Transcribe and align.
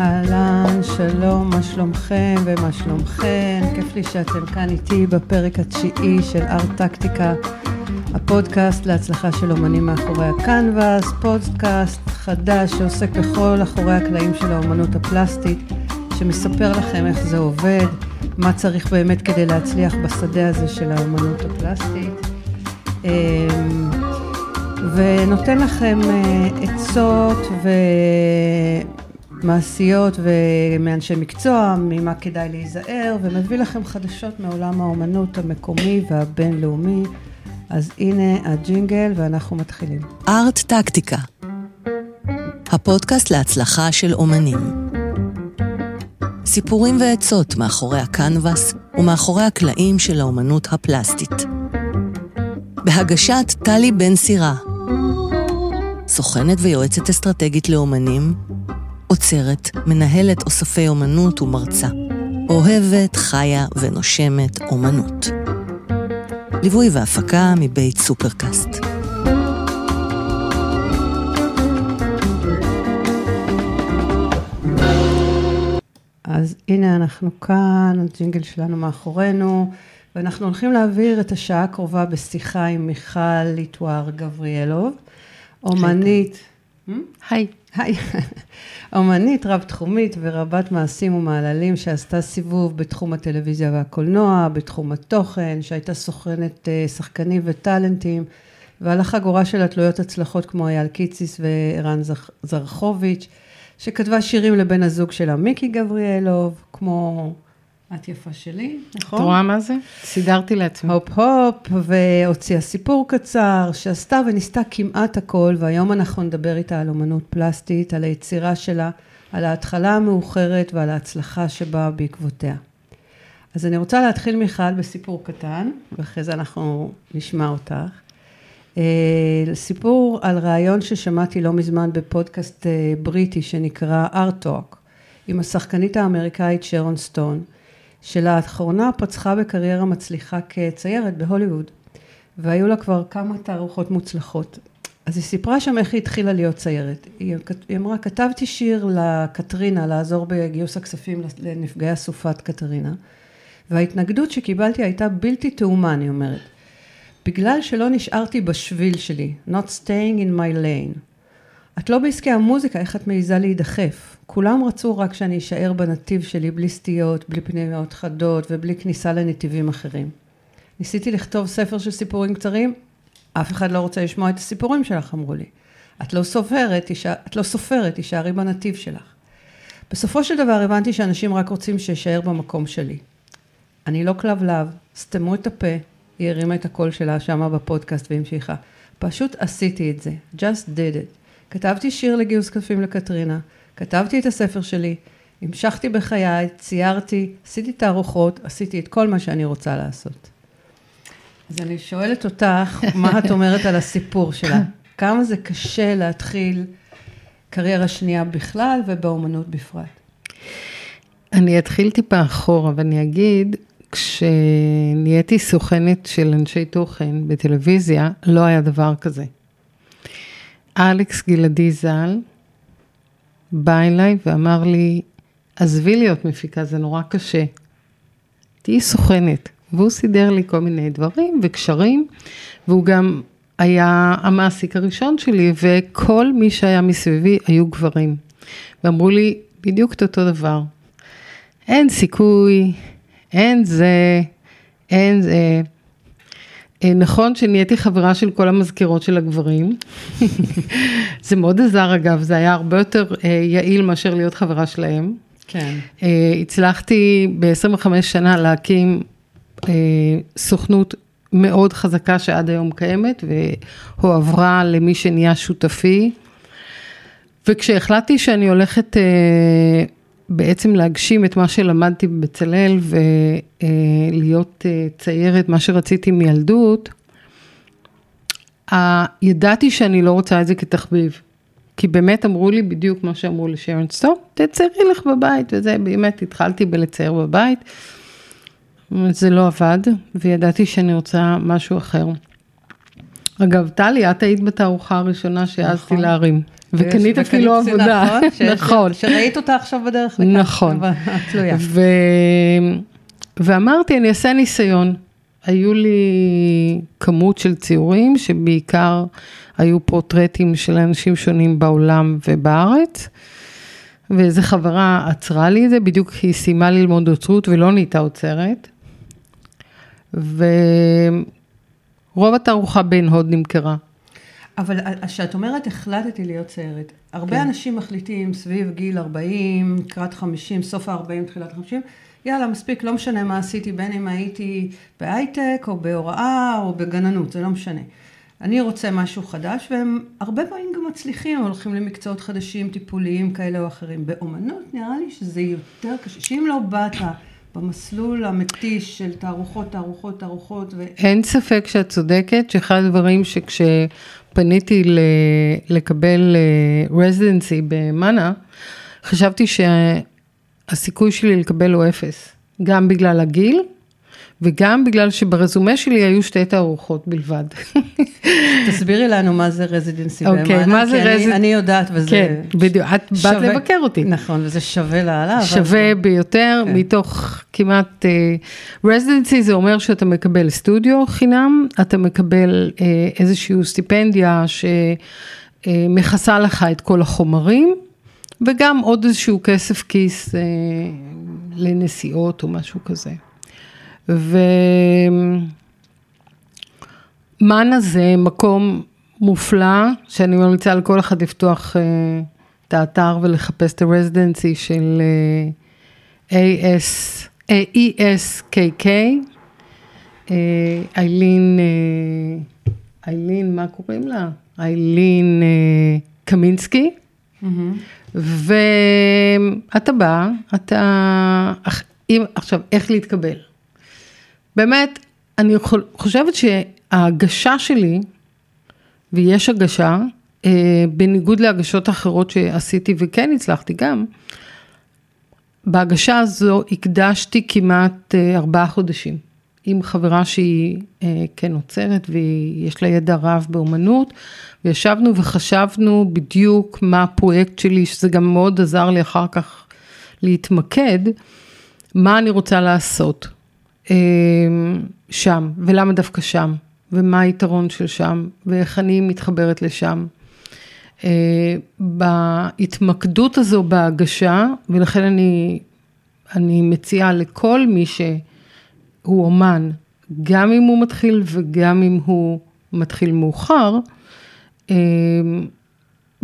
אהלן, 0.00 0.80
שלום, 0.82 1.50
מה 1.50 1.62
שלומכם 1.62 2.34
ומה 2.44 2.72
שלומכן? 2.72 3.62
כיף 3.74 3.94
לי 3.94 4.04
שאתם 4.04 4.46
כאן 4.46 4.70
איתי 4.70 5.06
בפרק 5.06 5.58
התשיעי 5.58 6.22
של 6.22 6.42
ארט-טקטיקה, 6.42 7.34
הפודקאסט 8.14 8.86
להצלחה 8.86 9.32
של 9.32 9.50
אומנים 9.50 9.86
מאחורי 9.86 10.26
הקנבאס, 10.26 11.04
פודקאסט 11.20 12.00
חדש 12.06 12.70
שעוסק 12.70 13.10
בכל 13.10 13.58
אחורי 13.62 13.92
הקלעים 13.92 14.34
של 14.34 14.52
האומנות 14.52 14.94
הפלסטית, 14.94 15.72
שמספר 16.18 16.72
לכם 16.72 17.06
איך 17.06 17.22
זה 17.22 17.38
עובד, 17.38 17.86
מה 18.38 18.52
צריך 18.52 18.90
באמת 18.90 19.22
כדי 19.22 19.46
להצליח 19.46 19.94
בשדה 19.94 20.48
הזה 20.48 20.68
של 20.68 20.92
האומנות 20.92 21.40
הפלסטית. 21.40 22.10
ונותן 24.94 25.58
לכם 25.58 26.00
אה, 26.04 26.48
עצות 26.62 27.38
ומעשיות 29.42 30.18
ומאנשי 30.22 31.14
מקצוע, 31.14 31.76
ממה 31.78 32.14
כדאי 32.14 32.48
להיזהר, 32.48 33.16
ומביא 33.22 33.58
לכם 33.58 33.84
חדשות 33.84 34.40
מעולם 34.40 34.80
האומנות 34.80 35.38
המקומי 35.38 36.04
והבינלאומי. 36.10 37.02
אז 37.70 37.90
הנה 37.98 38.52
הג'ינגל 38.52 39.12
ואנחנו 39.16 39.56
מתחילים. 39.56 40.00
ארט 40.28 40.58
טקטיקה, 40.58 41.16
הפודקאסט 42.70 43.30
להצלחה 43.30 43.92
של 43.92 44.14
אומנים. 44.14 44.58
סיפורים 46.46 47.00
ועצות 47.00 47.56
מאחורי 47.56 48.00
הקנבס 48.00 48.74
ומאחורי 48.98 49.42
הקלעים 49.42 49.98
של 49.98 50.20
האומנות 50.20 50.68
הפלסטית. 50.72 51.44
בהגשת 52.84 53.54
טלי 53.64 53.92
בן 53.92 54.16
סירה, 54.16 54.54
סוכנת 56.08 56.58
ויועצת 56.60 57.10
אסטרטגית 57.10 57.68
לאומנים, 57.68 58.34
עוצרת, 59.06 59.70
מנהלת 59.86 60.42
אוספי 60.42 60.88
אומנות 60.88 61.42
ומרצה, 61.42 61.88
אוהבת, 62.48 63.16
חיה 63.16 63.66
ונושמת 63.76 64.62
אומנות. 64.62 65.26
ליווי 66.62 66.88
והפקה 66.92 67.54
מבית 67.56 67.98
סופרקאסט. 67.98 68.68
אז 76.24 76.54
הנה 76.68 76.96
אנחנו 76.96 77.40
כאן, 77.40 77.96
הג'ינגל 78.04 78.42
שלנו 78.42 78.76
מאחורינו, 78.76 79.72
ואנחנו 80.16 80.46
הולכים 80.46 80.72
להעביר 80.72 81.20
את 81.20 81.32
השעה 81.32 81.62
הקרובה 81.64 82.04
בשיחה 82.04 82.64
עם 82.64 82.86
מיכל 82.86 83.44
ליטואר 83.44 84.10
גבריאלוב, 84.10 84.92
אומנית... 85.64 86.38
היי. 87.30 87.46
היי. 87.76 87.94
אומנית 88.96 89.46
רב-תחומית 89.46 90.16
ורבת 90.20 90.72
מעשים 90.72 91.14
ומעללים 91.14 91.76
שעשתה 91.76 92.20
סיבוב 92.20 92.76
בתחום 92.76 93.12
הטלוויזיה 93.12 93.70
והקולנוע, 93.72 94.48
בתחום 94.52 94.92
התוכן, 94.92 95.58
שהייתה 95.62 95.94
סוכנת 95.94 96.68
אה, 96.68 96.88
שחקנים 96.88 97.42
וטאלנטים, 97.44 98.24
ועל 98.80 99.00
החגורה 99.00 99.44
של 99.44 99.62
התלויות 99.62 100.00
הצלחות 100.00 100.46
כמו 100.46 100.68
אייל 100.68 100.86
קיציס 100.86 101.40
וערן 101.40 102.00
זרחוביץ', 102.42 103.28
שכתבה 103.78 104.22
שירים 104.22 104.54
לבן 104.54 104.82
הזוג 104.82 105.12
שלה, 105.12 105.36
מיקי 105.36 105.68
גבריאלוב, 105.68 106.64
כמו 106.72 107.32
את 107.94 108.08
יפה 108.08 108.32
שלי, 108.32 108.78
נכון? 108.94 109.18
את 109.18 109.24
רואה 109.24 109.42
מה 109.42 109.60
זה? 109.60 109.74
סידרתי 110.02 110.56
לעצמי. 110.56 110.92
הופ 110.92 111.10
הופ, 111.10 111.68
והוציאה 111.70 112.60
סיפור 112.60 113.08
קצר, 113.08 113.70
שעשתה 113.72 114.20
וניסתה 114.26 114.60
כמעט 114.70 115.16
הכל, 115.16 115.54
והיום 115.58 115.92
אנחנו 115.92 116.22
נדבר 116.22 116.56
איתה 116.56 116.80
על 116.80 116.88
אומנות 116.88 117.22
פלסטית, 117.30 117.94
על 117.94 118.04
היצירה 118.04 118.56
שלה, 118.56 118.90
על 119.32 119.44
ההתחלה 119.44 119.96
המאוחרת 119.96 120.74
ועל 120.74 120.90
ההצלחה 120.90 121.48
שבאה 121.48 121.90
בעקבותיה. 121.90 122.56
אז 123.54 123.66
אני 123.66 123.76
רוצה 123.76 124.00
להתחיל 124.00 124.36
מיכל 124.36 124.72
בסיפור 124.72 125.24
קטן, 125.24 125.70
ואחרי 125.92 126.24
זה 126.24 126.32
אנחנו 126.32 126.92
נשמע 127.14 127.48
אותך. 127.48 127.74
אה, 128.78 129.44
סיפור 129.54 130.18
על 130.22 130.38
ראיון 130.38 130.80
ששמעתי 130.80 131.40
לא 131.40 131.52
מזמן 131.52 131.90
בפודקאסט 131.92 132.66
אה, 132.66 132.94
בריטי 133.02 133.42
שנקרא 133.42 134.08
Art 134.12 134.46
Talk, 134.46 134.76
עם 135.28 135.40
השחקנית 135.40 135.96
האמריקאית 135.96 136.62
שרון 136.62 136.96
סטון. 136.96 137.44
שלאחרונה 138.04 138.90
פצחה 138.98 139.34
בקריירה 139.34 139.84
מצליחה 139.84 140.40
כציירת 140.48 141.16
בהוליווד, 141.16 141.70
והיו 142.38 142.66
לה 142.66 142.76
כבר 142.76 143.04
כמה 143.10 143.38
תערוכות 143.38 143.90
מוצלחות. 143.90 144.58
אז 145.06 145.16
היא 145.16 145.24
סיפרה 145.24 145.60
שם 145.60 145.78
איך 145.78 145.92
היא 145.92 146.00
התחילה 146.00 146.32
להיות 146.32 146.56
ציירת. 146.56 147.06
היא, 147.18 147.36
אמרה, 147.76 147.98
כתבתי 147.98 148.46
שיר 148.46 148.88
לקטרינה, 148.90 149.86
לעזור 149.86 150.26
בגיוס 150.26 150.76
הכספים 150.76 151.22
לנפגעי 151.38 151.92
אסופת 151.92 152.40
קטרינה, 152.40 152.94
וההתנגדות 153.70 154.30
שקיבלתי 154.30 154.82
הייתה 154.82 155.08
בלתי 155.08 155.50
תאומה, 155.50 155.94
אני 155.94 156.08
אומרת. 156.08 156.40
בגלל 157.26 157.58
שלא 157.62 157.88
נשארתי 157.88 158.40
בשביל 158.40 158.96
שלי, 158.96 159.34
not 159.48 159.66
staying 159.66 160.18
in 160.18 160.38
my 160.38 160.56
lane. 160.56 160.98
את 161.78 161.90
לא 161.90 161.98
בעסקי 161.98 162.30
המוזיקה, 162.30 162.80
איך 162.80 162.96
את 162.96 163.06
מעיזה 163.06 163.38
להידחף? 163.38 164.13
כולם 164.26 164.64
רצו 164.64 164.98
רק 164.98 165.14
שאני 165.14 165.38
אשאר 165.38 165.72
בנתיב 165.72 166.22
שלי 166.22 166.50
בלי 166.50 166.68
סטיות, 166.68 167.28
בלי 167.28 167.40
פנימיות 167.40 167.92
חדות 167.92 168.46
ובלי 168.50 168.76
כניסה 168.76 169.12
לנתיבים 169.12 169.68
אחרים. 169.68 170.10
ניסיתי 170.80 171.10
לכתוב 171.10 171.46
ספר 171.46 171.78
של 171.78 171.90
סיפורים 171.90 172.34
קצרים, 172.34 172.74
אף 173.32 173.52
אחד 173.52 173.72
לא 173.72 173.78
רוצה 173.78 174.04
לשמוע 174.04 174.30
את 174.30 174.36
הסיפורים 174.36 174.84
שלך, 174.84 175.14
אמרו 175.14 175.34
לי. 175.34 175.44
את 176.02 176.12
לא 176.12 176.22
סופרת, 176.22 176.90
את 177.26 177.36
לא 177.36 177.42
סופרת, 177.42 177.94
תישארי 177.94 178.32
בנתיב 178.32 178.74
שלך. 178.74 179.02
בסופו 179.90 180.24
של 180.24 180.36
דבר 180.36 180.52
הבנתי 180.52 180.92
שאנשים 180.92 181.34
רק 181.34 181.48
רוצים 181.48 181.78
שאשאר 181.78 182.20
במקום 182.20 182.66
שלי. 182.66 182.98
אני 183.86 184.04
לא 184.04 184.12
כלבלב, 184.12 184.68
סתמו 184.96 185.34
את 185.34 185.46
הפה, 185.46 185.76
היא 186.18 186.30
הרימה 186.30 186.54
את 186.54 186.64
הקול 186.64 186.90
שלה 186.90 187.20
שמה 187.20 187.48
בפודקאסט 187.48 188.06
והמשיכה. 188.10 188.54
פשוט 188.98 189.36
עשיתי 189.38 189.90
את 189.90 190.02
זה, 190.02 190.12
just 190.36 190.68
did 190.76 190.94
it. 190.94 191.14
כתבתי 191.50 191.90
שיר 191.90 192.16
לגיוס 192.16 192.50
כספים 192.50 192.80
לקטרינה, 192.80 193.38
כתבתי 193.76 194.20
את 194.20 194.26
הספר 194.26 194.60
שלי, 194.60 194.96
המשכתי 195.42 195.88
בחיי, 195.88 196.48
ציירתי, 196.58 197.30
עשיתי 197.46 197.72
תערוכות, 197.72 198.40
עשיתי 198.44 198.78
את 198.78 198.88
כל 198.88 199.08
מה 199.08 199.18
שאני 199.18 199.44
רוצה 199.44 199.76
לעשות. 199.76 200.30
אז 201.50 201.56
אני 201.60 201.78
שואלת 201.78 202.24
אותך, 202.24 202.84
מה 202.94 203.18
את 203.18 203.30
אומרת 203.30 203.66
על 203.66 203.76
הסיפור 203.76 204.32
שלה? 204.32 204.62
כמה 204.98 205.24
זה 205.24 205.36
קשה 205.36 205.94
להתחיל 205.94 206.64
קריירה 207.50 207.88
שנייה 207.88 208.24
בכלל 208.24 208.80
ובאומנות 208.86 209.48
בפרט? 209.48 209.84
אני 211.32 211.58
אתחיל 211.58 211.90
טיפה 211.90 212.22
אחורה 212.22 212.72
ואני 212.76 213.02
אגיד, 213.02 213.56
כשנהייתי 213.92 215.38
סוכנת 215.38 216.06
של 216.06 216.34
אנשי 216.34 216.64
תוכן 216.64 217.28
בטלוויזיה, 217.28 218.10
לא 218.26 218.40
היה 218.40 218.60
דבר 218.60 218.94
כזה. 219.00 219.24
אלכס 220.78 221.22
גלעדי 221.28 221.70
ז"ל 221.70 222.18
בא 223.56 223.80
אליי 223.80 224.16
ואמר 224.26 224.64
לי, 224.64 225.00
עזבי 225.56 225.96
להיות 225.96 226.24
מפיקה, 226.24 226.64
זה 226.64 226.78
נורא 226.78 227.02
קשה. 227.02 227.44
תהיי 228.62 228.80
סוכנת. 228.80 229.48
והוא 229.72 229.90
סידר 229.90 230.30
לי 230.30 230.42
כל 230.46 230.58
מיני 230.58 230.90
דברים 230.90 231.40
וקשרים, 231.42 232.06
והוא 232.68 232.84
גם 232.84 233.22
היה 233.58 234.14
המעסיק 234.20 234.76
הראשון 234.76 235.18
שלי, 235.18 235.52
וכל 235.62 236.32
מי 236.32 236.50
שהיה 236.50 236.80
מסביבי 236.80 237.38
היו 237.46 237.66
גברים. 237.66 238.16
ואמרו 238.84 239.10
לי 239.10 239.38
בדיוק 239.60 239.92
את 239.92 240.02
אותו 240.02 240.30
דבר. 240.30 240.62
אין 241.68 241.88
סיכוי, 241.88 242.72
אין 243.32 243.64
זה, 243.64 244.22
אין 244.90 245.22
זה. 245.22 245.62
אה, 246.84 246.94
נכון 246.94 247.34
שנהייתי 247.34 247.76
חברה 247.76 248.14
של 248.14 248.30
כל 248.30 248.48
המזכירות 248.48 249.02
של 249.02 249.16
הגברים. 249.16 249.76
זה 251.28 251.36
מאוד 251.36 251.60
עזר 251.60 251.94
אגב, 251.94 252.22
זה 252.22 252.36
היה 252.36 252.52
הרבה 252.52 252.78
יותר 252.78 253.14
אה, 253.24 253.30
יעיל 253.30 253.82
מאשר 253.82 254.14
להיות 254.14 254.34
חברה 254.34 254.66
שלהם. 254.66 255.12
כן. 255.48 255.74
אה, 256.02 256.34
הצלחתי 256.40 257.28
ב-25 257.38 258.02
שנה 258.02 258.36
להקים 258.36 259.02
סוכנות 260.36 260.94
מאוד 261.32 261.72
חזקה 261.72 262.18
שעד 262.18 262.50
היום 262.50 262.70
קיימת 262.70 263.24
והועברה 263.98 264.64
למי 264.64 264.94
שנהיה 264.94 265.34
שותפי. 265.34 266.10
וכשהחלטתי 267.48 268.18
שאני 268.18 268.48
הולכת 268.48 268.96
בעצם 270.28 270.74
להגשים 270.74 271.24
את 271.24 271.36
מה 271.36 271.48
שלמדתי 271.48 272.06
בבצלאל 272.06 272.78
ולהיות 273.62 274.66
אה, 274.66 274.86
ציירת, 274.98 275.48
מה 275.48 275.60
שרציתי 275.60 276.10
מילדות, 276.10 276.88
ידעתי 279.22 279.70
שאני 279.70 280.02
לא 280.02 280.12
רוצה 280.12 280.40
את 280.40 280.46
זה 280.46 280.54
כתחביב. 280.54 281.20
כי 281.76 281.88
באמת 281.88 282.24
אמרו 282.24 282.50
לי 282.50 282.62
בדיוק 282.62 283.04
מה 283.04 283.14
שאמרו 283.14 283.48
לשרון 283.48 283.86
סטופ, 283.90 284.18
תציירי 284.34 284.90
לך 284.90 285.06
בבית, 285.06 285.52
וזה 285.52 285.78
באמת 285.78 286.22
התחלתי 286.22 286.64
בלצייר 286.66 287.12
בבית. 287.12 287.58
זה 289.10 289.30
לא 289.30 289.46
עבד, 289.46 289.78
וידעתי 290.14 290.66
שאני 290.66 290.94
רוצה 290.94 291.38
משהו 291.38 291.78
אחר. 291.78 292.06
אגב, 293.42 293.68
טלי, 293.68 294.10
את 294.10 294.22
היית 294.22 294.40
בתערוכה 294.40 294.98
הראשונה 294.98 295.46
שהעזתי 295.46 295.94
נכון. 295.94 296.00
להרים, 296.00 296.42
וקנית 296.72 297.18
אפילו 297.18 297.54
עבודה. 297.54 298.18
נכון, 298.26 298.46
נכון. 298.52 298.94
שראית 298.94 299.36
אותה 299.36 299.56
עכשיו 299.56 299.80
בדרך 299.86 300.12
לכאן. 300.14 300.36
נכון. 300.36 300.76
אבל- 300.76 300.90
תלויה. 301.32 301.56
ו... 301.60 301.80
ואמרתי, 303.40 303.98
אני 303.98 304.08
אעשה 304.08 304.32
ניסיון. 304.32 304.94
היו 305.46 305.74
לי 305.74 306.00
כמות 307.00 307.38
של 307.38 307.54
ציורים 307.54 308.18
שבעיקר 308.18 309.04
היו 309.58 309.86
פורטרטים 309.86 310.54
של 310.54 310.76
אנשים 310.78 311.16
שונים 311.16 311.58
בעולם 311.58 312.18
ובארץ. 312.28 313.08
ואיזה 314.10 314.42
חברה 314.42 315.06
עצרה 315.10 315.50
לי 315.50 315.64
את 315.64 315.70
זה, 315.70 315.80
בדיוק 315.80 316.12
היא 316.12 316.32
סיימה 316.32 316.70
ללמוד 316.70 317.08
אוצרות 317.08 317.48
ולא 317.48 317.72
נהייתה 317.72 317.98
עוצרת. 317.98 318.68
ורוב 322.16 322.34
התערוכה 322.34 322.82
בעין 322.82 323.08
הוד 323.08 323.26
נמכרה. 323.30 323.76
אבל 324.58 324.76
כשאת 325.06 325.34
אומרת 325.34 325.66
החלטתי 325.66 326.24
להיות 326.24 326.46
ציירת, 326.46 326.92
הרבה 327.12 327.36
כן. 327.36 327.40
אנשים 327.40 327.76
מחליטים 327.76 328.34
סביב 328.34 328.70
גיל 328.70 328.98
40, 328.98 329.76
לקראת 329.76 330.14
50, 330.14 330.62
סוף 330.62 330.88
ה-40, 330.88 331.26
תחילת 331.26 331.52
ה-50, 331.52 331.74
יאללה, 332.24 332.46
מספיק, 332.46 332.82
לא 332.82 332.92
משנה 332.92 333.24
מה 333.24 333.38
עשיתי, 333.38 333.72
בין 333.72 333.92
אם 333.92 334.08
הייתי 334.08 334.70
בהייטק, 335.00 335.64
או 335.68 335.76
בהוראה, 335.76 336.58
או 336.62 336.74
בגננות, 336.74 337.32
זה 337.32 337.42
לא 337.42 337.48
משנה. 337.48 337.80
אני 338.40 338.60
רוצה 338.60 338.90
משהו 338.90 339.22
חדש, 339.22 339.68
והם 339.70 340.04
הרבה 340.20 340.46
פעמים 340.46 340.66
גם 340.74 340.86
מצליחים, 340.90 341.38
הולכים 341.38 341.74
למקצועות 341.74 342.20
חדשים, 342.20 342.68
טיפוליים 342.68 343.32
כאלה 343.32 343.60
או 343.60 343.66
אחרים. 343.66 344.06
באומנות 344.06 344.62
נראה 344.72 344.98
לי 344.98 345.10
שזה 345.10 345.40
יותר 345.40 345.94
קשה, 346.04 346.20
שאם 346.20 346.44
לא 346.48 346.58
באת 346.58 346.94
במסלול 347.54 348.24
המתיש 348.24 348.98
של 348.98 349.12
תערוכות, 349.12 349.72
תערוכות, 349.72 350.20
תערוכות, 350.20 350.74
ו... 350.76 350.84
אין 350.98 351.22
ספק 351.22 351.64
שאת 351.68 351.88
צודקת, 351.88 352.50
שאחד 352.50 352.82
הדברים 352.84 353.22
שכשפניתי 353.24 354.84
ל- 354.84 354.98
לקבל 355.70 356.36
רזידנסי 356.90 357.62
במאנה, 357.68 358.32
חשבתי 359.04 359.44
שהסיכוי 359.46 361.12
שלי 361.12 361.36
לקבל 361.36 361.72
הוא 361.72 361.84
אפס. 361.88 362.28
גם 362.62 362.88
בגלל 362.88 363.20
הגיל, 363.20 363.62
וגם 364.44 364.84
בגלל 364.84 365.10
שברזומה 365.10 365.76
שלי 365.76 366.02
היו 366.02 366.22
שתי 366.22 366.44
תערוכות 366.44 367.02
בלבד. 367.08 367.44
תסבירי 368.68 369.08
לנו 369.08 369.32
מה 369.32 369.50
זה 369.50 369.64
residency 369.64 370.26
אוקיי, 370.26 370.44
במאנה, 370.44 370.66
מה 370.66 370.86
זה 370.86 371.02
אני- 371.02 371.10
resid- 371.14 371.28
אני 371.28 371.46
יודעת 371.52 371.90
וזה 371.94 372.10
כן, 372.10 372.34
בדיוק, 372.54 372.86
את 372.94 373.00
באת 373.12 373.16
שווה- 373.20 373.38
לבקר 373.52 373.78
אותי. 373.82 374.04
נכון, 374.04 374.40
וזה 374.44 374.60
שווה 374.60 374.98
לאללה. 375.04 375.36
אבל- 375.38 375.44
שווה 375.46 375.94
ביותר, 375.94 376.62
כן. 376.66 376.72
מתוך 376.76 377.40
כמעט, 377.52 378.04
residency 378.84 379.42
זה 379.42 379.52
אומר 379.52 379.78
שאתה 379.78 380.04
מקבל 380.04 380.50
סטודיו 380.50 381.04
חינם, 381.06 381.66
אתה 381.80 381.98
מקבל 381.98 382.70
אה, 382.80 382.86
איזושהי 383.18 383.56
סטיפנדיה 383.64 384.44
שמכסה 385.66 386.38
לך 386.38 386.66
את 386.72 386.80
כל 386.80 387.00
החומרים, 387.02 387.74
וגם 388.46 388.78
עוד 388.78 389.04
איזשהו 389.04 389.40
כסף 389.44 389.82
כיס 389.82 390.34
אה, 390.34 390.40
לנסיעות 391.56 392.42
או 392.42 392.48
משהו 392.48 392.80
כזה. 392.84 393.10
ומאנה 394.08 395.40
זה 397.80 398.14
מקום 398.18 398.82
מופלא, 399.20 399.86
שאני 400.08 400.36
ממליצה 400.36 400.74
לכל 400.74 401.00
אחד 401.00 401.22
לפתוח 401.22 401.76
אה, 401.76 401.82
את 402.68 402.74
האתר 402.74 403.18
ולחפש 403.22 403.72
את 403.72 403.82
הרזידנסי 403.82 404.54
של 404.54 405.02
אה, 406.32 406.44
AS, 406.70 407.28
ESKK, 407.50 408.86
אה, 410.30 410.82
איילין, 410.96 411.58
איילין, 413.06 413.56
מה 413.56 413.66
קוראים 413.66 414.08
לה? 414.08 414.28
איילין 414.58 415.42
קמינסקי. 416.24 416.90
מהמם. 417.42 417.76
ואתה 418.14 419.92
בא, 419.92 420.28
אתה, 420.54 421.52
אם, 422.10 422.24
עכשיו, 422.34 422.60
איך 422.72 422.90
להתקבל? 422.90 423.36
באמת, 424.56 424.98
אני 425.38 425.54
חושבת 425.96 426.34
שההגשה 426.34 427.58
שלי, 427.58 428.00
ויש 429.12 429.48
הגשה, 429.48 429.98
אה, 430.44 430.84
בניגוד 430.92 431.40
להגשות 431.40 431.88
אחרות 431.88 432.30
שעשיתי 432.30 432.94
וכן 432.98 433.30
הצלחתי 433.34 433.74
גם, 433.76 434.04
בהגשה 435.64 436.18
הזו 436.18 436.62
הקדשתי 436.72 437.46
כמעט 437.48 438.14
אה, 438.14 438.36
ארבעה 438.36 438.66
חודשים. 438.66 439.18
עם 439.66 439.82
חברה 439.82 440.24
שהיא 440.24 440.78
אה, 441.02 441.24
כן 441.36 441.52
עוצרת 441.52 442.06
ויש 442.08 442.82
לה 442.82 442.88
ידע 442.88 443.16
רב 443.22 443.46
באומנות, 443.48 444.12
וישבנו 444.64 445.16
וחשבנו 445.16 446.10
בדיוק 446.12 446.78
מה 446.82 447.02
הפרויקט 447.02 447.58
שלי, 447.58 447.86
שזה 447.86 448.08
גם 448.08 448.24
מאוד 448.24 448.60
עזר 448.60 448.90
לי 448.90 449.00
אחר 449.00 449.26
כך 449.32 449.66
להתמקד, 450.22 450.98
מה 451.94 452.18
אני 452.18 452.30
רוצה 452.30 452.60
לעשות 452.60 453.28
שם, 455.10 455.50
ולמה 455.58 455.92
דווקא 455.92 456.20
שם, 456.20 456.54
ומה 456.92 457.20
היתרון 457.20 457.70
של 457.70 457.86
שם, 457.86 458.28
ואיך 458.46 458.78
אני 458.78 459.00
מתחברת 459.00 459.62
לשם. 459.62 460.06
אה, 461.04 461.56
בהתמקדות 461.78 463.38
הזו 463.38 463.62
בהגשה, 463.62 464.46
ולכן 464.68 465.02
אני, 465.02 465.58
אני 466.36 466.62
מציעה 466.62 467.12
לכל 467.12 467.66
מי 467.66 467.86
שהוא 467.86 469.24
אומן, 469.24 469.70
גם 470.22 470.52
אם 470.52 470.62
הוא 470.62 470.82
מתחיל 470.82 471.22
וגם 471.26 471.82
אם 471.82 472.00
הוא 472.04 472.40
מתחיל 472.72 473.12
מאוחר, 473.12 473.78
אה, 474.70 474.76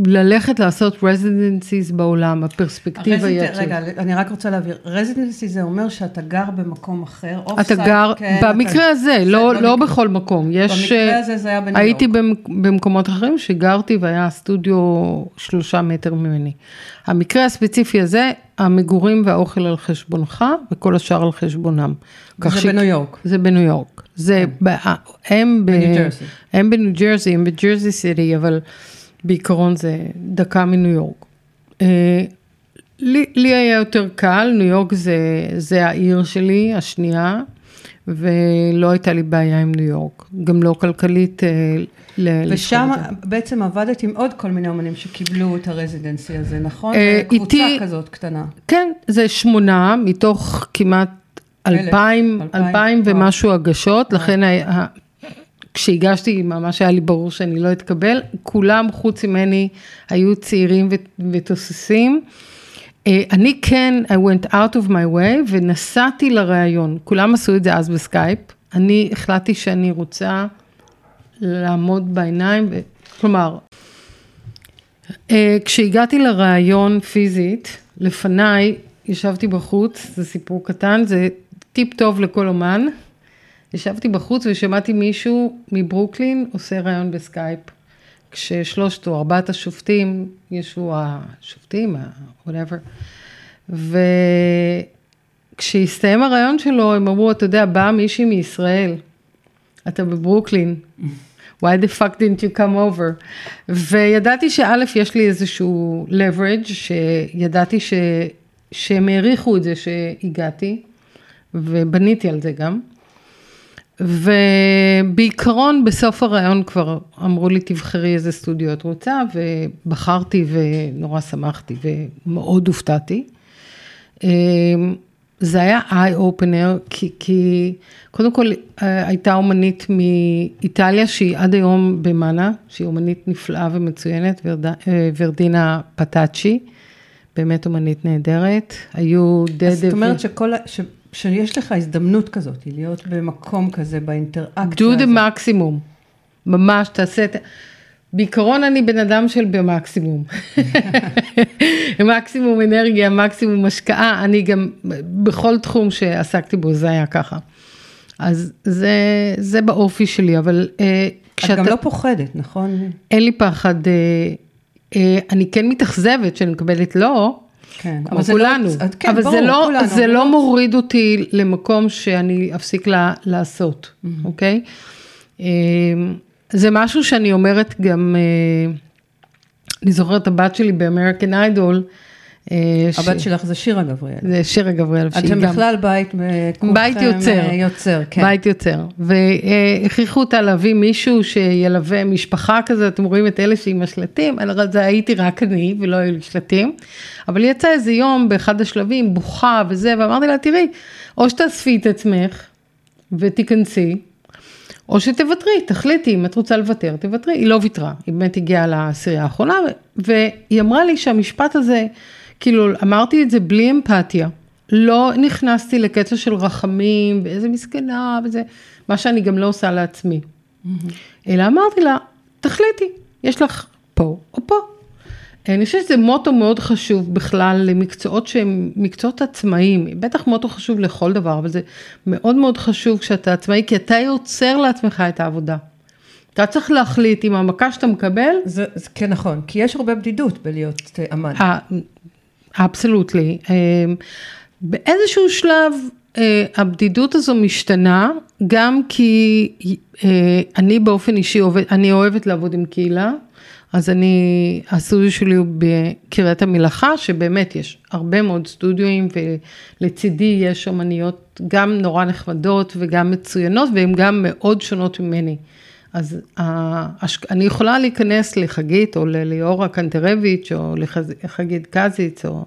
ללכת 0.07 0.61
לעשות 0.61 0.97
residencies 1.03 1.91
בעולם, 1.91 2.45
הפרספקטיבה 2.45 3.27
היא... 3.27 3.41
רגע, 3.55 3.79
אני 3.99 4.15
רק 4.15 4.31
רוצה 4.31 4.51
להבהיר, 4.51 4.79
residency 4.85 5.49
זה 5.49 5.63
אומר 5.63 5.89
שאתה 5.89 6.21
גר 6.23 6.45
במקום 6.57 7.03
אחר, 7.03 7.41
אתה 7.61 7.75
off-site, 7.75 7.87
גר, 7.87 8.13
כן, 8.17 8.39
במקרה 8.43 8.73
אתה- 8.73 8.87
הזה, 8.91 9.17
זה 9.19 9.31
לא, 9.31 9.55
לא 9.55 9.77
במקרה- 9.77 9.87
בכל 9.87 10.09
מקום, 10.09 10.49
יש, 10.53 10.83
במקרה 10.83 10.99
אה, 10.99 11.19
הזה 11.19 11.37
זה 11.37 11.49
היה 11.49 11.61
בניו 11.61 11.77
הייתי 11.77 12.05
יורק. 12.05 12.17
במק- 12.17 12.49
במקומות 12.63 13.09
אחרים 13.09 13.39
שגרתי 13.39 13.97
והיה 13.97 14.31
סטודיו 14.31 14.77
שלושה 15.37 15.83
מטר 15.83 16.15
ממני. 16.15 16.53
המקרה 17.07 17.45
הספציפי 17.45 18.01
הזה, 18.01 18.31
המגורים 18.59 19.23
והאוכל 19.27 19.67
על 19.67 19.77
חשבונך 19.77 20.45
וכל 20.73 20.95
השאר 20.97 21.23
על 21.23 21.33
חשבונם. 21.33 21.95
זה 22.45 22.51
ש- 22.61 22.67
בניו 22.67 22.85
יורק. 22.85 23.17
זה 23.25 23.39
בניו 23.39 23.63
יורק. 23.63 24.03
זה, 24.15 24.45
ב- 24.63 24.69
הם, 25.29 25.63
בניו 25.65 25.95
ג'רזי. 25.95 26.25
הם 26.53 26.71
בניו 26.71 26.93
ג'רזי, 26.95 27.35
הם 27.35 27.45
בג'רזי 27.45 27.93
סיטי, 27.93 28.37
אבל 28.37 28.61
בעיקרון 29.25 29.77
זה 29.77 29.99
דקה 30.17 30.65
מניו 30.65 30.91
יורק. 30.91 31.27
אה, 31.83 32.25
לי, 32.99 33.25
לי 33.37 33.55
היה 33.55 33.77
יותר 33.79 34.09
קל, 34.15 34.53
ניו 34.59 34.67
יורק 34.67 34.95
זה, 34.95 35.17
זה 35.57 35.87
העיר 35.87 36.25
שלי, 36.25 36.75
השנייה, 36.75 37.41
ולא 38.09 38.91
הייתה 38.91 39.13
לי 39.13 39.23
בעיה 39.23 39.61
עם 39.61 39.73
ניו 39.75 39.85
יורק, 39.85 40.25
גם 40.45 40.63
לא 40.63 40.75
כלכלית. 40.81 41.45
אה, 41.45 41.49
ל- 42.19 42.53
ושם. 42.53 42.91
בעצם 43.25 43.63
עבדת 43.63 44.03
עם 44.03 44.13
עוד 44.17 44.31
כל 44.37 44.51
מיני 44.51 44.69
אומנים 44.69 44.97
שקיבלו 44.97 45.57
את 45.57 45.69
ה 45.69 45.76
residency 45.76 46.37
הזה, 46.37 46.59
נכון? 46.59 46.95
אה, 46.95 47.23
קבוצה 47.29 47.57
איתי- 47.57 47.79
כזאת 47.81 48.09
קטנה. 48.09 48.45
כן, 48.69 48.93
זה 49.09 49.29
שמונה 49.29 49.97
מתוך 50.05 50.67
כמעט 50.75 51.09
אלף, 51.67 51.81
אלפיים, 51.81 52.41
אלפיים. 52.55 53.03
ומשהו 53.05 53.51
הגשות, 53.51 54.13
לכן 54.13 54.41
כשהגשתי 55.75 56.43
ממש 56.43 56.83
היה 56.83 56.91
לי 56.91 57.01
ברור 57.01 57.31
שאני 57.31 57.61
לא 57.61 57.73
אתקבל, 57.73 58.23
כולם 58.43 58.93
חוץ 58.93 59.25
ממני 59.25 59.69
היו 60.11 60.37
צעירים 60.37 60.89
ותוססים. 61.33 62.23
אה, 63.07 63.23
אני 63.33 63.61
כן, 63.63 64.03
I 64.09 64.13
went 64.13 64.47
out 64.47 64.77
of 64.77 64.89
my 64.89 65.07
way 65.15 65.49
ונסעתי 65.49 66.31
לראיון, 66.31 66.99
כולם 67.05 67.35
עשו 67.35 67.57
את 67.57 67.65
זה 67.65 67.75
אז 67.75 67.89
בסקייפ, 67.89 68.39
אני 68.75 69.09
החלטתי 69.13 69.55
שאני 69.55 69.91
רוצה 69.91 70.47
לעמוד 71.41 72.15
בעיניים, 72.15 72.67
ו- 72.71 72.81
כלומר, 73.21 73.59
אה, 75.31 75.59
כשהגעתי 75.65 76.19
לראיון 76.19 77.01
פיזית, 77.01 77.79
לפניי 77.99 78.75
ישבתי 79.09 79.47
בחוץ, 79.47 80.07
זה 80.15 80.25
סיפור 80.25 80.65
קטן, 80.65 81.03
זה 81.07 81.29
טיפ 81.73 81.95
טוב 81.95 82.21
לכל 82.21 82.49
אומן. 82.49 82.87
ישבתי 83.75 84.09
בחוץ 84.09 84.47
ושמעתי 84.47 84.93
מישהו 84.93 85.59
מברוקלין 85.73 86.47
עושה 86.53 86.81
ראיון 86.81 87.11
בסקייפ. 87.11 87.61
כששלושת 88.31 89.07
או 89.07 89.17
ארבעת 89.17 89.49
השופטים, 89.49 90.29
ישבו 90.51 90.93
השופטים, 90.95 91.97
whatever, 92.49 92.77
וכשהסתיים 95.57 96.23
הראיון 96.23 96.59
שלו, 96.59 96.95
הם 96.95 97.09
אמרו, 97.09 97.31
אתה 97.31 97.45
יודע, 97.45 97.67
באה 97.67 97.93
מישהי 97.93 98.25
מישראל, 98.25 98.95
אתה 99.89 100.05
בברוקלין, 100.05 100.75
why 101.65 101.77
the 101.83 101.99
fuck 101.99 102.15
didn't 102.17 102.41
you 102.41 102.57
come 102.57 102.75
over? 102.77 103.25
וידעתי 103.69 104.51
שא', 104.51 104.75
יש 104.95 105.15
לי 105.15 105.29
איזשהו 105.29 106.07
leverage, 106.11 106.67
שידעתי 106.67 107.81
ש... 107.81 107.95
שהם 108.73 109.09
העריכו 109.09 109.57
את 109.57 109.63
זה 109.63 109.73
שהגעתי, 109.77 110.83
ובניתי 111.55 112.29
על 112.29 112.41
זה 112.41 112.53
גם. 112.53 112.81
ובעיקרון 114.01 115.85
בסוף 115.85 116.23
הרעיון 116.23 116.63
כבר 116.63 116.99
אמרו 117.25 117.49
לי 117.49 117.61
תבחרי 117.61 118.15
איזה 118.15 118.33
סטודיו 118.33 118.73
את 118.73 118.83
רוצה 118.83 119.23
ובחרתי 119.35 120.45
ונורא 120.49 121.21
שמחתי 121.21 121.77
ומאוד 122.27 122.69
הופתעתי. 122.69 123.27
אמ, 124.25 124.95
זה 125.41 125.61
היה 125.61 125.81
איי 125.93 126.15
אופנר 126.15 126.79
כי, 126.91 127.11
כי 127.19 127.75
קודם 128.11 128.33
כל 128.33 128.47
אה, 128.83 129.07
הייתה 129.09 129.35
אומנית 129.35 129.87
מאיטליה 129.89 131.07
שהיא 131.07 131.39
עד 131.39 131.55
היום 131.55 131.99
במאנה, 132.03 132.53
שהיא 132.69 132.87
אומנית 132.87 133.29
נפלאה 133.29 133.69
ומצוינת, 133.73 134.41
ורד, 134.45 134.67
אה, 134.67 134.73
ורדינה 135.17 135.81
פטאצ'י, 135.95 136.59
באמת 137.37 137.67
אומנית 137.67 138.05
נהדרת, 138.05 138.75
היו 138.95 139.45
דדה. 139.49 139.69
אז 139.69 139.81
זאת 139.81 139.93
אומרת 139.93 140.21
שכל, 140.21 140.53
שיש 141.13 141.59
לך 141.59 141.73
הזדמנות 141.73 142.29
כזאת, 142.29 142.67
להיות 142.67 143.07
במקום 143.07 143.71
כזה, 143.71 144.01
באינטראקציה 144.01 144.63
הזאת. 144.63 145.01
do 145.01 145.03
the 145.03 145.07
מקסימום, 145.07 145.79
ממש 146.47 146.89
תעשה 146.89 147.25
את... 147.25 147.37
בעיקרון 148.13 148.65
אני 148.65 148.83
בן 148.83 148.99
אדם 148.99 149.29
של 149.29 149.45
במקסימום. 149.45 150.25
מקסימום 152.17 152.61
אנרגיה, 152.61 153.11
מקסימום 153.11 153.65
השקעה, 153.65 154.25
אני 154.25 154.43
גם 154.43 154.71
בכל 155.23 155.59
תחום 155.59 155.91
שעסקתי 155.91 156.57
בו 156.57 156.75
זה 156.75 156.91
היה 156.91 157.07
ככה. 157.07 157.39
אז 158.19 158.53
זה, 158.65 158.95
זה 159.39 159.63
באופי 159.63 160.07
שלי, 160.07 160.39
אבל 160.39 160.69
אה, 160.81 161.09
כשאתה... 161.37 161.53
את 161.53 161.59
גם 161.59 161.67
לא 161.67 161.77
פוחדת, 161.77 162.31
נכון? 162.35 162.91
אין 163.11 163.25
לי 163.25 163.33
פחד, 163.33 163.87
אה, 163.87 163.93
אה, 164.97 165.19
אני 165.31 165.51
כן 165.51 165.69
מתאכזבת 165.69 166.37
שאני 166.37 166.53
מקבלת 166.53 166.97
לא, 166.97 167.41
כן, 167.83 168.03
כמו 168.09 168.23
כולנו, 168.23 168.69
לא, 168.69 168.87
כן, 168.99 169.09
אבל 169.11 169.23
ברור, 169.23 169.35
זה, 169.37 169.41
לא, 169.41 169.63
כולנו, 169.67 169.87
זה 169.87 170.07
לא 170.07 170.31
מוריד 170.31 170.75
אותי 170.75 171.29
למקום 171.33 171.89
שאני 171.89 172.55
אפסיק 172.55 172.87
לה, 172.87 173.15
לעשות, 173.25 173.91
mm-hmm. 174.05 174.09
אוקיי? 174.25 174.63
זה 176.53 176.71
משהו 176.71 177.05
שאני 177.05 177.33
אומרת 177.33 177.81
גם, 177.81 178.17
אני 179.83 179.93
זוכרת 179.93 180.23
את 180.23 180.27
הבת 180.27 180.55
שלי 180.55 180.73
באמריקן 180.73 181.35
איידול, 181.35 181.77
אה, 181.77 182.10
הבת 182.99 183.21
שלך 183.21 183.47
זה 183.47 183.55
שירה 183.55 183.83
גבריאל. 183.83 184.19
זה 184.23 184.45
שירה 184.45 184.73
גבריאל. 184.73 185.09
אתם 185.19 185.41
בכלל 185.41 185.77
בית, 185.77 186.15
בית 186.73 187.03
יוצר. 187.03 187.31
אה, 187.31 187.55
יוצר, 187.55 188.03
כן. 188.11 188.23
בית 188.23 188.47
יוצר. 188.47 188.85
והכריחו 188.99 190.21
אותה 190.21 190.41
להביא 190.41 190.75
מישהו 190.75 191.25
שילווה 191.25 192.05
משפחה 192.05 192.61
כזה, 192.67 192.89
אתם 192.89 193.05
רואים 193.05 193.27
את 193.27 193.41
אלה 193.41 193.57
שעם 193.57 193.83
השלטים, 193.83 194.37
זה 194.73 194.85
הייתי 194.85 195.15
רק 195.15 195.43
אני 195.43 195.75
ולא 195.81 195.97
היו 195.97 196.13
לי 196.13 196.21
שלטים. 196.21 196.77
אבל 197.29 197.45
יצא 197.45 197.69
איזה 197.69 197.93
יום 197.93 198.29
באחד 198.29 198.61
השלבים, 198.61 199.15
בוכה 199.15 199.63
וזה, 199.69 199.95
ואמרתי 199.99 200.27
לה, 200.27 200.39
תראי, 200.39 200.69
או 201.19 201.31
שתאספי 201.31 201.77
את 201.77 201.87
עצמך 201.87 202.43
ותיכנסי, 203.19 203.97
או 204.89 205.01
שתוותרי, 205.01 205.61
תחליטי, 205.67 206.15
אם 206.15 206.25
את 206.25 206.35
רוצה 206.35 206.57
לוותר, 206.57 206.97
תוותרי. 207.01 207.35
היא 207.35 207.47
לא 207.47 207.59
ויתרה, 207.63 207.93
היא 208.07 208.15
באמת 208.15 208.37
הגיעה 208.37 208.67
לעשירייה 208.67 209.23
האחרונה, 209.23 209.55
והיא 209.97 210.61
אמרה 210.61 210.85
לי 210.85 210.97
שהמשפט 210.97 211.57
הזה, 211.57 211.87
כאילו 212.41 212.69
אמרתי 212.83 213.23
את 213.23 213.31
זה 213.31 213.41
בלי 213.41 213.71
אמפתיה, 213.71 214.29
לא 214.73 215.13
נכנסתי 215.17 215.79
לקטע 215.79 216.17
של 216.17 216.35
רחמים 216.35 217.21
ואיזה 217.25 217.49
מסכנה 217.49 218.21
וזה, 218.25 218.43
מה 218.89 218.97
שאני 218.97 219.21
גם 219.21 219.39
לא 219.39 219.47
עושה 219.47 219.71
לעצמי. 219.71 220.21
Mm-hmm. 220.21 220.69
אלא 221.29 221.47
אמרתי 221.47 221.81
לה, 221.81 221.97
תחליטי, 222.41 222.89
יש 223.25 223.43
לך 223.43 223.67
פה 223.95 224.19
או 224.35 224.47
פה. 224.47 224.55
אני 225.49 225.65
חושבת 225.65 225.85
שזה 225.85 225.97
מוטו 225.97 226.33
מאוד 226.33 226.59
חשוב 226.59 227.15
בכלל 227.15 227.63
למקצועות 227.65 228.27
שהם 228.27 228.71
מקצועות 228.77 229.23
עצמאיים, 229.23 230.01
בטח 230.01 230.27
מוטו 230.27 230.49
חשוב 230.49 230.81
לכל 230.81 231.13
דבר, 231.13 231.39
אבל 231.39 231.49
זה 231.49 231.61
מאוד 232.07 232.37
מאוד 232.37 232.59
חשוב 232.59 232.99
כשאתה 232.99 233.33
עצמאי, 233.33 233.63
כי 233.67 233.77
אתה 233.77 233.95
יוצר 233.95 234.57
לעצמך 234.57 235.03
את 235.09 235.21
העבודה. 235.21 235.57
אתה 236.35 236.47
צריך 236.47 236.71
להחליט 236.71 237.25
אם 237.25 237.35
המכה 237.35 237.73
שאתה 237.73 237.87
מקבל. 237.87 238.35
זה, 238.45 238.65
זה 238.75 238.89
כן 238.95 239.11
נכון, 239.11 239.41
כי 239.47 239.59
יש 239.59 239.77
הרבה 239.77 239.95
בדידות 239.95 240.43
בלהיות 240.43 240.83
אמן. 241.13 241.33
אבסולוטלי. 242.59 243.39
אמ, 243.51 243.95
באיזשהו 244.61 245.29
שלב 245.29 245.73
אה, 246.19 246.45
הבדידות 246.57 247.15
הזו 247.15 247.35
משתנה, 247.35 248.11
גם 248.47 248.81
כי 248.89 249.49
אה, 250.05 250.41
אני 250.57 250.79
באופן 250.79 251.17
אישי 251.17 251.39
עובד, 251.39 251.63
אני 251.71 251.93
אוהבת 251.93 252.27
לעבוד 252.27 252.55
עם 252.55 252.65
קהילה, 252.65 253.13
אז 253.73 253.91
אני, 253.91 254.63
הסטודיו 254.71 255.13
שלי 255.13 255.35
הוא 255.35 255.47
בקריית 255.59 256.43
המלאכה, 256.43 256.97
שבאמת 256.97 257.57
יש 257.57 257.79
הרבה 257.91 258.23
מאוד 258.23 258.47
סטודיואים, 258.47 259.09
ולצידי 259.81 260.39
יש 260.43 260.69
אמניות 260.69 261.41
גם 261.49 261.73
נורא 261.73 262.05
נחמדות 262.05 262.73
וגם 262.77 263.11
מצוינות, 263.11 263.69
והן 263.75 263.93
גם 263.93 264.27
מאוד 264.29 264.63
שונות 264.63 265.01
ממני. 265.01 265.37
אז 265.93 266.17
אני 267.31 267.45
יכולה 267.45 267.79
להיכנס 267.79 268.37
לחגית 268.37 268.97
או 268.97 269.07
לליאורה 269.07 269.69
קנטרביץ' 269.69 270.53
או 270.53 270.75
לחגית 271.25 271.67
קזיץ 271.71 272.25
או... 272.25 272.45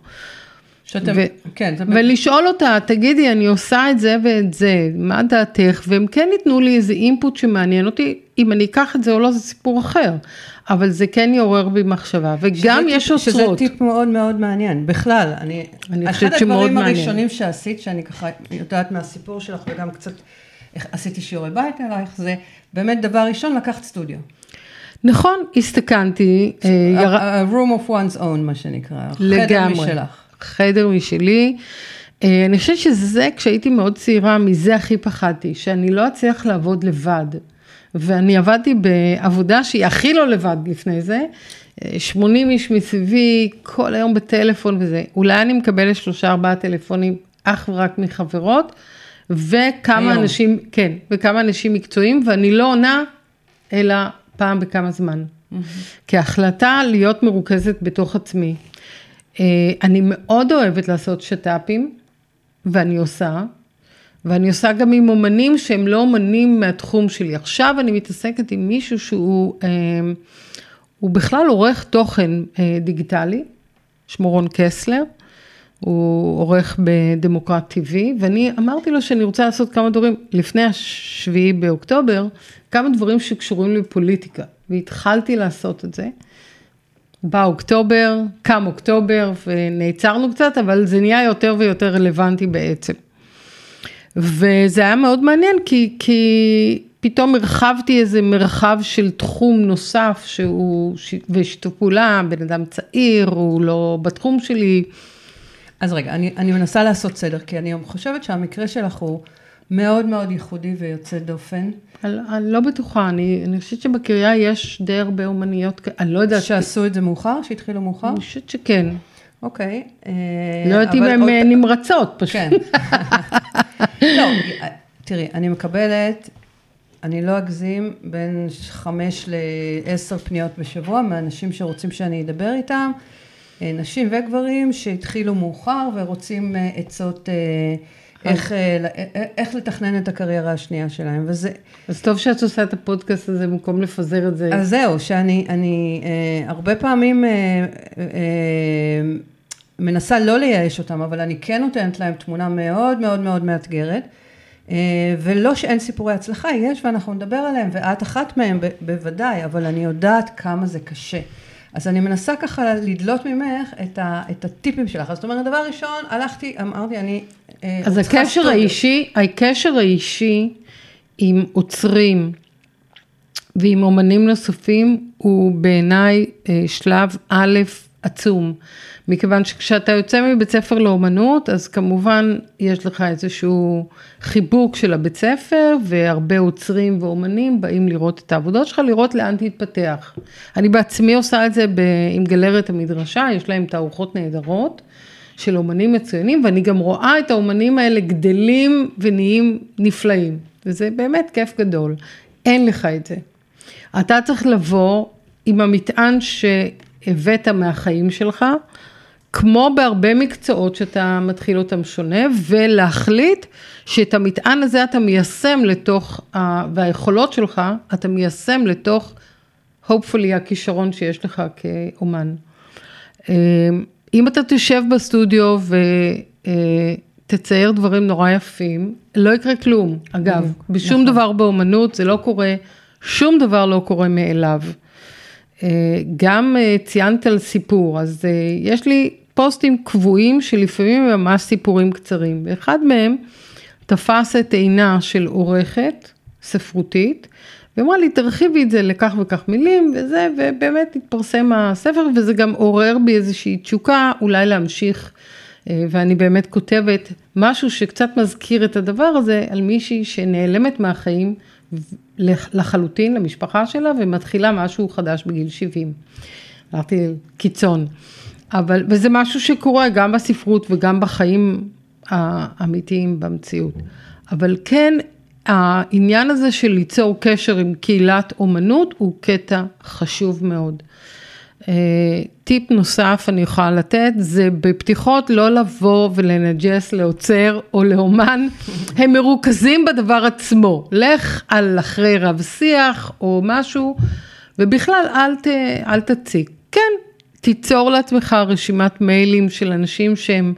שאתם, 0.86 1.12
ו- 1.16 1.26
כן, 1.56 1.74
זה... 1.78 1.84
ולשאול 1.88 2.48
אותה, 2.48 2.78
תגידי, 2.86 3.32
אני 3.32 3.46
עושה 3.46 3.92
את 3.92 4.00
זה 4.00 4.18
ואת 4.24 4.54
זה, 4.54 4.92
מה 4.96 5.24
דעתך? 5.24 5.84
והם 5.88 6.08
כן 6.08 6.30
ייתנו 6.32 6.60
לי 6.60 6.76
איזה 6.76 6.94
אינפוט 6.94 7.36
שמעניין 7.36 7.86
אותי, 7.86 8.20
אם 8.38 8.52
אני 8.52 8.66
אקח 8.66 8.96
את 8.96 9.04
זה 9.04 9.12
או 9.12 9.20
לא, 9.20 9.32
זה 9.32 9.40
סיפור 9.40 9.80
אחר. 9.80 10.14
אבל 10.70 10.90
זה 10.90 11.08
כן 11.08 11.32
יעורר 11.34 11.70
בי 11.70 11.84
מחשבה, 11.84 12.36
וגם 12.40 12.86
יש 12.90 13.04
טיפ, 13.04 13.12
אוצרות. 13.12 13.60
שזה 13.60 13.70
טיפ 13.70 13.82
מאוד 13.82 14.08
מאוד 14.08 14.40
מעניין, 14.40 14.86
בכלל, 14.86 15.34
אני, 15.38 15.66
אני 15.92 16.14
חושבת 16.14 16.40
שמאוד 16.40 16.40
מעניין. 16.40 16.46
אחד 16.46 16.46
הדברים 16.46 16.78
הראשונים 16.78 17.30
שעשית, 17.30 17.82
שאני 17.82 18.04
ככה 18.04 18.30
יודעת 18.52 18.92
מהסיפור 18.92 19.40
שלך 19.40 19.62
וגם 19.68 19.92
קצת 19.92 20.12
עשיתי 20.92 21.22
שיעורי 21.22 21.50
בית 21.50 21.76
עלייך, 21.82 22.10
זה 22.18 22.36
באמת 22.74 23.02
דבר 23.02 23.26
ראשון, 23.28 23.56
לקחת 23.56 23.84
סטודיו. 23.84 24.18
נכון, 25.04 25.44
הסתכנתי. 25.56 26.54
אה, 26.66 27.44
a 27.44 27.46
room 27.52 27.80
of 27.80 27.90
one's 27.90 28.20
own, 28.20 28.38
מה 28.38 28.56
שנקרא. 28.56 28.98
לגמרי. 29.20 29.46
חדר 29.46 29.68
משלך. 29.68 30.24
חדר 30.42 30.88
משלי. 30.88 31.58
אה, 32.24 32.46
אני 32.46 32.58
חושבת 32.58 32.78
שזה, 32.78 33.30
כשהייתי 33.36 33.70
מאוד 33.70 33.98
צעירה, 33.98 34.38
מזה 34.38 34.76
הכי 34.76 34.98
פחדתי, 34.98 35.56
שאני 35.56 35.92
לא 35.92 36.08
אצליח 36.08 36.46
לעבוד 36.46 36.84
לבד. 36.84 37.26
ואני 37.96 38.38
עבדתי 38.38 38.74
בעבודה 38.74 39.64
שהיא 39.64 39.86
הכי 39.86 40.14
לא 40.14 40.28
לבד 40.28 40.58
לפני 40.66 41.02
זה. 41.02 41.20
80 41.98 42.48
אה, 42.48 42.54
איש 42.54 42.72
מסביבי, 42.72 43.50
כל 43.64 43.94
היום 43.94 44.14
בטלפון 44.14 44.78
וזה. 44.80 45.04
אולי 45.16 45.42
אני 45.42 45.54
מקבלת 45.54 45.96
שלושה 45.96 46.30
ארבעה 46.32 46.56
טלפונים 46.56 47.16
אך 47.44 47.70
ורק 47.74 47.98
מחברות. 47.98 48.76
וכמה 49.38 50.12
היום. 50.12 50.22
אנשים, 50.24 50.60
כן, 50.72 50.92
וכמה 51.12 51.42
אנשים 51.42 51.74
מקצועיים, 51.74 52.24
ואני 52.26 52.52
לא 52.52 52.72
עונה, 52.72 53.04
אלא 53.74 53.96
פעם 54.38 54.60
בכמה 54.60 54.92
זמן. 54.92 55.24
Mm-hmm. 55.24 55.56
כהחלטה 56.08 56.82
להיות 56.90 57.24
מרוכזת 57.24 57.78
בתוך 57.82 58.16
עצמי. 58.16 58.56
אה, 59.40 59.46
אני 59.84 60.02
מאוד 60.04 60.52
אוהבת 60.52 60.88
לעשות 60.88 61.22
שת"פים, 61.22 61.96
ואני 62.66 62.98
עושה, 62.98 63.44
ואני 64.26 64.48
עושה 64.48 64.74
גם 64.74 64.92
עם 64.92 65.10
אומנים 65.10 65.58
שהם 65.58 65.88
לא 65.88 66.00
אומנים 66.00 66.60
מהתחום 66.60 67.10
שלי. 67.10 67.36
עכשיו 67.36 67.76
אני 67.80 67.92
מתעסקת 67.92 68.52
עם 68.52 68.68
מישהו 68.68 69.00
שהוא 69.00 69.56
אה, 69.64 69.70
הוא 71.00 71.10
בכלל 71.10 71.48
עורך 71.48 71.84
תוכן 71.84 72.32
אה, 72.60 72.78
דיגיטלי, 72.82 73.44
שמו 74.08 74.30
רון 74.30 74.48
קסלר. 74.54 75.04
הוא 75.86 76.40
עורך 76.40 76.80
בדמוקרט 76.84 77.74
TV, 77.74 77.96
ואני 78.20 78.52
אמרתי 78.60 78.92
לו 78.92 79.02
שאני 79.02 79.24
רוצה 79.24 79.46
לעשות 79.46 79.72
כמה 79.72 79.90
דברים, 79.90 80.16
לפני 80.32 80.64
השביעי 80.64 81.54
באוקטובר, 81.54 82.28
כמה 82.72 82.90
דברים 82.90 83.20
שקשורים 83.20 83.76
לפוליטיקה, 83.76 84.44
והתחלתי 84.70 85.36
לעשות 85.36 85.86
את 85.86 85.94
זה. 85.94 86.10
בא 87.24 87.46
אוקטובר, 87.46 88.20
קם 88.42 88.64
אוקטובר, 88.68 89.32
ונעצרנו 89.48 90.32
קצת, 90.32 90.58
אבל 90.58 90.86
זה 90.86 91.00
נהיה 91.00 91.24
יותר 91.24 91.56
ויותר 91.60 91.94
רלוונטי 91.94 92.48
בעצם. 92.48 92.94
וזה 94.16 94.82
היה 94.82 94.96
מאוד 94.96 95.24
מעניין, 95.24 95.56
כי, 95.66 95.96
כי 96.00 96.84
פתאום 97.00 97.36
הרחבתי 97.36 98.00
איזה 98.00 98.22
מרחב 98.22 98.80
של 98.82 99.12
תחום 99.12 99.60
נוסף, 99.60 100.24
שהוא, 100.26 100.96
ושיתוף 101.30 101.74
פעולה, 101.74 102.22
בן 102.30 102.42
אדם 102.42 102.66
צעיר, 102.66 103.30
הוא 103.30 103.62
לא 103.62 103.98
בתחום 104.02 104.40
שלי. 104.40 104.84
אז 105.84 105.94
רגע, 105.94 106.16
אני, 106.16 106.34
אני 106.38 106.52
מנסה 106.52 106.84
לעשות 106.84 107.18
סדר, 107.18 107.40
כי 107.40 107.58
אני 107.58 107.74
חושבת 107.84 108.24
שהמקרה 108.24 108.68
שלך 108.68 108.96
הוא 108.96 109.22
מאוד 109.72 110.06
מאוד 110.06 110.32
ייחודי 110.32 110.76
ויוצא 110.80 111.20
דופן. 111.20 111.72
אני, 112.04 112.18
אני 112.30 112.52
לא 112.52 112.60
בטוחה, 112.60 113.10
אני, 113.10 113.44
אני 113.46 113.60
חושבת 113.60 113.82
שבקריה 113.82 114.36
יש 114.36 114.82
די 114.82 115.00
הרבה 115.00 115.26
אומניות, 115.26 115.88
אני 116.00 116.12
לא 116.12 116.20
יודעת. 116.20 116.44
שעשו 116.44 116.86
את 116.86 116.94
זה 116.94 117.02
מאוחר? 117.02 117.42
שהתחילו 117.42 117.82
מאוחר? 117.82 118.10
אני 118.10 118.20
חושבת 118.20 118.50
שכן. 118.50 118.86
אוקיי. 119.42 119.84
אה, 120.06 120.12
לא 120.70 120.76
יודעת 120.76 120.96
אם 120.96 121.04
הן 121.04 121.22
עוד... 121.22 121.30
נמרצות 121.30 122.16
פשוט. 122.18 122.36
כן. 122.36 122.52
לא, 124.18 124.24
תראי, 125.06 125.28
אני 125.34 125.50
מקבלת, 125.50 126.30
אני 127.04 127.22
לא 127.22 127.38
אגזים, 127.38 127.94
בין 128.04 128.48
חמש 128.70 129.30
לעשר 129.86 130.18
פניות 130.18 130.52
בשבוע 130.58 131.02
מאנשים 131.02 131.52
שרוצים 131.52 131.92
שאני 131.92 132.22
אדבר 132.22 132.54
איתם. 132.54 132.92
אה, 133.62 133.72
נשים 133.74 134.10
וגברים 134.12 134.74
שהתחילו 134.74 135.36
מאוחר 135.36 135.90
ורוצים 135.96 136.56
אה, 136.56 136.70
עצות, 136.76 137.30
איך, 138.26 138.52
אה, 138.52 138.88
אה, 139.16 139.24
איך 139.38 139.56
לתכנן 139.56 139.98
את 139.98 140.08
הקריירה 140.08 140.52
השנייה 140.52 140.90
שלהם, 140.90 141.26
וזה... 141.28 141.52
אז 141.88 142.02
טוב 142.02 142.18
שאת 142.18 142.44
עושה 142.44 142.64
את 142.64 142.74
הפודקאסט 142.74 143.30
הזה 143.30 143.48
במקום 143.48 143.82
לפזר 143.82 144.28
את 144.28 144.38
זה. 144.38 144.50
אז 144.54 144.70
זהו, 144.70 145.00
שאני 145.00 145.46
אני, 145.50 146.02
אה, 146.04 146.50
הרבה 146.50 146.76
פעמים 146.76 147.26
אה, 147.26 147.30
אה, 147.98 148.06
מנסה 149.80 150.20
לא 150.20 150.38
לייאש 150.40 150.80
אותם, 150.80 151.02
אבל 151.02 151.20
אני 151.20 151.38
כן 151.42 151.62
נותנת 151.62 152.00
להם 152.00 152.14
תמונה 152.14 152.50
מאוד 152.50 153.00
מאוד 153.00 153.20
מאוד 153.20 153.44
מאתגרת. 153.44 154.04
אה, 154.72 154.76
ולא 155.20 155.56
שאין 155.56 155.80
סיפורי 155.80 156.14
הצלחה, 156.14 156.50
יש 156.52 156.86
ואנחנו 156.86 157.14
נדבר 157.14 157.36
עליהם, 157.36 157.70
ואת 157.72 158.04
אחת 158.04 158.38
מהם 158.38 158.60
ב- 158.62 158.70
בוודאי, 158.82 159.46
אבל 159.46 159.66
אני 159.66 159.84
יודעת 159.84 160.32
כמה 160.38 160.66
זה 160.66 160.80
קשה. 160.80 161.20
אז 161.74 161.88
אני 161.88 162.00
מנסה 162.00 162.36
ככה 162.36 162.74
לדלות 162.74 163.26
ממך 163.26 163.70
את, 163.84 163.98
ה, 163.98 164.24
את 164.32 164.46
הטיפים 164.46 164.88
שלך. 164.88 165.10
אז 165.10 165.18
זאת 165.18 165.24
אומרת, 165.24 165.46
דבר 165.46 165.64
ראשון, 165.68 166.04
הלכתי, 166.10 166.56
אמרתי, 166.62 166.98
אני 166.98 167.24
אה, 167.64 167.82
אז 167.86 167.98
הקשר 167.98 168.26
סטודיו. 168.26 168.52
האישי, 168.52 169.10
הקשר 169.16 169.78
האישי 169.78 170.54
עם 171.18 171.46
עוצרים 171.54 172.32
ועם 173.56 173.84
אומנים 173.84 174.28
נוספים 174.28 175.12
הוא 175.18 175.52
בעיניי 175.56 176.26
אה, 176.50 176.64
שלב 176.68 177.18
א' 177.30 177.60
עצום. 178.02 178.54
מכיוון 179.08 179.46
שכשאתה 179.46 179.92
יוצא 179.92 180.34
מבית 180.36 180.50
ספר 180.50 180.78
לאומנות, 180.78 181.50
אז 181.50 181.68
כמובן 181.68 182.38
יש 182.60 182.86
לך 182.86 183.02
איזשהו 183.02 183.88
חיבוק 184.22 184.76
של 184.76 184.94
הבית 184.94 185.18
ספר, 185.18 185.76
והרבה 185.86 186.40
עוצרים 186.40 186.98
ואומנים 187.02 187.62
באים 187.62 187.88
לראות 187.88 188.22
את 188.26 188.32
העבודות 188.32 188.68
שלך, 188.68 188.80
לראות 188.80 189.16
לאן 189.16 189.36
תתפתח. 189.38 190.16
אני 190.58 190.70
בעצמי 190.70 191.14
עושה 191.14 191.46
את 191.46 191.54
זה 191.54 191.68
ב- 191.68 191.82
עם 192.12 192.24
גלרת 192.24 192.70
המדרשה, 192.70 193.28
יש 193.36 193.50
להם 193.50 193.66
תערוכות 193.66 194.16
נהדרות. 194.16 194.82
של 195.38 195.58
אומנים 195.58 195.94
מצוינים, 195.94 196.42
ואני 196.46 196.62
גם 196.62 196.78
רואה 196.78 197.20
את 197.20 197.32
האומנים 197.32 197.80
האלה 197.80 198.00
גדלים 198.00 198.90
ונהיים 198.98 199.60
נפלאים, 199.80 200.38
וזה 200.66 200.90
באמת 200.96 201.32
כיף 201.34 201.54
גדול. 201.60 201.96
אין 202.46 202.66
לך 202.66 202.86
את 202.86 203.06
זה. 203.06 203.16
אתה 204.00 204.20
צריך 204.26 204.46
לבוא 204.46 205.06
עם 205.46 205.62
המטען 205.62 206.22
שהבאת 206.22 207.48
מהחיים 207.48 208.12
שלך, 208.12 208.46
כמו 209.34 209.70
בהרבה 209.76 210.14
מקצועות 210.14 210.76
שאתה 210.76 211.20
מתחיל 211.20 211.58
אותם 211.58 211.84
שונה, 211.84 212.26
ולהחליט 212.48 213.46
שאת 213.86 214.14
המטען 214.14 214.64
הזה 214.64 214.84
אתה 214.84 215.00
מיישם 215.00 215.60
לתוך, 215.66 216.22
ה- 216.36 216.66
והיכולות 216.74 217.34
שלך, 217.34 217.62
אתה 217.94 218.08
מיישם 218.08 218.62
לתוך, 218.66 219.14
hopefully, 219.90 220.36
הכישרון 220.36 220.92
שיש 220.92 221.26
לך 221.26 221.44
כאומן. 221.56 222.36
אה, 223.30 223.36
אם 224.14 224.28
אתה 224.28 224.42
תשב 224.48 224.82
בסטודיו 224.92 225.60
ותצייר 227.28 227.72
דברים 227.72 228.08
נורא 228.08 228.30
יפים, 228.30 228.96
לא 229.16 229.34
יקרה 229.36 229.56
כלום. 229.56 229.98
אגב, 230.12 230.54
בשום 230.70 231.02
נכון. 231.02 231.14
דבר 231.14 231.32
באומנות 231.32 231.96
זה 231.96 232.06
לא 232.06 232.20
קורה, 232.24 232.56
שום 233.02 233.38
דבר 233.40 233.66
לא 233.66 233.84
קורה 233.86 234.08
מאליו. 234.08 234.62
אה, 235.64 235.70
גם 236.16 236.56
אה, 236.60 236.76
ציינת 236.86 237.28
על 237.28 237.40
סיפור, 237.40 238.00
אז 238.00 238.26
אה, 238.26 238.30
יש 238.60 238.88
לי 238.88 239.10
פוסטים 239.34 239.78
קבועים 239.84 240.42
שלפעמים 240.42 241.04
הם 241.04 241.22
ממש 241.22 241.42
סיפורים 241.42 241.92
קצרים, 241.92 242.44
ואחד 242.46 242.84
מהם 242.84 243.16
תפס 243.86 244.36
את 244.36 244.54
עינה 244.54 245.02
של 245.02 245.26
עורכת 245.26 246.10
ספרותית, 246.42 247.28
ואמרה 247.78 247.98
לי, 247.98 248.10
תרחיבי 248.10 248.64
את 248.64 248.72
זה 248.72 248.82
לכך 248.82 249.14
וכך 249.20 249.44
מילים, 249.48 249.94
וזה, 249.96 250.28
ובאמת 250.38 250.96
התפרסם 250.96 251.52
הספר, 251.56 252.08
וזה 252.16 252.34
גם 252.34 252.54
עורר 252.54 252.98
בי 253.06 253.16
איזושהי 253.16 253.58
תשוקה, 253.58 254.12
אולי 254.22 254.46
להמשיך, 254.46 255.12
אה, 255.70 255.86
ואני 255.90 256.16
באמת 256.16 256.48
כותבת 256.48 257.14
משהו 257.36 257.72
שקצת 257.72 258.10
מזכיר 258.18 258.66
את 258.66 258.76
הדבר 258.76 259.04
הזה, 259.04 259.46
על 259.50 259.62
מישהי 259.62 260.06
שנעלמת 260.06 260.80
מהחיים 260.80 261.36
לחלוטין, 262.54 263.14
למשפחה 263.14 263.66
שלה, 263.66 263.92
ומתחילה 264.00 264.52
משהו 264.52 264.90
חדש 264.90 265.24
בגיל 265.26 265.50
70. 265.50 265.94
אמרתי, 266.74 267.08
קיצון. 267.38 267.88
אבל, 268.54 268.86
וזה 268.90 269.10
משהו 269.10 269.40
שקורה 269.40 269.90
גם 269.90 270.12
בספרות 270.12 270.68
וגם 270.70 271.00
בחיים 271.00 271.70
האמיתיים 272.10 273.20
במציאות. 273.20 273.74
אבל 274.32 274.58
כן, 274.66 274.94
העניין 275.46 276.30
הזה 276.30 276.52
של 276.52 276.72
ליצור 276.72 277.18
קשר 277.20 277.58
עם 277.58 277.74
קהילת 277.74 278.34
אומנות 278.40 278.94
הוא 278.98 279.14
קטע 279.22 279.64
חשוב 279.84 280.46
מאוד. 280.46 280.84
אה, 281.68 281.74
טיפ 282.44 282.72
נוסף 282.72 283.26
אני 283.28 283.42
יכולה 283.42 283.72
לתת, 283.72 284.14
זה 284.18 284.50
בפתיחות 284.62 285.30
לא 285.30 285.50
לבוא 285.50 286.10
ולנג'ס 286.16 286.94
לעוצר 286.94 287.60
או 287.74 287.84
לאומן, 287.84 288.48
הם 288.98 289.14
מרוכזים 289.14 289.86
בדבר 289.86 290.24
עצמו. 290.28 290.90
לך 290.92 291.44
על 291.48 291.80
אחרי 291.80 292.18
רב 292.18 292.42
שיח 292.42 293.12
או 293.22 293.42
משהו, 293.44 293.98
ובכלל 294.60 295.06
אל, 295.16 295.36
ת, 295.36 295.48
אל 295.88 296.02
תציג. 296.02 296.50
כן, 296.72 296.92
תיצור 297.44 297.92
לעצמך 297.92 298.36
רשימת 298.48 299.02
מיילים 299.02 299.50
של 299.50 299.72
אנשים 299.72 300.16
שהם 300.16 300.54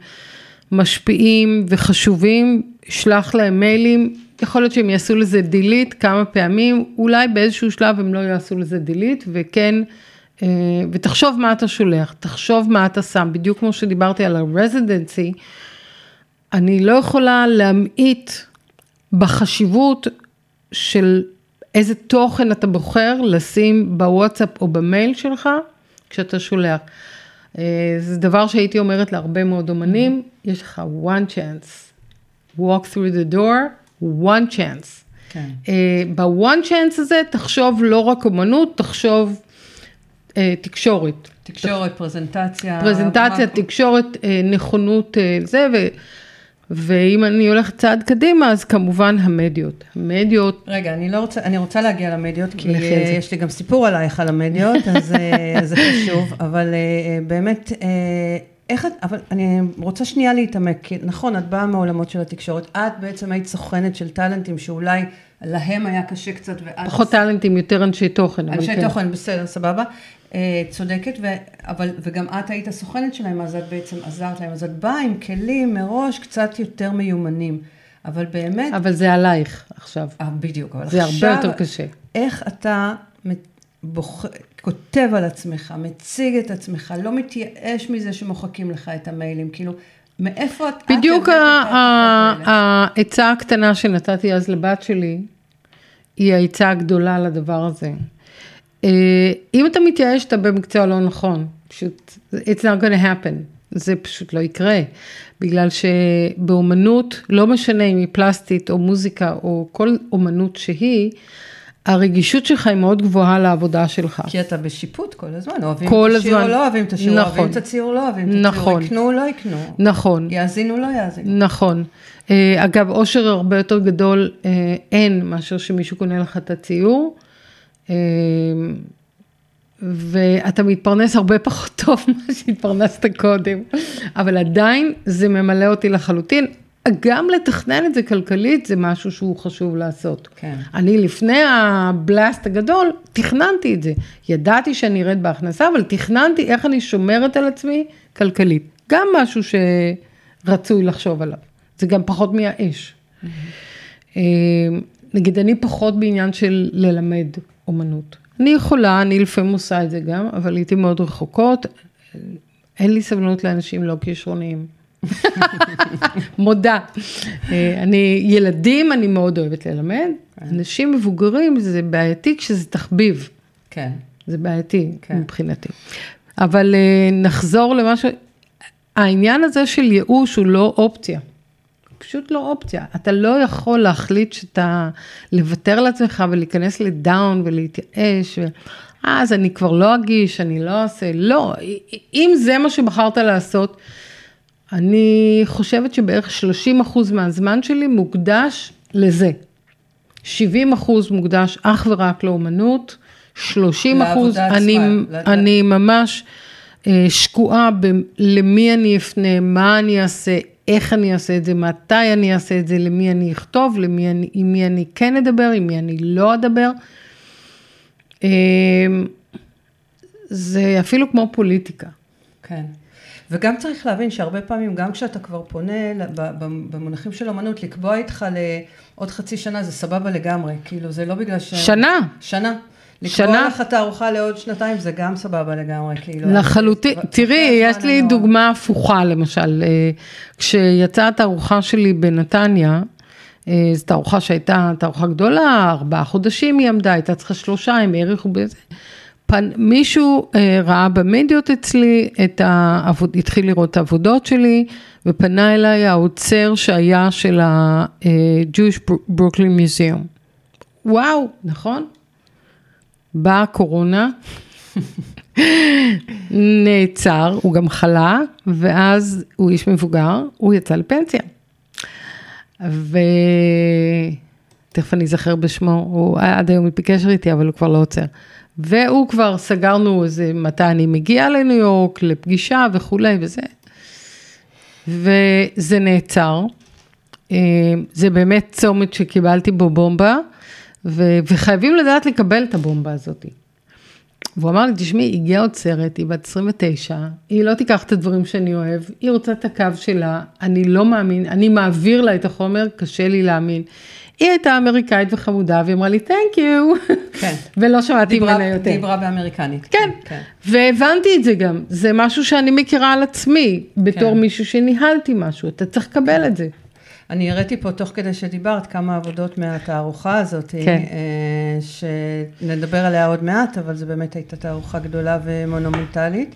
משפיעים 0.72 1.66
וחשובים, 1.68 2.62
שלח 2.88 3.34
להם 3.34 3.60
מיילים, 3.60 4.14
יכול 4.42 4.62
להיות 4.62 4.72
שהם 4.72 4.90
יעשו 4.90 5.16
לזה 5.16 5.40
delete 5.52 5.94
כמה 6.00 6.24
פעמים, 6.24 6.84
אולי 6.98 7.28
באיזשהו 7.28 7.70
שלב 7.70 8.00
הם 8.00 8.14
לא 8.14 8.18
יעשו 8.18 8.58
לזה 8.58 8.78
delete, 8.86 9.24
וכן, 9.26 9.74
אה, 10.42 10.48
ותחשוב 10.92 11.36
מה 11.40 11.52
אתה 11.52 11.68
שולח, 11.68 12.14
תחשוב 12.20 12.72
מה 12.72 12.86
אתה 12.86 13.02
שם, 13.02 13.28
בדיוק 13.32 13.58
כמו 13.58 13.72
שדיברתי 13.72 14.24
על 14.24 14.36
ה-residency, 14.36 15.38
אני 16.52 16.80
לא 16.80 16.92
יכולה 16.92 17.46
להמעיט 17.46 18.30
בחשיבות 19.12 20.06
של 20.72 21.22
איזה 21.74 21.94
תוכן 21.94 22.52
אתה 22.52 22.66
בוחר 22.66 23.20
לשים 23.22 23.98
בוואטסאפ 23.98 24.60
או 24.60 24.68
במייל 24.68 25.14
שלך 25.14 25.48
כשאתה 26.10 26.38
שולח. 26.38 26.80
אה, 27.58 27.96
זה 27.98 28.16
דבר 28.16 28.46
שהייתי 28.46 28.78
אומרת 28.78 29.12
להרבה 29.12 29.44
מאוד 29.44 29.70
אומנים, 29.70 30.22
יש 30.44 30.62
לך 30.62 30.82
one 31.04 31.30
chance, 31.30 31.92
walk 32.58 32.84
through 32.92 33.32
the 33.32 33.34
door, 33.34 34.02
one 34.02 34.50
chance. 34.50 34.86
כן. 35.28 35.48
אה, 35.68 36.02
ב-one 36.14 36.66
chance 36.68 37.00
הזה 37.00 37.20
תחשוב 37.30 37.80
לא 37.84 38.00
רק 38.00 38.24
אומנות, 38.24 38.76
תחשוב 38.76 39.40
אה, 40.36 40.54
תקשורת. 40.60 41.28
תקשורת, 41.42 41.96
פרזנטציה. 41.96 42.80
פרזנטציה, 42.80 43.46
תקשורת, 43.46 44.06
נכונות, 44.44 45.16
זה, 45.44 45.66
ו, 45.72 45.76
ואם 46.70 47.24
אני 47.24 47.48
הולכת 47.48 47.78
צעד 47.78 48.02
קדימה, 48.02 48.50
אז 48.50 48.64
כמובן 48.64 49.16
המדיות. 49.20 49.84
המדיות, 49.96 50.64
רגע, 50.68 50.94
אני 50.94 51.08
לא 51.08 51.20
רוצה, 51.20 51.42
אני 51.42 51.58
רוצה 51.58 51.80
להגיע 51.80 52.10
למדיות, 52.10 52.50
כי 52.56 52.74
אה. 52.74 53.14
יש 53.18 53.30
לי 53.32 53.36
גם 53.38 53.48
סיפור 53.48 53.86
עלייך 53.86 54.20
על 54.20 54.28
המדיות, 54.28 54.88
אז 54.88 55.14
אה, 55.14 55.58
זה 55.64 55.76
חשוב, 55.76 56.32
אבל 56.40 56.74
אה, 56.74 57.18
באמת, 57.26 57.72
איך 58.70 58.86
את, 58.86 58.92
אבל 59.02 59.18
אני 59.30 59.60
רוצה 59.78 60.04
שנייה 60.04 60.34
להתעמק, 60.34 60.78
כי 60.82 60.98
נכון, 61.02 61.36
את 61.36 61.48
באה 61.48 61.66
מעולמות 61.66 62.10
של 62.10 62.20
התקשורת, 62.20 62.66
את 62.76 62.92
בעצם 63.00 63.32
היית 63.32 63.46
סוכנת 63.46 63.96
של 63.96 64.08
טאלנטים 64.08 64.58
שאולי 64.58 65.02
להם 65.42 65.86
היה 65.86 66.02
קשה 66.02 66.32
קצת, 66.32 66.56
ואת... 66.64 66.86
פחות 66.86 67.10
טאלנטים, 67.10 67.56
יותר 67.56 67.84
אנשי 67.84 68.08
תוכן. 68.08 68.48
אנשי 68.48 68.76
כן. 68.76 68.82
תוכן, 68.82 69.10
בסדר, 69.10 69.46
סבבה. 69.46 69.84
אה, 70.34 70.62
צודקת, 70.70 71.18
ו... 71.22 71.26
אבל, 71.62 71.90
וגם 71.98 72.26
את 72.28 72.50
היית 72.50 72.68
הסוכנת 72.68 73.14
שלהם, 73.14 73.40
אז 73.40 73.56
את 73.56 73.68
בעצם 73.68 73.96
עזרת 74.04 74.40
להם, 74.40 74.52
אז 74.52 74.64
את 74.64 74.78
באה 74.78 75.00
עם 75.00 75.20
כלים 75.20 75.74
מראש 75.74 76.18
קצת 76.18 76.58
יותר 76.58 76.92
מיומנים, 76.92 77.60
אבל 78.04 78.26
באמת, 78.26 78.74
אבל 78.74 78.92
זה 78.92 79.12
עלייך 79.12 79.64
עכשיו. 79.76 80.08
אה, 80.20 80.30
בדיוק, 80.40 80.76
אבל 80.76 80.88
זה 80.88 81.04
עכשיו, 81.04 81.30
הרבה 81.30 81.46
יותר 81.46 81.58
קשה. 81.58 81.84
איך 82.14 82.42
אתה 82.48 82.94
בוח... 83.82 84.26
כותב 84.60 85.08
על 85.14 85.24
עצמך, 85.24 85.74
מציג 85.78 86.36
את 86.36 86.50
עצמך, 86.50 86.94
לא 87.02 87.16
מתייאש 87.16 87.90
מזה 87.90 88.12
שמוחקים 88.12 88.70
לך 88.70 88.90
את 88.96 89.08
המיילים, 89.08 89.50
כאילו, 89.50 89.72
מאיפה 90.20 90.68
את... 90.68 90.74
בדיוק? 90.90 91.28
העצה 92.44 93.30
הקטנה 93.30 93.74
שנתתי 93.74 94.32
אז 94.32 94.48
לבת 94.48 94.82
שלי, 94.82 95.18
היא 96.16 96.34
העצה 96.34 96.70
הגדולה 96.70 97.18
לדבר 97.18 97.64
הזה. 97.64 97.92
אה, 98.84 99.32
אם 99.54 99.66
אתה 99.66 99.80
מתייאש, 99.80 100.24
אתה 100.24 100.36
במקצוע 100.36 100.86
לא 100.86 101.00
נכון. 101.00 101.46
פשוט, 101.68 102.18
it's 102.34 102.60
not 102.60 102.82
gonna 102.82 103.02
happen. 103.02 103.34
זה 103.70 103.96
פשוט 103.96 104.32
לא 104.32 104.40
יקרה. 104.40 104.80
בגלל 105.40 105.68
שבאומנות, 105.70 107.20
לא 107.28 107.46
משנה 107.46 107.84
אם 107.84 107.96
היא 107.96 108.08
פלסטית 108.12 108.70
או 108.70 108.78
מוזיקה 108.78 109.32
או 109.32 109.68
כל 109.72 109.96
אומנות 110.12 110.56
שהיא, 110.56 111.10
הרגישות 111.86 112.46
שלך 112.46 112.66
היא 112.66 112.76
מאוד 112.76 113.02
גבוהה 113.02 113.38
לעבודה 113.38 113.88
שלך. 113.88 114.22
כי 114.26 114.40
אתה 114.40 114.56
בשיפוט 114.56 115.14
כל 115.14 115.26
הזמן, 115.34 115.54
אוהבים 115.62 115.88
כל 115.88 116.10
את 116.12 116.20
השיר 116.20 116.36
הזמן. 116.36 116.50
או 116.50 116.52
לא 116.52 116.62
אוהבים 116.62 116.84
את 116.84 116.92
השיר, 116.92 117.20
נכון. 117.20 117.38
אוהבים 117.38 117.50
את 117.50 117.56
הציור, 117.56 117.92
לא 117.94 118.04
אוהבים 118.04 118.24
את 118.24 118.28
הציור, 118.28 118.42
נכון. 118.50 118.82
יקנו, 118.82 119.12
לא 119.12 119.28
יקנו, 119.28 119.56
נכון. 119.78 120.28
יאזינו, 120.30 120.76
לא 120.76 120.86
יאזינו. 120.96 121.36
נכון. 121.36 121.84
אה, 122.30 122.64
אגב, 122.64 122.90
אושר 122.90 123.28
הרבה 123.28 123.56
יותר 123.56 123.78
גדול 123.78 124.32
אה, 124.44 124.76
אין 124.92 125.24
מאשר 125.24 125.58
שמישהו 125.58 125.96
קונה 125.96 126.18
לך 126.18 126.36
את 126.36 126.50
הציור. 126.50 127.16
אה, 127.90 127.94
ואתה 129.82 130.62
מתפרנס 130.62 131.16
הרבה 131.16 131.38
פחות 131.38 131.82
טוב 131.84 132.04
ממה 132.08 132.34
שהתפרנסת 132.34 133.06
קודם, 133.16 133.58
אבל 134.16 134.36
עדיין 134.36 134.92
זה 135.04 135.28
ממלא 135.28 135.66
אותי 135.66 135.88
לחלוטין. 135.88 136.46
גם 137.00 137.28
לתכנן 137.30 137.86
את 137.86 137.94
זה 137.94 138.02
כלכלית 138.02 138.66
זה 138.66 138.76
משהו 138.76 139.10
שהוא 139.10 139.36
חשוב 139.36 139.76
לעשות. 139.76 140.28
כן. 140.36 140.54
אני 140.74 140.98
לפני 140.98 141.42
הבלאסט 141.48 142.46
הגדול, 142.46 142.92
תכננתי 143.12 143.74
את 143.74 143.82
זה. 143.82 143.92
ידעתי 144.28 144.74
שאני 144.74 145.02
ארד 145.02 145.22
בהכנסה, 145.22 145.68
אבל 145.68 145.82
תכננתי 145.82 146.44
איך 146.52 146.66
אני 146.66 146.80
שומרת 146.80 147.36
על 147.36 147.44
עצמי 147.44 147.86
כלכלית. 148.16 148.62
גם 148.90 149.06
משהו 149.16 149.40
שרצוי 150.44 150.82
לחשוב 150.82 151.22
עליו. 151.22 151.38
זה 151.78 151.86
גם 151.86 152.02
פחות 152.06 152.32
מייאש. 152.32 152.94
אה, 154.16 154.22
נגיד, 155.14 155.38
אני 155.38 155.54
פחות 155.54 156.00
בעניין 156.00 156.32
של 156.32 156.70
ללמד 156.72 157.26
אומנות. 157.68 158.16
אני 158.40 158.50
יכולה, 158.50 159.02
אני 159.02 159.18
לפעמים 159.18 159.52
עושה 159.52 159.84
את 159.84 159.90
זה 159.90 160.00
גם, 160.00 160.26
אבל 160.32 160.52
לעיתים 160.52 160.82
מאוד 160.82 161.00
רחוקות. 161.00 161.66
אין 162.78 162.92
לי 162.92 163.02
סבלנות 163.02 163.44
לאנשים 163.44 163.82
לא 163.82 163.96
כישרוניים. 164.00 164.66
מודה. 166.38 166.78
אה, 167.52 167.82
אני, 167.82 168.26
ילדים 168.28 168.92
אני 168.92 169.06
מאוד 169.06 169.38
אוהבת 169.38 169.66
ללמד, 169.66 170.08
אנשים 170.42 170.92
מבוגרים 170.92 171.60
זה 171.60 171.82
בעייתי 171.82 172.36
כשזה 172.36 172.64
תחביב, 172.64 173.28
כן. 173.70 173.90
זה 174.26 174.38
בעייתי 174.38 174.92
כן. 175.02 175.18
מבחינתי. 175.18 175.68
אבל 176.38 176.74
אה, 176.74 177.08
נחזור 177.12 177.74
למה 177.74 177.96
ש... 177.96 178.04
העניין 178.96 179.44
הזה 179.44 179.66
של 179.66 179.92
ייאוש 179.92 180.36
הוא 180.36 180.46
לא 180.46 180.74
אופציה. 180.78 181.20
פשוט 181.98 182.30
לא 182.30 182.50
אופציה. 182.50 182.84
אתה 182.96 183.12
לא 183.12 183.28
יכול 183.42 183.78
להחליט 183.78 184.32
שאתה, 184.32 184.90
לוותר 185.32 185.80
לעצמך 185.80 186.24
ולהיכנס 186.30 186.80
לדאון 186.80 187.42
ולהתייאש. 187.44 188.38
ו... 188.38 188.46
אז 189.06 189.32
אני 189.32 189.50
כבר 189.50 189.72
לא 189.72 189.94
אגיש, 189.94 190.40
אני 190.40 190.64
לא 190.64 190.70
אעשה, 190.70 191.10
לא. 191.14 191.54
אם 192.14 192.30
זה 192.36 192.58
מה 192.58 192.70
שבחרת 192.70 193.18
לעשות, 193.18 193.76
אני 194.72 195.42
חושבת 195.44 195.94
שבערך 195.94 196.30
30 196.30 196.80
אחוז 196.80 197.12
מהזמן 197.12 197.62
שלי 197.62 197.86
מוקדש 197.86 198.72
לזה. 198.94 199.30
70 200.22 200.72
אחוז 200.72 201.10
מוקדש 201.10 201.58
אך 201.62 201.86
ורק 201.90 202.24
לאומנות, 202.24 202.96
30 203.34 204.02
אחוז, 204.02 204.36
לעבודה 204.36 204.56
אני, 204.56 204.78
לת- 205.10 205.28
אני 205.28 205.62
ממש 205.62 206.24
אה, 206.86 207.06
שקועה 207.08 207.70
ב- 207.80 207.86
למי 208.18 208.74
אני 208.74 208.96
אפנה, 208.96 209.40
מה 209.40 209.78
אני 209.78 210.02
אעשה, 210.02 210.38
איך 210.68 210.92
אני 210.92 211.12
אעשה 211.12 211.36
את 211.36 211.44
זה, 211.44 211.54
מתי 211.54 212.12
אני 212.12 212.34
אעשה 212.34 212.58
את 212.58 212.68
זה, 212.68 212.78
למי 212.78 213.10
אני 213.10 213.32
אכתוב, 213.32 213.78
למי 213.78 214.10
אני, 214.10 214.28
עם 214.32 214.52
מי 214.52 214.66
אני 214.66 214.84
כן 214.94 215.16
אדבר, 215.16 215.50
עם 215.56 215.66
מי 215.66 215.78
אני 215.78 215.96
לא 216.00 216.34
אדבר. 216.34 216.70
אה, 218.24 218.28
זה 220.28 220.76
אפילו 220.80 221.10
כמו 221.10 221.28
פוליטיקה. 221.32 221.88
כן. 222.42 222.62
וגם 223.30 223.56
צריך 223.58 223.86
להבין 223.86 224.10
שהרבה 224.10 224.40
פעמים, 224.40 224.74
גם 224.74 224.92
כשאתה 224.92 225.18
כבר 225.18 225.42
פונה 225.48 225.72
במונחים 226.70 227.12
של 227.12 227.28
אמנות, 227.28 227.62
לקבוע 227.62 227.96
איתך 227.96 228.26
לעוד 228.34 229.10
חצי 229.10 229.36
שנה 229.36 229.62
זה 229.62 229.72
סבבה 229.72 230.10
לגמרי. 230.10 230.54
כאילו, 230.64 230.92
זה 230.92 231.04
לא 231.04 231.14
בגלל 231.14 231.38
ש... 231.38 231.54
שנה. 231.54 231.98
שנה. 232.20 232.54
שנה. 233.02 233.26
לקבוע 233.26 233.48
לך 233.48 233.60
תערוכה 233.60 234.10
לעוד 234.10 234.38
שנתיים 234.38 234.78
זה 234.78 234.92
גם 234.92 235.16
סבבה 235.16 235.56
לגמרי, 235.56 235.96
כאילו. 235.96 236.30
לחלוטין, 236.32 236.94
תראי, 237.10 237.58
יש 237.62 237.76
לי 237.84 238.02
לא- 238.02 238.08
דוגמה 238.08 238.50
הפוכה 238.50 239.04
למשל, 239.04 239.62
אה, 239.66 239.90
כשיצאה 240.38 241.08
התערוכה 241.08 241.62
שלי 241.62 241.92
בנתניה, 241.92 242.82
אה, 243.48 243.70
זו 243.74 243.84
תערוכה 243.84 244.20
שהייתה 244.20 244.72
תערוכה 244.78 245.06
גדולה, 245.06 245.70
ארבעה 245.70 246.04
חודשים 246.04 246.58
היא 246.58 246.68
עמדה, 246.68 246.92
הייתה 246.92 247.14
צריכה 247.14 247.34
שלושה, 247.34 247.74
הם 247.74 247.94
האריכו 247.94 248.28
בזה. 248.28 248.56
פן, 249.26 249.50
מישהו 249.56 250.30
אה, 250.34 250.60
ראה 250.64 250.88
במדיות 250.88 251.50
אצלי 251.50 252.08
את 252.24 252.40
העבוד, 252.44 253.16
התחיל 253.16 253.46
לראות 253.46 253.70
את 253.70 253.76
העבודות 253.76 254.26
שלי, 254.26 254.66
ופנה 255.06 255.54
אליי 255.54 255.86
האוצר 255.86 256.54
שהיה 256.54 257.10
של 257.10 257.40
ה-Jewish 257.40 258.78
Brooklyn 259.10 259.58
Museum. 259.58 259.98
וואו, 260.84 261.28
נכון? 261.44 261.86
באה 263.14 263.42
הקורונה, 263.42 264.08
נעצר, 266.64 267.38
הוא 267.42 267.52
גם 267.52 267.68
חלה, 267.68 268.20
ואז 268.46 269.24
הוא 269.36 269.50
איש 269.50 269.68
מבוגר, 269.68 270.22
הוא 270.36 270.54
יצא 270.54 270.76
לפנסיה. 270.76 271.20
ותכף 274.70 274.94
אני 274.94 275.04
אזכר 275.04 275.36
בשמו, 275.36 275.88
הוא 275.92 276.18
עד 276.20 276.50
היום 276.50 276.66
בקשר 276.66 277.10
איתי, 277.10 277.32
אבל 277.32 277.46
הוא 277.46 277.54
כבר 277.54 277.68
לא 277.68 277.78
עוצר. 277.78 278.04
והוא 278.58 279.08
כבר, 279.08 279.38
סגרנו 279.38 280.04
איזה, 280.04 280.32
מתי 280.34 280.64
אני 280.64 280.86
מגיעה 280.86 281.28
לניו 281.28 281.56
יורק, 281.56 282.02
לפגישה 282.02 282.66
וכולי 282.72 283.18
וזה. 283.20 283.42
וזה 284.88 285.78
נעצר. 285.78 286.42
אה, 287.32 287.36
זה 287.92 288.10
באמת 288.10 288.48
צומת 288.52 288.94
שקיבלתי 288.94 289.50
בו 289.50 289.70
בומבה, 289.70 290.16
ו- 290.84 291.18
וחייבים 291.26 291.76
לדעת 291.76 292.06
לקבל 292.06 292.44
את 292.44 292.54
הבומבה 292.54 292.92
הזאת. 292.92 293.26
והוא 294.36 294.50
אמר 294.50 294.66
לי, 294.66 294.72
תשמעי, 294.76 295.12
הגיעה 295.14 295.42
עוצרת, 295.42 295.96
היא 295.96 296.06
בת 296.06 296.26
29, 296.26 296.98
היא 297.28 297.44
לא 297.44 297.54
תיקח 297.54 297.82
את 297.82 297.92
הדברים 297.92 298.24
שאני 298.24 298.54
אוהב, 298.54 298.82
היא 299.00 299.10
רוצה 299.10 299.32
את 299.32 299.44
הקו 299.44 299.64
שלה, 299.76 300.22
אני 300.42 300.64
לא 300.64 300.84
מאמין, 300.84 301.26
אני 301.26 301.48
מעביר 301.48 302.00
לה 302.00 302.14
את 302.14 302.24
החומר, 302.24 302.66
קשה 302.76 303.08
לי 303.08 303.22
להאמין. 303.22 303.62
היא 304.20 304.30
הייתה 304.30 304.58
אמריקאית 304.58 305.12
וחמודה, 305.12 305.62
והיא 305.64 305.74
אמרה 305.74 305.88
לי, 305.88 305.98
תנק 305.98 306.38
יו, 306.38 306.72
כן. 307.20 307.34
ולא 307.60 307.82
שמעתי 307.82 308.20
ממנה 308.20 308.46
יותר. 308.46 308.70
דיברה 308.70 308.96
באמריקנית. 308.96 309.66
כן, 309.70 309.90
כן. 310.04 310.20
והבנתי 310.46 311.08
את 311.16 311.24
זה 311.24 311.34
גם, 311.34 311.64
זה 311.68 311.92
משהו 311.94 312.24
שאני 312.24 312.50
מכירה 312.50 312.92
על 312.92 313.02
עצמי, 313.02 313.64
בתור 313.76 314.12
כן. 314.12 314.20
מישהו 314.20 314.44
שניהלתי 314.44 315.14
משהו, 315.16 315.48
אתה 315.48 315.66
צריך 315.66 315.88
לקבל 315.90 316.26
את 316.26 316.36
זה. 316.36 316.48
אני 317.10 317.30
הראיתי 317.30 317.56
פה 317.56 317.72
תוך 317.72 317.92
כדי 317.94 318.14
שדיברת 318.14 318.66
כמה 318.66 318.96
עבודות 318.96 319.38
מהתערוכה 319.38 320.18
הזאת, 320.18 320.50
כן. 320.64 320.82
אה, 320.90 321.58
שנדבר 321.60 322.86
עליה 322.86 323.06
עוד 323.06 323.24
מעט, 323.24 323.58
אבל 323.58 323.74
זו 323.74 323.86
באמת 323.86 324.14
הייתה 324.14 324.36
תערוכה 324.36 324.78
גדולה 324.78 325.18
ומונומנטלית. 325.24 326.34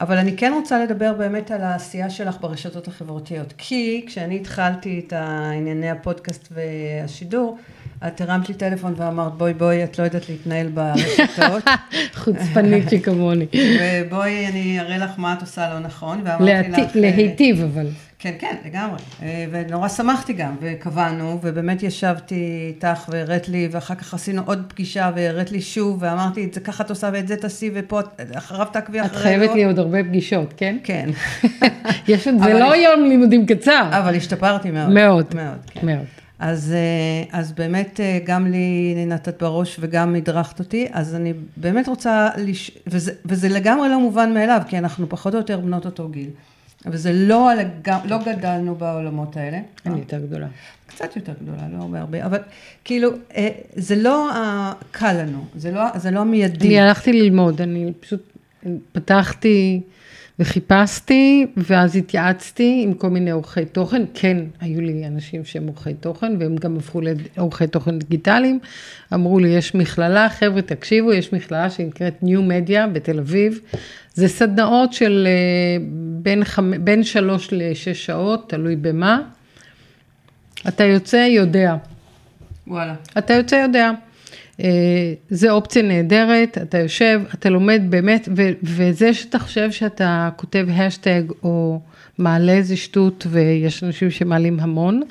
אבל 0.00 0.16
אני 0.18 0.36
כן 0.36 0.52
רוצה 0.52 0.84
לדבר 0.84 1.12
באמת 1.12 1.50
על 1.50 1.62
העשייה 1.62 2.10
שלך 2.10 2.36
ברשתות 2.40 2.88
החברתיות, 2.88 3.54
כי 3.58 4.04
כשאני 4.06 4.36
התחלתי 4.36 5.04
את 5.06 5.12
ענייני 5.12 5.90
הפודקאסט 5.90 6.48
והשידור, 6.50 7.58
את 8.06 8.20
הרמת 8.20 8.48
לי 8.48 8.54
טלפון 8.54 8.94
ואמרת, 8.96 9.32
בואי 9.32 9.54
בואי, 9.54 9.84
את 9.84 9.98
לא 9.98 10.04
יודעת 10.04 10.28
להתנהל 10.28 10.68
ברשתות, 10.68 11.64
חוצפנית 12.24 12.90
שכמוני. 12.90 13.46
ובואי 13.80 14.46
אני 14.46 14.80
אראה 14.80 14.98
לך 14.98 15.10
מה 15.16 15.32
את 15.32 15.40
עושה 15.40 15.74
לא 15.74 15.78
נכון, 15.78 16.20
ואמרתי 16.24 16.70
לך... 16.70 16.78
אה, 16.78 16.86
להיטיב 16.94 17.62
אבל. 17.62 17.86
כן, 18.18 18.32
כן, 18.38 18.54
לגמרי. 18.66 18.98
אה, 19.22 19.44
ונורא 19.50 19.88
שמחתי 19.88 20.32
גם, 20.32 20.54
וקבענו, 20.60 21.38
ובאמת 21.42 21.82
ישבתי 21.82 22.34
איתך 22.68 23.08
והראית 23.08 23.48
לי, 23.48 23.68
ואחר 23.72 23.94
כך 23.94 24.14
עשינו 24.14 24.42
עוד 24.46 24.62
פגישה 24.68 25.10
והראית 25.16 25.52
לי 25.52 25.60
שוב, 25.60 25.96
ואמרתי, 26.00 26.44
את 26.44 26.54
זה 26.54 26.60
ככה 26.60 26.84
את 26.84 26.90
עושה 26.90 27.10
ואת 27.12 27.28
זה 27.28 27.36
תעשי, 27.36 27.70
ופה 27.74 28.00
את- 28.00 28.06
אחריו 28.34 28.66
תעקבי 28.72 29.00
את 29.00 29.06
אחרי... 29.06 29.22
חייבת 29.22 29.48
לא." 29.48 29.54
לי 29.54 29.64
עוד 29.64 29.78
הרבה 29.78 30.04
פגישות, 30.04 30.54
כן? 30.56 30.76
כן. 30.84 31.08
יש 32.08 32.28
עוד, 32.28 32.38
זה 32.42 32.52
לא 32.54 32.76
יום 32.76 33.04
לימודים 33.04 33.46
קצר. 33.46 33.88
אבל 33.90 34.14
השתפרתי 34.16 34.70
מאוד. 34.70 34.88
מאוד. 34.90 35.26
מאוד, 35.34 35.58
כן. 35.70 35.86
מאוד. 35.86 36.25
אז, 36.38 36.72
אה, 36.72 37.38
אז 37.38 37.52
באמת 37.52 38.00
אה, 38.00 38.18
גם 38.24 38.46
לי 38.46 38.94
נתת 39.06 39.42
בראש 39.42 39.76
וגם 39.80 40.14
הדרכת 40.14 40.58
אותי, 40.58 40.86
אז 40.92 41.14
אני 41.14 41.32
באמת 41.56 41.88
רוצה, 41.88 42.28
לש... 42.36 42.70
וזה, 42.86 43.12
וזה 43.24 43.48
לגמרי 43.48 43.88
לא 43.88 44.00
מובן 44.00 44.34
מאליו, 44.34 44.60
כי 44.68 44.78
אנחנו 44.78 45.08
פחות 45.08 45.34
או 45.34 45.38
יותר 45.38 45.60
בנות 45.60 45.84
אותו 45.86 46.08
גיל. 46.08 46.30
וזה 46.86 47.12
לא, 47.12 47.50
הלג... 47.50 47.68
לא 48.04 48.18
גדלנו 48.26 48.74
בעולמות 48.74 49.36
האלה. 49.36 49.58
אני 49.86 49.98
יותר 49.98 50.18
גדולה. 50.18 50.46
קצת 50.86 51.16
יותר 51.16 51.32
גדולה, 51.42 51.62
לא 51.72 51.98
הרבה 51.98 52.26
אבל 52.26 52.38
כאילו, 52.84 53.10
אה, 53.36 53.48
זה 53.76 53.96
לא 53.96 54.30
קל 54.90 55.12
לנו, 55.12 55.44
זה 55.54 55.70
לא, 55.70 55.98
זה 55.98 56.10
לא 56.10 56.24
מיידי. 56.24 56.66
אני 56.66 56.80
הלכתי 56.80 57.12
ללמוד, 57.12 57.60
אני 57.60 57.92
פשוט 58.00 58.32
פתחתי 58.92 59.80
וחיפשתי, 60.38 61.46
ואז 61.56 61.96
התייעצתי 61.96 62.80
עם 62.84 62.94
כל 62.94 63.10
מיני 63.10 63.30
עורכי 63.30 63.64
תוכן. 63.64 64.02
כן, 64.14 64.36
היו 64.60 64.80
לי 64.80 65.06
אנשים 65.06 65.44
שהם 65.44 65.66
עורכי 65.66 65.94
תוכן, 65.94 66.36
והם 66.40 66.56
גם 66.56 66.76
הפכו 66.76 67.00
לעורכי 67.36 67.66
תוכן 67.66 67.98
דיגיטליים. 67.98 68.58
אמרו 69.14 69.38
לי, 69.38 69.48
יש 69.48 69.74
מכללה, 69.74 70.28
חבר'ה, 70.28 70.62
תקשיבו, 70.62 71.12
יש 71.12 71.32
מכללה 71.32 71.70
שנקראת 71.70 72.14
New 72.22 72.68
Media 72.68 72.86
בתל 72.92 73.18
אביב. 73.18 73.60
זה 74.14 74.28
סדנאות 74.28 74.92
של 74.92 75.26
אה, 75.26 75.84
בין, 76.22 76.44
חמ... 76.44 76.84
בין 76.84 77.04
שלוש 77.04 77.48
לשש 77.52 78.06
שעות, 78.06 78.48
תלוי 78.50 78.76
במה. 78.76 79.20
אתה 80.68 80.84
יוצא, 80.84 81.16
יודע. 81.16 81.76
וואלה. 82.66 82.94
אתה 83.18 83.34
יוצא 83.34 83.54
יודע. 83.54 83.90
אה, 84.60 85.14
זה 85.30 85.50
אופציה 85.50 85.82
נהדרת, 85.82 86.58
אתה 86.62 86.78
יושב, 86.78 87.20
אתה 87.34 87.50
לומד 87.50 87.82
באמת, 87.88 88.28
ו- 88.36 88.50
וזה 88.62 89.14
שאתה 89.14 89.38
חושב 89.38 89.70
שאתה 89.70 90.30
כותב 90.36 90.66
השטג 90.72 91.22
או 91.42 91.80
מעלה 92.18 92.52
איזה 92.52 92.76
שטות, 92.76 93.26
ויש 93.30 93.84
אנשים 93.84 94.10
שמעלים 94.10 94.60
המון, 94.60 95.02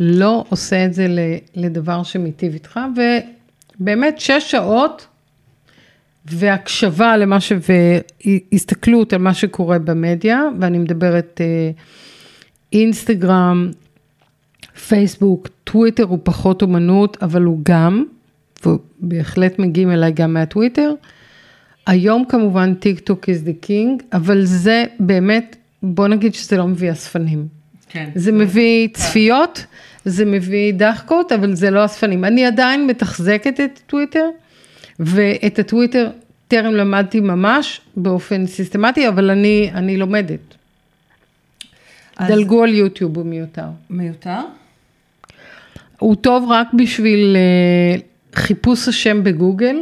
לא 0.00 0.44
עושה 0.48 0.84
את 0.84 0.94
זה 0.94 1.06
לדבר 1.54 2.02
שמיטיב 2.02 2.52
איתך, 2.52 2.80
ובאמת 3.80 4.20
שש 4.20 4.50
שעות 4.50 5.06
והקשבה 6.26 7.16
למה 7.16 7.40
ש... 7.40 7.52
והסתכלות 8.52 9.12
על 9.12 9.18
מה 9.18 9.34
שקורה 9.34 9.78
במדיה, 9.78 10.42
ואני 10.60 10.78
מדברת 10.78 11.40
אה, 11.40 11.70
אינסטגרם, 12.72 13.70
פייסבוק, 14.88 15.48
טוויטר 15.64 16.04
הוא 16.04 16.18
פחות 16.22 16.62
אומנות, 16.62 17.16
אבל 17.22 17.42
הוא 17.42 17.58
גם, 17.62 18.04
ובהחלט 18.66 19.58
מגיעים 19.58 19.90
אליי 19.90 20.12
גם 20.12 20.34
מהטוויטר. 20.34 20.94
היום 21.86 22.24
כמובן 22.28 22.74
טיק 22.74 23.00
טוק 23.00 23.24
is 23.24 23.46
the 23.48 23.66
king, 23.66 24.02
אבל 24.12 24.44
זה 24.44 24.84
באמת, 25.00 25.56
בוא 25.82 26.08
נגיד 26.08 26.34
שזה 26.34 26.56
לא 26.56 26.66
מביא 26.66 26.92
אספנים. 26.92 27.46
כן. 27.88 28.10
זה 28.14 28.32
מביא 28.32 28.88
צפיות, 28.88 29.66
זה 30.04 30.24
מביא 30.24 30.72
דחקות, 30.72 31.32
אבל 31.32 31.54
זה 31.54 31.70
לא 31.70 31.84
אספנים. 31.84 32.24
אני 32.24 32.46
עדיין 32.46 32.86
מתחזקת 32.86 33.60
את 33.60 33.80
טוויטר, 33.86 34.24
ואת 35.00 35.58
הטוויטר 35.58 36.10
טרם 36.48 36.74
למדתי 36.74 37.20
ממש 37.20 37.80
באופן 37.96 38.46
סיסטמטי, 38.46 39.08
אבל 39.08 39.30
אני, 39.30 39.70
אני 39.74 39.96
לומדת. 39.96 40.54
אז- 42.16 42.28
דלגו 42.28 42.62
על 42.62 42.74
יוטיוב, 42.74 43.16
הוא 43.16 43.26
מיותר. 43.26 43.66
מיותר? 43.90 44.40
הוא 45.98 46.14
טוב 46.16 46.50
רק 46.50 46.68
בשביל 46.74 47.36
אה, 47.36 48.00
חיפוש 48.34 48.88
השם 48.88 49.24
בגוגל. 49.24 49.76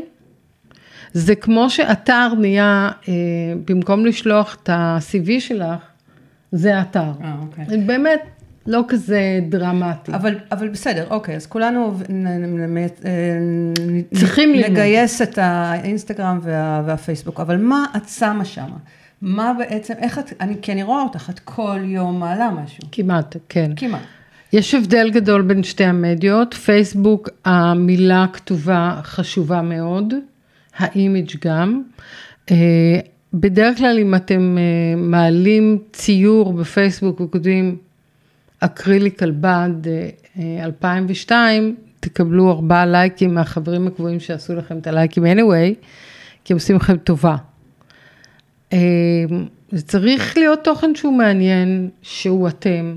זה 1.13 1.35
כמו 1.35 1.71
שאתר 1.71 2.29
נהיה, 2.39 2.91
אה, 3.09 3.15
במקום 3.65 4.07
לשלוח 4.07 4.57
את 4.63 4.69
ה-CV 4.69 5.41
שלך, 5.41 5.81
זה 6.53 6.81
אתר. 6.81 7.13
אה, 7.25 7.35
אוקיי. 7.43 7.79
באמת 7.87 8.21
לא 8.67 8.85
כזה 8.89 9.41
דרמטי. 9.49 10.15
אבל, 10.15 10.39
אבל 10.53 10.69
בסדר, 10.69 11.07
אוקיי, 11.11 11.37
אז 11.37 11.47
כולנו 11.47 11.95
אה, 12.11 12.87
צריכים 14.15 14.53
ללמוד. 14.53 14.71
נגייס 14.71 15.23
את 15.23 15.39
האינסטגרם 15.39 16.39
וה, 16.43 16.83
והפייסבוק, 16.87 17.41
אבל 17.41 17.57
מה 17.57 17.85
את 17.97 18.09
שמה 18.09 18.45
שם? 18.45 18.69
מה 19.23 19.53
בעצם, 19.59 19.95
איך 19.99 20.19
את, 20.19 20.33
אני, 20.41 20.55
כי 20.63 20.73
אני 20.73 20.83
רואה 20.83 21.03
אותך, 21.03 21.31
את 21.31 21.39
כל 21.39 21.81
יום 21.85 22.21
מעלה 22.21 22.51
משהו, 22.51 22.83
כמעט, 22.93 23.37
כן. 23.49 23.73
כמעט. 23.77 24.03
יש 24.57 24.75
הבדל 24.75 25.11
גדול 25.11 25.43
בין 25.43 25.63
שתי 25.63 25.85
המדיות, 25.85 26.55
פייסבוק 26.55 27.29
המילה 27.45 28.25
הכתובה 28.25 29.01
חשובה 29.03 29.63
מאוד, 29.63 30.15
האימיג' 30.77 31.31
גם. 31.45 31.83
אה, 32.51 33.01
בדרך 33.35 33.79
כלל 33.79 33.99
אם 33.99 34.15
אתם 34.15 34.59
אה, 34.59 34.97
מעלים 34.97 35.79
ציור 35.93 36.53
בפייסבוק 36.53 37.21
וכותבים 37.21 37.77
אקריליק 38.61 39.23
על 39.23 39.31
בד 39.31 39.87
אה, 39.87 40.09
אה, 40.39 40.65
2002, 40.65 41.77
תקבלו 42.01 42.51
ארבעה 42.51 42.87
לייקים 42.87 43.35
מהחברים 43.35 43.87
הקבועים 43.87 44.21
שעשו 44.21 44.55
לכם 44.55 44.79
את 44.79 44.87
הלייקים 44.87 45.25
anyway, 45.25 45.75
כי 46.45 46.53
הם 46.53 46.57
עושים 46.57 46.77
לכם 46.77 46.97
טובה. 46.97 47.37
זה 49.71 49.83
צריך 49.87 50.39
להיות 50.39 50.65
תוכן 50.65 50.95
שהוא 50.95 51.19
מעניין, 51.19 51.91
שהוא 52.03 52.49
אתם. 52.49 52.97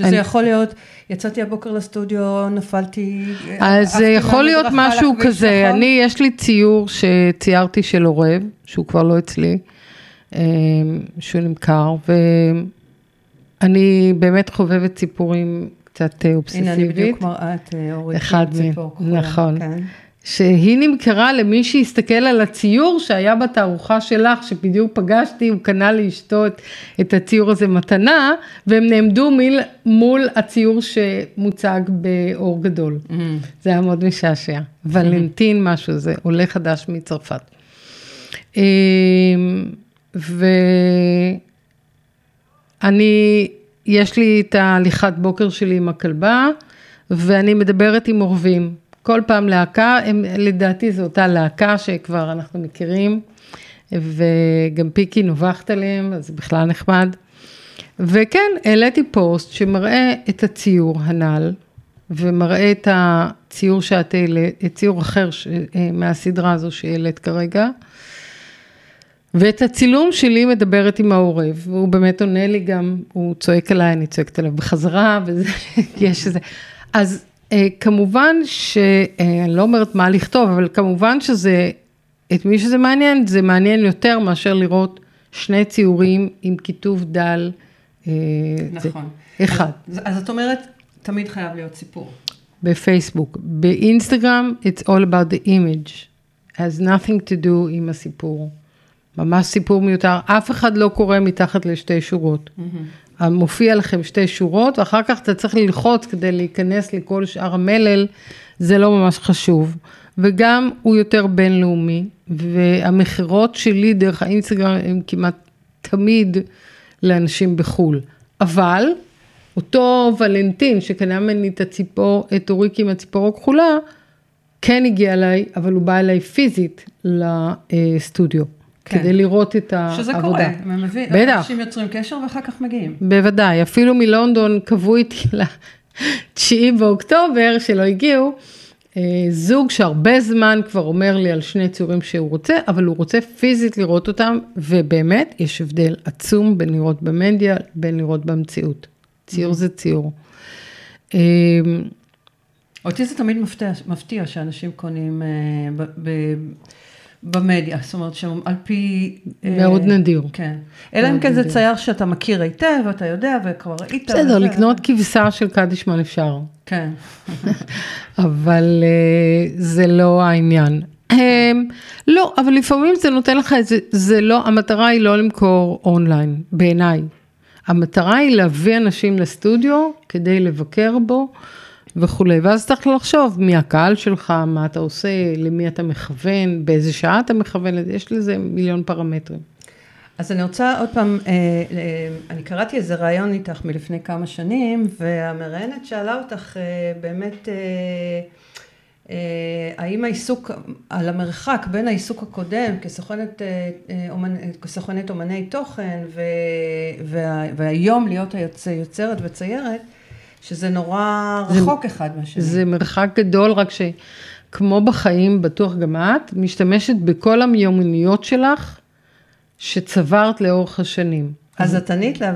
אה, 0.00 0.06
שזה 0.06 0.16
אני- 0.16 0.16
יכול 0.16 0.42
להיות, 0.42 0.74
יצאתי 1.10 1.42
הבוקר 1.42 1.72
לסטודיו, 1.72 2.48
נפלתי, 2.50 3.24
אז 3.60 3.92
זה 3.92 4.06
יכול 4.06 4.44
להיות 4.44 4.66
משהו 4.72 5.14
כזה, 5.20 5.62
נכון? 5.66 5.76
אני, 5.76 6.00
יש 6.02 6.20
לי 6.20 6.30
ציור 6.30 6.86
שציירתי 6.88 7.82
של 7.82 8.04
עורב, 8.04 8.42
שהוא 8.66 8.86
כבר 8.86 9.02
לא 9.02 9.18
אצלי, 9.18 9.58
אה, 10.34 10.40
שהוא 11.20 11.40
נמכר, 11.40 11.94
ואני 13.62 14.12
באמת 14.18 14.48
חובבת 14.50 14.94
ציפורים 14.96 15.68
קצת 15.84 16.24
אה, 16.24 16.30
הנה, 16.30 16.30
אני 16.30 16.36
אובססיבית. 16.36 16.88
בדיוק 16.96 17.20
מראה 17.22 17.54
את 17.54 17.74
אה, 17.74 17.94
אורית. 17.94 18.16
אחד 18.18 18.46
עם 18.54 18.58
מהם, 18.62 18.68
ציפור 18.70 18.96
נכון. 19.00 19.58
כן. 19.58 19.78
שהיא 20.28 20.78
נמכרה 20.78 21.32
למי 21.32 21.64
שהסתכל 21.64 22.14
על 22.14 22.40
הציור 22.40 23.00
שהיה 23.00 23.34
בתערוכה 23.34 24.00
שלך, 24.00 24.42
שבדיוק 24.42 24.92
פגשתי, 24.94 25.48
הוא 25.48 25.58
קנה 25.62 25.92
לאשתו 25.92 26.46
את, 26.46 26.62
את 27.00 27.14
הציור 27.14 27.50
הזה 27.50 27.68
מתנה, 27.68 28.32
והם 28.66 28.86
נעמדו 28.86 29.30
מיל, 29.30 29.60
מול 29.86 30.28
הציור 30.36 30.80
שמוצג 30.82 31.80
באור 31.88 32.62
גדול. 32.62 32.98
Mm. 33.08 33.12
זה 33.62 33.70
היה 33.70 33.80
מאוד 33.80 34.04
משעשע. 34.04 34.60
ולנטין 34.86 35.64
משהו, 35.64 35.98
זה 35.98 36.14
עולה 36.22 36.46
חדש 36.46 36.84
מצרפת. 36.88 37.40
אמ, 38.56 38.62
ואני, 42.82 43.48
יש 43.86 44.16
לי 44.16 44.42
את 44.48 44.54
ההליכת 44.54 45.12
בוקר 45.16 45.48
שלי 45.48 45.76
עם 45.76 45.88
הכלבה, 45.88 46.48
ואני 47.10 47.54
מדברת 47.54 48.08
עם 48.08 48.20
עורבים. 48.20 48.87
כל 49.08 49.20
פעם 49.26 49.48
להקה, 49.48 49.98
הם, 50.04 50.24
לדעתי 50.38 50.92
זו 50.92 51.02
אותה 51.02 51.26
להקה 51.26 51.78
שכבר 51.78 52.32
אנחנו 52.32 52.60
מכירים, 52.60 53.20
וגם 53.92 54.90
פיקי 54.92 55.22
נובחת 55.22 55.70
עליהם, 55.70 56.12
אז 56.12 56.26
זה 56.26 56.32
בכלל 56.32 56.64
נחמד. 56.64 57.16
וכן, 58.00 58.50
העליתי 58.64 59.02
פוסט 59.10 59.52
שמראה 59.52 60.12
את 60.28 60.44
הציור 60.44 61.00
הנ"ל, 61.02 61.52
ומראה 62.10 62.70
את 62.70 62.88
הציור 62.90 63.82
שאת 63.82 64.14
העלית, 64.14 64.74
ציור 64.74 65.00
אחר 65.00 65.30
ש, 65.30 65.48
אה, 65.48 65.90
מהסדרה 65.92 66.52
הזו 66.52 66.70
שהעלית 66.70 67.18
כרגע. 67.18 67.68
ואת 69.34 69.62
הצילום 69.62 70.12
שלי 70.12 70.44
מדברת 70.44 70.98
עם 70.98 71.12
העורב, 71.12 71.62
והוא 71.68 71.88
באמת 71.88 72.20
עונה 72.20 72.46
לי 72.46 72.60
גם, 72.60 72.96
הוא 73.12 73.34
צועק 73.40 73.70
עליי, 73.70 73.92
אני 73.92 74.06
צועקת 74.06 74.38
עליו 74.38 74.52
בחזרה, 74.52 75.20
וזה, 75.26 75.44
יש 76.06 76.26
איזה, 76.26 76.38
אז 76.92 77.24
כמובן 77.80 78.36
ש, 78.44 78.78
אה, 78.78 79.44
אני 79.44 79.54
לא 79.54 79.62
אומרת 79.62 79.94
מה 79.94 80.10
לכתוב, 80.10 80.48
אבל 80.50 80.68
כמובן 80.74 81.20
שזה, 81.20 81.70
את 82.34 82.44
מי 82.44 82.58
שזה 82.58 82.78
מעניין, 82.78 83.26
זה 83.26 83.42
מעניין 83.42 83.80
יותר 83.80 84.18
מאשר 84.18 84.54
לראות 84.54 85.00
שני 85.32 85.64
ציורים 85.64 86.28
עם 86.42 86.56
כיתוב 86.56 87.04
דל. 87.04 87.50
אה, 88.08 88.12
זה- 88.80 88.88
נכון. 88.88 89.08
אחד. 89.44 89.70
אז, 89.88 90.00
אז 90.04 90.22
את 90.22 90.28
אומרת, 90.28 90.58
תמיד 91.02 91.28
חייב 91.28 91.54
להיות 91.54 91.74
סיפור. 91.74 92.12
בפייסבוק. 92.62 93.38
באינסטגרם, 93.42 94.52
it's 94.64 94.82
all 94.82 95.02
about 95.10 95.32
the 95.34 95.46
image. 95.46 95.90
has 96.56 96.80
nothing 96.80 97.18
to 97.30 97.44
do 97.44 97.48
עם 97.70 97.88
הסיפור. 97.88 98.50
ממש 99.18 99.46
סיפור 99.46 99.82
מיותר. 99.82 100.18
אף 100.26 100.50
אחד 100.50 100.76
לא 100.76 100.88
קורא 100.94 101.18
מתחת 101.20 101.66
לשתי 101.66 102.00
שורות. 102.00 102.50
מופיע 103.20 103.74
לכם 103.74 104.02
שתי 104.02 104.26
שורות, 104.26 104.78
ואחר 104.78 105.02
כך 105.02 105.20
אתה 105.20 105.34
צריך 105.34 105.54
ללחוץ 105.54 106.06
כדי 106.06 106.32
להיכנס 106.32 106.92
לכל 106.92 107.26
שאר 107.26 107.54
המלל, 107.54 108.06
זה 108.58 108.78
לא 108.78 108.90
ממש 108.90 109.18
חשוב. 109.18 109.76
וגם 110.18 110.70
הוא 110.82 110.96
יותר 110.96 111.26
בינלאומי, 111.26 112.04
והמכירות 112.28 113.54
שלי 113.54 113.94
דרך 113.94 114.22
האינסטגרם 114.22 114.78
הם 114.84 115.00
כמעט 115.06 115.34
תמיד 115.80 116.36
לאנשים 117.02 117.56
בחו"ל. 117.56 118.00
אבל 118.40 118.84
אותו 119.56 120.16
ולנטין 120.18 120.80
שקנה 120.80 121.20
ממני 121.20 121.48
את 121.48 121.60
הציפור, 121.60 122.28
את 122.36 122.50
אוריקי 122.50 122.82
עם 122.82 122.88
הציפור 122.88 123.28
הכחולה, 123.28 123.76
כן 124.62 124.84
הגיע 124.86 125.12
אליי, 125.12 125.44
אבל 125.56 125.72
הוא 125.72 125.82
בא 125.82 125.98
אליי 125.98 126.20
פיזית 126.20 126.84
לסטודיו, 127.04 128.44
כן. 128.88 128.98
כדי 128.98 129.12
לראות 129.12 129.56
את 129.56 129.72
העבודה. 129.72 130.02
שזה 130.02 130.12
קורה, 130.20 130.44
הם 130.44 130.82
מביא, 130.82 131.06
בטח. 131.10 131.36
אנשים 131.36 131.60
יוצרים 131.60 131.88
קשר 131.90 132.18
ואחר 132.22 132.40
כך 132.40 132.60
מגיעים. 132.60 132.96
בוודאי, 133.00 133.62
אפילו 133.62 133.94
מלונדון 133.94 134.60
קבעו 134.64 134.96
איתי 134.96 135.28
ל-9 135.32 136.54
באוקטובר, 136.78 137.56
שלא 137.58 137.82
הגיעו, 137.82 138.36
אה, 138.96 139.02
זוג 139.30 139.70
שהרבה 139.70 140.20
זמן 140.20 140.60
כבר 140.70 140.80
אומר 140.80 141.16
לי 141.16 141.32
על 141.32 141.40
שני 141.40 141.68
ציורים 141.68 142.02
שהוא 142.02 142.30
רוצה, 142.30 142.54
אבל 142.68 142.84
הוא 142.84 142.96
רוצה 142.96 143.20
פיזית 143.20 143.78
לראות 143.78 144.08
אותם, 144.08 144.38
ובאמת 144.56 145.34
יש 145.38 145.60
הבדל 145.60 145.96
עצום 146.04 146.58
בין 146.58 146.68
לראות 146.68 147.02
במדיה, 147.02 147.56
בין 147.74 147.96
לראות 147.96 148.24
במציאות. 148.24 148.86
ציור 149.26 149.54
זה 149.54 149.68
ציור. 149.68 150.12
אה, 151.14 151.20
אותי 152.84 153.04
זה 153.04 153.16
תמיד 153.16 153.38
מפתיע, 153.38 153.72
מפתיע 153.86 154.26
שאנשים 154.26 154.70
קונים 154.76 155.22
אה, 155.22 155.28
ב, 155.76 155.82
ב, 156.02 156.10
במדיה, 157.22 157.78
זאת 157.82 157.94
אומרת 157.94 158.14
שעל 158.14 158.54
פי... 158.64 159.14
אה, 159.44 159.56
מאוד 159.56 159.84
נדיר. 159.84 160.22
כן. 160.32 160.56
אלא 160.94 161.10
אם 161.10 161.20
כן 161.20 161.34
זה. 161.34 161.48
צייר 161.48 161.76
שאתה 161.76 162.04
מכיר 162.04 162.42
היטב, 162.42 162.80
ואתה 162.84 163.06
יודע, 163.06 163.38
וכבר 163.44 163.76
ראית. 163.80 164.10
בסדר, 164.10 164.36
וזה, 164.36 164.38
לקנות 164.38 164.80
כבשה 164.82 165.30
של 165.30 165.48
קדישמן 165.48 166.00
אפשר. 166.00 166.38
כן. 166.66 166.90
אבל 168.18 168.84
אה, 168.84 169.50
זה 169.56 169.86
לא 169.86 170.22
העניין. 170.22 170.82
אה, 171.12 171.52
לא, 172.08 172.34
אבל 172.38 172.52
לפעמים 172.52 172.94
זה 172.94 173.10
נותן 173.10 173.36
לך 173.36 173.52
איזה, 173.52 173.78
זה 173.90 174.20
לא, 174.20 174.46
המטרה 174.46 174.86
היא 174.86 175.00
לא 175.00 175.18
למכור 175.18 175.80
אונליין, 175.84 176.42
בעיניי. 176.52 177.02
המטרה 177.66 178.16
היא 178.16 178.36
להביא 178.36 178.76
אנשים 178.76 179.18
לסטודיו 179.18 179.90
כדי 180.08 180.40
לבקר 180.40 180.98
בו 181.06 181.32
וכולי, 182.00 182.40
ואז 182.40 182.66
צריך 182.66 182.86
לחשוב 182.86 183.36
מי 183.40 183.56
הקהל 183.56 183.94
שלך, 183.94 184.32
מה 184.46 184.66
אתה 184.66 184.78
עושה, 184.78 185.08
למי 185.36 185.68
אתה 185.68 185.82
מכוון, 185.82 186.64
באיזה 186.64 186.92
שעה 186.92 187.20
אתה 187.20 187.34
מכוון, 187.34 187.74
יש 187.90 188.12
לזה 188.12 188.38
מיליון 188.38 188.82
פרמטרים. 188.82 189.40
אז 190.18 190.32
אני 190.32 190.42
רוצה 190.42 190.80
עוד 190.80 190.88
פעם, 190.94 191.18
אה, 191.26 191.32
אה, 191.32 192.08
אני 192.30 192.42
קראתי 192.42 192.76
איזה 192.76 192.94
ראיון 192.94 193.32
איתך 193.32 193.64
מלפני 193.64 194.02
כמה 194.02 194.26
שנים, 194.26 194.86
והמראיינת 194.98 195.86
שאלה 195.86 196.18
אותך 196.18 196.56
אה, 196.56 196.92
באמת, 197.00 197.48
האם 199.78 200.04
העיסוק, 200.04 200.50
על 200.90 201.08
המרחק 201.08 201.66
בין 201.70 201.88
העיסוק 201.88 202.22
הקודם 202.22 202.78
כסוכנת, 202.82 203.42
כסוכנת 204.62 205.10
אומני 205.10 205.46
תוכן 205.46 206.04
והיום 207.56 208.08
להיות 208.08 208.34
היוצא, 208.34 208.70
יוצרת 208.70 209.18
וציירת, 209.22 209.80
שזה 210.42 210.68
נורא 210.68 211.42
רחוק 211.48 211.82
זה, 211.82 211.88
אחד 211.88 212.10
מהשני. 212.16 212.42
זה 212.42 212.64
מרחק 212.64 213.10
גדול, 213.14 213.52
רק 213.52 213.68
שכמו 213.70 214.80
בחיים, 214.80 215.42
בטוח 215.42 215.74
גם 215.74 215.96
את, 215.96 216.32
משתמשת 216.32 216.96
בכל 217.04 217.42
המיומנויות 217.42 218.24
שלך 218.24 218.78
שצברת 219.58 220.40
לאורך 220.40 220.80
השנים. 220.80 221.32
אז 221.58 221.74
את 221.74 221.90
ענית 221.90 222.20
לה, 222.20 222.32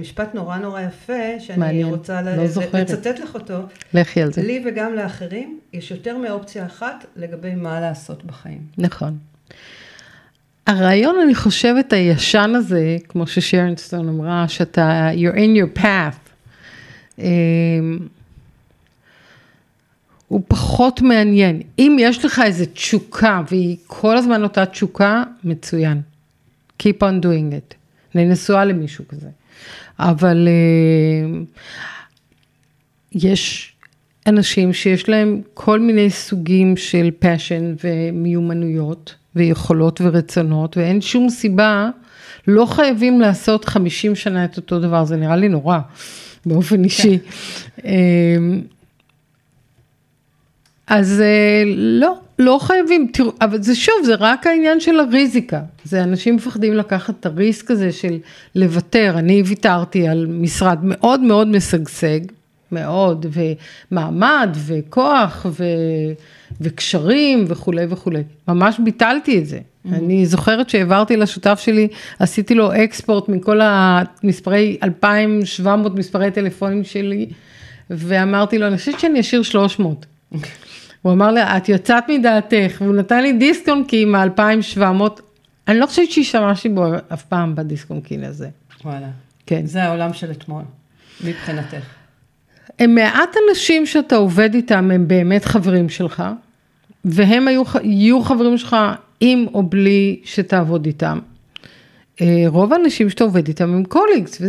משפט 0.00 0.34
נורא 0.34 0.56
נורא 0.56 0.80
יפה, 0.80 1.12
שאני 1.38 1.58
מעניין, 1.58 1.86
רוצה 1.86 2.22
לא 2.22 2.44
לצטט 2.74 3.18
לך 3.18 3.34
אותו. 3.34 3.54
לכי 3.94 4.22
על 4.22 4.32
זה. 4.32 4.42
לי 4.42 4.64
וגם 4.66 4.94
לאחרים, 4.94 5.58
יש 5.72 5.90
יותר 5.90 6.18
מאופציה 6.18 6.66
אחת 6.66 7.06
לגבי 7.16 7.54
מה 7.54 7.80
לעשות 7.80 8.24
בחיים. 8.24 8.60
נכון. 8.78 9.18
הרעיון, 10.66 11.16
אני 11.24 11.34
חושבת, 11.34 11.92
הישן 11.92 12.52
הזה, 12.54 12.96
כמו 13.08 13.26
ששרנסטון 13.26 14.08
אמרה, 14.08 14.48
שאתה, 14.48 15.10
you're 15.14 15.36
in 15.36 15.78
your 15.78 15.82
path, 15.82 16.25
הוא 20.28 20.42
פחות 20.48 21.00
מעניין. 21.00 21.62
אם 21.78 21.96
יש 22.00 22.24
לך 22.24 22.42
איזו 22.44 22.64
תשוקה, 22.72 23.42
והיא 23.50 23.76
כל 23.86 24.16
הזמן 24.16 24.42
אותה 24.42 24.66
תשוקה, 24.66 25.22
מצוין. 25.44 26.00
Keep 26.82 27.00
on 27.00 27.22
doing 27.22 27.52
it. 27.52 27.74
אני 28.14 28.24
נשואה 28.24 28.64
למישהו 28.64 29.04
כזה. 29.08 29.28
אבל 29.98 30.48
אה, 30.48 31.40
יש 33.12 33.72
אנשים 34.26 34.72
שיש 34.72 35.08
להם 35.08 35.40
כל 35.54 35.80
מיני 35.80 36.10
סוגים 36.10 36.76
של 36.76 37.10
passion 37.22 37.84
ומיומנויות 37.84 39.14
ויכולות 39.36 40.00
ורצונות, 40.04 40.76
ואין 40.76 41.00
שום 41.00 41.30
סיבה, 41.30 41.90
לא 42.48 42.66
חייבים 42.66 43.20
לעשות 43.20 43.64
50 43.64 44.14
שנה 44.14 44.44
את 44.44 44.56
אותו 44.56 44.80
דבר, 44.80 45.04
זה 45.04 45.16
נראה 45.16 45.36
לי 45.36 45.48
נורא, 45.48 45.78
באופן 46.46 46.84
אישי. 46.84 47.18
כן. 47.18 47.88
אה, 47.88 48.36
אז 50.86 51.20
אה, 51.20 51.62
לא, 51.76 52.14
לא 52.38 52.58
חייבים, 52.62 53.08
תראו, 53.12 53.32
אבל 53.40 53.62
זה 53.62 53.74
שוב, 53.74 53.94
זה 54.04 54.14
רק 54.14 54.46
העניין 54.46 54.80
של 54.80 55.00
הריזיקה. 55.00 55.60
זה 55.84 56.02
אנשים 56.02 56.36
מפחדים 56.36 56.74
לקחת 56.74 57.14
את 57.20 57.26
הריסק 57.26 57.70
הזה 57.70 57.92
של 57.92 58.18
לוותר. 58.54 59.14
אני 59.18 59.42
ויתרתי 59.46 60.08
על 60.08 60.26
משרד 60.26 60.78
מאוד 60.82 61.20
מאוד 61.20 61.48
משגשג, 61.48 62.20
מאוד, 62.72 63.26
ומעמד, 63.90 64.56
וכוח, 64.66 65.46
ו... 65.50 65.64
וקשרים, 66.60 67.44
וכולי 67.48 67.86
וכולי. 67.88 68.22
ממש 68.48 68.80
ביטלתי 68.84 69.38
את 69.38 69.46
זה. 69.46 69.58
Mm-hmm. 69.86 69.94
אני 69.94 70.26
זוכרת 70.26 70.70
שהעברתי 70.70 71.16
לשותף 71.16 71.60
שלי, 71.64 71.88
עשיתי 72.18 72.54
לו 72.54 72.70
אקספורט 72.84 73.28
מכל 73.28 73.60
המספרי, 73.62 74.78
2,700 74.82 75.94
מספרי 75.94 76.30
טלפונים 76.30 76.84
שלי, 76.84 77.26
ואמרתי 77.90 78.58
לו, 78.58 78.66
אני 78.66 78.76
חושבת 78.76 79.00
שאני 79.00 79.20
אשאיר 79.20 79.42
300. 79.42 80.06
הוא 81.02 81.12
אמר 81.12 81.30
לי, 81.30 81.42
את 81.42 81.68
יצאת 81.68 82.04
מדעתך, 82.08 82.76
והוא 82.80 82.94
נתן 82.94 83.22
לי 83.22 83.32
דיסקונקי 83.32 84.02
עם 84.02 84.14
ה-2700, 84.14 84.80
אני 85.68 85.78
לא 85.78 85.86
חושבת 85.86 86.10
שהשתמשתי 86.10 86.68
בו 86.68 86.86
אף 87.12 87.22
פעם 87.22 87.54
בדיסק 87.54 87.89
און 87.89 88.10
קי 88.10 88.24
הזה. 88.24 88.48
וואלה. 88.84 89.08
כן. 89.46 89.66
זה 89.66 89.82
העולם 89.82 90.12
של 90.12 90.30
אתמול, 90.30 90.62
מבחינתך. 91.24 91.86
הם 92.78 92.94
מעט 92.94 93.36
אנשים 93.48 93.86
שאתה 93.86 94.16
עובד 94.16 94.54
איתם, 94.54 94.90
הם 94.90 95.08
באמת 95.08 95.44
חברים 95.44 95.88
שלך, 95.88 96.22
והם 97.04 97.48
היו, 97.48 97.62
יהיו 97.82 98.22
חברים 98.22 98.58
שלך 98.58 98.76
עם 99.20 99.46
או 99.54 99.62
בלי 99.62 100.20
שתעבוד 100.24 100.86
איתם. 100.86 101.18
אה, 102.20 102.44
רוב 102.46 102.72
האנשים 102.72 103.10
שאתה 103.10 103.24
עובד 103.24 103.48
איתם 103.48 103.74
הם 103.74 103.84
colleagues, 103.84 104.42